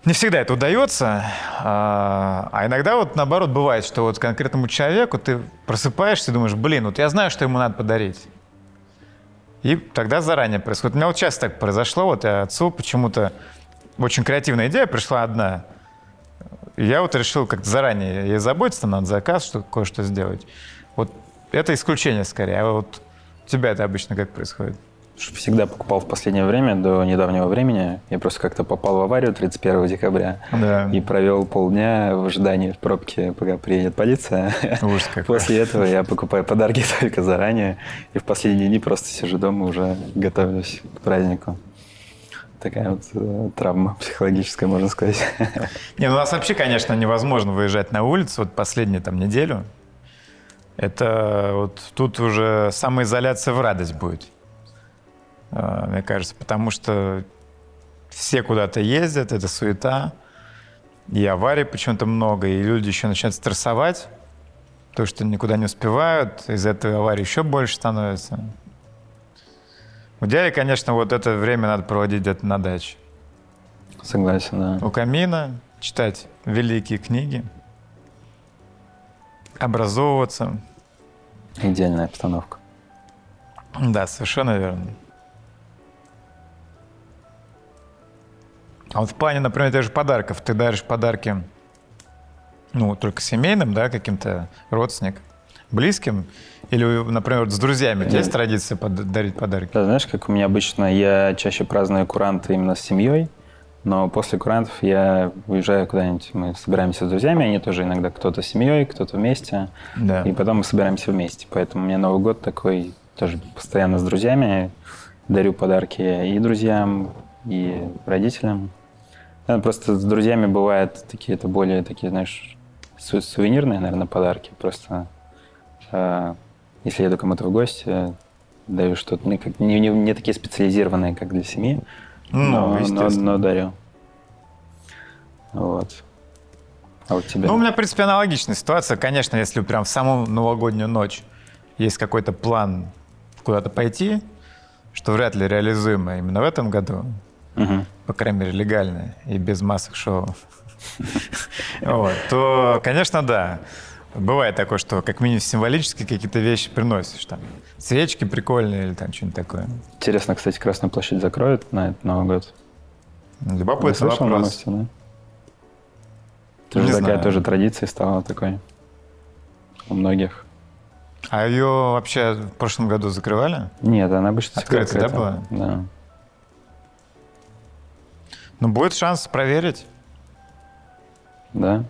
не 0.06 0.14
всегда 0.14 0.42
это 0.42 0.54
удается. 0.54 1.24
А 1.60 2.50
а 2.52 2.68
иногда 2.68 2.98
вот 2.98 3.16
наоборот 3.16 3.50
бывает, 3.50 3.84
что 3.84 4.04
вот 4.04 4.20
конкретному 4.20 4.68
человеку 4.68 5.18
ты 5.18 5.42
просыпаешься 5.66 6.30
и 6.30 6.34
думаешь, 6.36 6.54
блин, 6.54 6.86
вот 6.86 7.00
я 7.00 7.10
знаю, 7.10 7.32
что 7.32 7.46
ему 7.46 7.58
надо 7.58 7.74
подарить. 7.74 8.28
И 9.64 9.78
тогда 9.78 10.22
заранее 10.22 10.60
происходит. 10.60 10.96
У 10.96 10.98
меня 10.98 11.08
вот 11.08 11.16
часто 11.16 11.50
так 11.50 11.60
произошло, 11.60 12.06
вот 12.06 12.26
я 12.26 12.44
отцу 12.44 12.70
почему-то 12.70 13.32
очень 13.98 14.24
креативная 14.24 14.68
идея 14.68 14.86
пришла 14.86 15.24
одна. 15.24 15.66
Я 16.76 17.02
вот 17.02 17.16
решил 17.16 17.48
как-то 17.48 17.70
заранее 17.70 18.28
ей 18.28 18.40
заботиться, 18.40 18.88
надо 18.88 19.06
заказ, 19.06 19.46
что 19.46 19.62
кое-что 19.62 20.04
сделать. 20.04 20.46
Вот 20.96 21.12
это 21.52 21.74
исключение 21.74 22.26
скорее. 22.26 22.60
А 22.60 22.72
вот 22.72 23.02
у 23.46 23.48
тебя 23.48 23.72
это 23.72 23.84
обычно 23.84 24.16
как 24.16 24.32
происходит? 24.32 24.76
Всегда 25.16 25.68
покупал 25.68 26.00
в 26.00 26.08
последнее 26.08 26.44
время, 26.46 26.76
до 26.76 27.04
недавнего 27.04 27.48
времени. 27.48 28.00
Я 28.10 28.18
просто 28.20 28.40
как-то 28.40 28.64
попал 28.64 28.98
в 28.98 29.02
аварию 29.02 29.34
31 29.34 29.86
декабря 29.86 30.40
Да. 30.52 30.90
и 30.92 31.00
провел 31.02 31.46
полдня 31.46 32.16
в 32.16 32.26
ожидании 32.26 32.72
в 32.72 32.78
пробке, 32.80 33.32
пока 33.32 33.58
приедет 33.58 33.96
полиция. 33.96 34.54
Ужас 34.82 35.08
какой. 35.08 35.24
После 35.26 35.60
этого 35.60 35.84
я 35.84 36.04
покупаю 36.04 36.44
подарки 36.44 36.84
только 37.00 37.22
заранее. 37.22 37.78
И 38.14 38.20
в 38.20 38.24
последние 38.24 38.70
дни 38.70 38.80
просто 38.80 39.08
сижу 39.10 39.38
дома, 39.38 39.66
уже 39.68 39.96
готовлюсь 40.16 40.82
к 40.98 41.02
празднику. 41.02 41.58
Такая 42.60 42.92
вот 42.92 43.04
э, 43.14 43.50
травма 43.56 43.96
психологическая, 44.00 44.68
можно 44.68 44.88
сказать. 44.88 45.22
Не, 45.98 46.08
ну 46.08 46.16
у 46.16 46.18
нас 46.18 46.32
вообще, 46.32 46.56
конечно, 46.56 46.94
невозможно 46.94 47.52
выезжать 47.52 47.92
на 47.92 48.04
улицу 48.04 48.42
вот 48.44 48.54
последнюю 48.54 49.02
там 49.02 49.20
неделю. 49.20 49.64
Это 50.76 51.52
вот 51.54 51.80
тут 51.94 52.20
уже 52.20 52.70
самоизоляция 52.72 53.54
в 53.54 53.62
радость 53.62 53.94
будет, 53.94 54.24
мне 55.54 56.02
кажется, 56.02 56.36
потому 56.36 56.72
что 56.72 57.24
все 58.10 58.44
куда-то 58.44 58.80
ездят, 58.80 59.32
это 59.32 59.48
суета, 59.48 60.14
и 61.12 61.26
аварий 61.26 61.64
почему-то 61.64 62.06
много, 62.06 62.48
и 62.48 62.62
люди 62.62 62.88
еще 62.88 63.08
начинают 63.08 63.36
стрессовать, 63.36 64.08
то, 64.96 65.06
что 65.06 65.26
никуда 65.26 65.58
не 65.58 65.66
успевают, 65.66 66.44
из-за 66.48 66.70
этого 66.70 66.98
аварий 66.98 67.24
еще 67.24 67.44
больше 67.44 67.76
становится. 67.76 68.40
В 70.20 70.26
идеале, 70.28 70.52
конечно, 70.52 70.94
вот 70.94 71.12
это 71.12 71.36
время 71.36 71.68
надо 71.68 71.84
проводить 71.84 72.22
где-то 72.22 72.46
на 72.46 72.58
даче 72.58 72.96
Согласен, 74.02 74.80
да. 74.80 74.86
у 74.86 74.90
камина, 74.90 75.60
читать 75.80 76.28
великие 76.46 77.00
книги, 77.00 77.44
образовываться. 79.60 80.58
Идеальная 81.62 82.06
обстановка. 82.06 82.58
Да, 83.80 84.08
совершенно 84.08 84.58
верно. 84.58 84.88
А 88.94 89.00
вот 89.02 89.10
в 89.10 89.16
плане, 89.16 89.40
например, 89.40 89.72
тех 89.72 89.84
же 89.84 89.90
подарков, 89.90 90.42
ты 90.42 90.54
даришь 90.54 90.84
подарки, 90.84 91.38
ну, 92.74 92.96
только 92.96 93.22
семейным, 93.22 93.74
да, 93.74 93.90
каким-то 93.90 94.48
родственникам, 94.70 95.24
близким, 95.72 96.26
или, 96.70 96.86
например, 96.86 97.50
с 97.50 97.58
друзьями. 97.60 98.02
У 98.06 98.08
тебя 98.08 98.18
есть 98.20 98.28
Нет. 98.28 98.34
традиция 98.34 98.76
под- 98.78 99.12
дарить 99.12 99.36
подарки? 99.36 99.72
Да, 99.74 99.86
знаешь, 99.86 100.06
как 100.08 100.30
у 100.30 100.32
меня 100.32 100.46
обычно, 100.46 100.94
я 100.94 101.34
чаще 101.36 101.64
праздную 101.66 102.06
куранты 102.06 102.54
именно 102.54 102.76
с 102.76 102.82
семьей, 102.82 103.30
но 103.84 104.10
после 104.10 104.38
курантов 104.40 104.72
я 104.82 105.32
уезжаю 105.48 105.88
куда-нибудь, 105.88 106.30
мы 106.34 106.56
собираемся 106.56 107.06
с 107.08 107.10
друзьями, 107.10 107.46
они 107.46 107.60
тоже 107.60 107.84
иногда 107.84 108.12
кто-то 108.12 108.42
с 108.42 108.46
семьей, 108.48 108.86
кто-то 108.86 109.18
вместе, 109.18 109.70
Да. 109.98 110.22
и 110.22 110.32
потом 110.34 110.58
мы 110.58 110.64
собираемся 110.64 111.12
вместе. 111.12 111.48
Поэтому 111.50 111.84
у 111.84 111.88
меня 111.88 111.98
Новый 111.98 112.22
год 112.22 112.42
такой 112.42 112.94
тоже 113.18 113.40
постоянно 113.56 113.98
с 114.00 114.04
друзьями, 114.04 114.72
дарю 115.28 115.54
подарки 115.54 116.02
и 116.02 116.40
друзьям, 116.40 117.12
и 117.46 117.84
родителям. 118.06 118.70
Да, 119.48 119.60
просто 119.60 119.96
с 119.96 120.04
друзьями 120.04 120.46
бывают 120.46 121.06
такие, 121.12 121.36
это 121.36 121.48
более 121.48 121.84
такие, 121.84 122.10
знаешь, 122.10 122.56
су- 122.98 123.22
сувенирные, 123.22 123.80
наверное, 123.80 124.08
подарки. 124.08 124.52
Просто 124.58 125.08
э, 125.92 126.36
если 126.86 127.04
еду 127.04 127.18
кому-то 127.18 127.44
в 127.46 127.52
гости, 127.52 128.14
даю 128.68 128.96
что-то, 128.96 129.28
ну, 129.28 129.38
как- 129.38 129.60
не, 129.60 129.80
не- 129.80 129.90
не 129.90 130.14
такие 130.14 130.34
специализированные, 130.34 131.14
как 131.16 131.30
для 131.30 131.44
семьи, 131.44 131.82
Ну, 132.32 132.78
но, 132.78 132.80
но, 132.88 133.10
но 133.10 133.38
дарю. 133.38 133.74
Вот. 135.52 136.04
А 137.10 137.16
вот 137.16 137.28
тебе? 137.28 137.48
Ну, 137.48 137.56
у 137.56 137.58
меня, 137.58 137.72
в 137.74 137.76
принципе, 137.76 138.04
аналогичная 138.04 138.56
ситуация. 138.56 138.96
Конечно, 138.98 139.36
если 139.38 139.60
прям 139.62 139.84
в 139.84 139.88
саму 139.90 140.26
новогоднюю 140.26 140.88
ночь 140.88 141.22
есть 141.78 141.98
какой-то 141.98 142.32
план 142.32 142.88
куда-то 143.44 143.70
пойти, 143.70 144.22
что 144.94 145.12
вряд 145.12 145.36
ли 145.36 145.48
реализуемо 145.48 146.18
именно 146.18 146.40
в 146.40 146.44
этом 146.46 146.70
году, 146.70 147.04
Мгм. 147.56 147.86
по 148.08 148.14
крайней 148.14 148.40
мере, 148.40 148.52
легально 148.52 149.16
и 149.26 149.38
без 149.38 149.62
массовых 149.62 149.96
шоу, 149.96 150.36
то, 152.30 152.82
конечно, 152.84 153.26
да. 153.26 153.60
Бывает 154.16 154.56
такое, 154.56 154.78
что 154.78 155.02
как 155.02 155.22
минимум 155.22 155.40
символически 155.42 156.04
какие-то 156.04 156.38
вещи 156.38 156.70
приносишь. 156.70 157.26
Там, 157.26 157.40
свечки 157.80 158.26
прикольные 158.26 158.88
или 158.88 158.94
там 158.94 159.12
что-нибудь 159.12 159.36
такое. 159.36 159.68
Интересно, 159.96 160.36
кстати, 160.36 160.60
Красную 160.60 160.92
площадь 160.92 161.20
закроют 161.20 161.72
на 161.74 161.90
этот 161.90 162.04
Новый 162.04 162.28
год. 162.28 162.54
Любопытный 163.44 164.08
вопрос. 164.08 164.30
новости, 164.30 164.64
да? 164.68 164.86
Это 166.70 166.82
же 166.82 166.88
такая 166.88 167.02
знаю. 167.04 167.22
тоже 167.24 167.42
традиция 167.42 167.88
стала 167.88 168.22
такой 168.22 168.60
у 169.90 169.96
многих. 169.96 170.46
А 171.30 171.48
ее 171.48 171.66
вообще 171.66 172.34
в 172.34 172.52
прошлом 172.52 172.88
году 172.88 173.10
закрывали? 173.10 173.70
Нет, 173.82 174.12
она 174.12 174.30
обычно 174.30 174.62
всегда 174.62 174.82
Открытая, 174.82 175.10
да, 175.10 175.38
открыта. 175.40 175.48
Да. 175.50 175.86
Ну, 178.64 178.70
будет 178.70 178.94
шанс 178.94 179.28
проверить. 179.28 179.86
Да. 181.52 181.84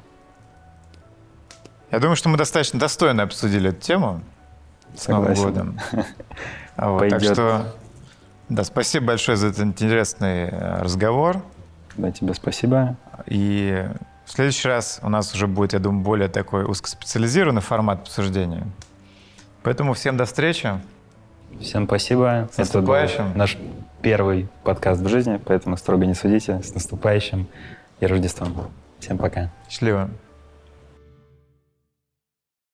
Я 1.91 1.99
думаю, 1.99 2.15
что 2.15 2.29
мы 2.29 2.37
достаточно 2.37 2.79
достойно 2.79 3.21
обсудили 3.21 3.69
эту 3.69 3.79
тему 3.79 4.21
с 4.95 5.07
Новым 5.07 5.35
Согласен. 5.35 5.53
годом. 5.53 5.79
А 6.75 6.89
вот, 6.93 7.09
так 7.09 7.21
что, 7.21 7.75
да, 8.49 8.63
спасибо 8.63 9.05
большое 9.05 9.37
за 9.37 9.49
этот 9.49 9.59
интересный 9.59 10.49
э, 10.49 10.81
разговор. 10.81 11.43
Да, 11.95 12.11
тебе 12.11 12.33
спасибо. 12.33 12.97
И 13.27 13.87
в 14.25 14.31
следующий 14.31 14.67
раз 14.67 14.99
у 15.03 15.09
нас 15.09 15.31
уже 15.35 15.45
будет, 15.45 15.73
я 15.73 15.79
думаю, 15.79 16.03
более 16.03 16.27
такой 16.27 16.65
узкоспециализированный 16.65 17.61
формат 17.61 17.99
обсуждения. 17.99 18.65
Поэтому 19.61 19.93
всем 19.93 20.17
до 20.17 20.25
встречи. 20.25 20.81
Всем 21.61 21.85
спасибо. 21.85 22.49
С 22.51 22.57
наступающим. 22.57 23.37
Наш 23.37 23.59
первый 24.03 24.49
подкаст 24.63 25.01
в 25.01 25.07
жизни, 25.07 25.39
поэтому 25.43 25.77
строго 25.77 26.05
не 26.05 26.13
судите. 26.13 26.61
С 26.61 26.73
наступающим 26.75 27.47
и 28.01 28.05
Рождеством. 28.05 28.69
Всем 28.99 29.17
пока. 29.17 29.49
Счастливо. 29.69 30.09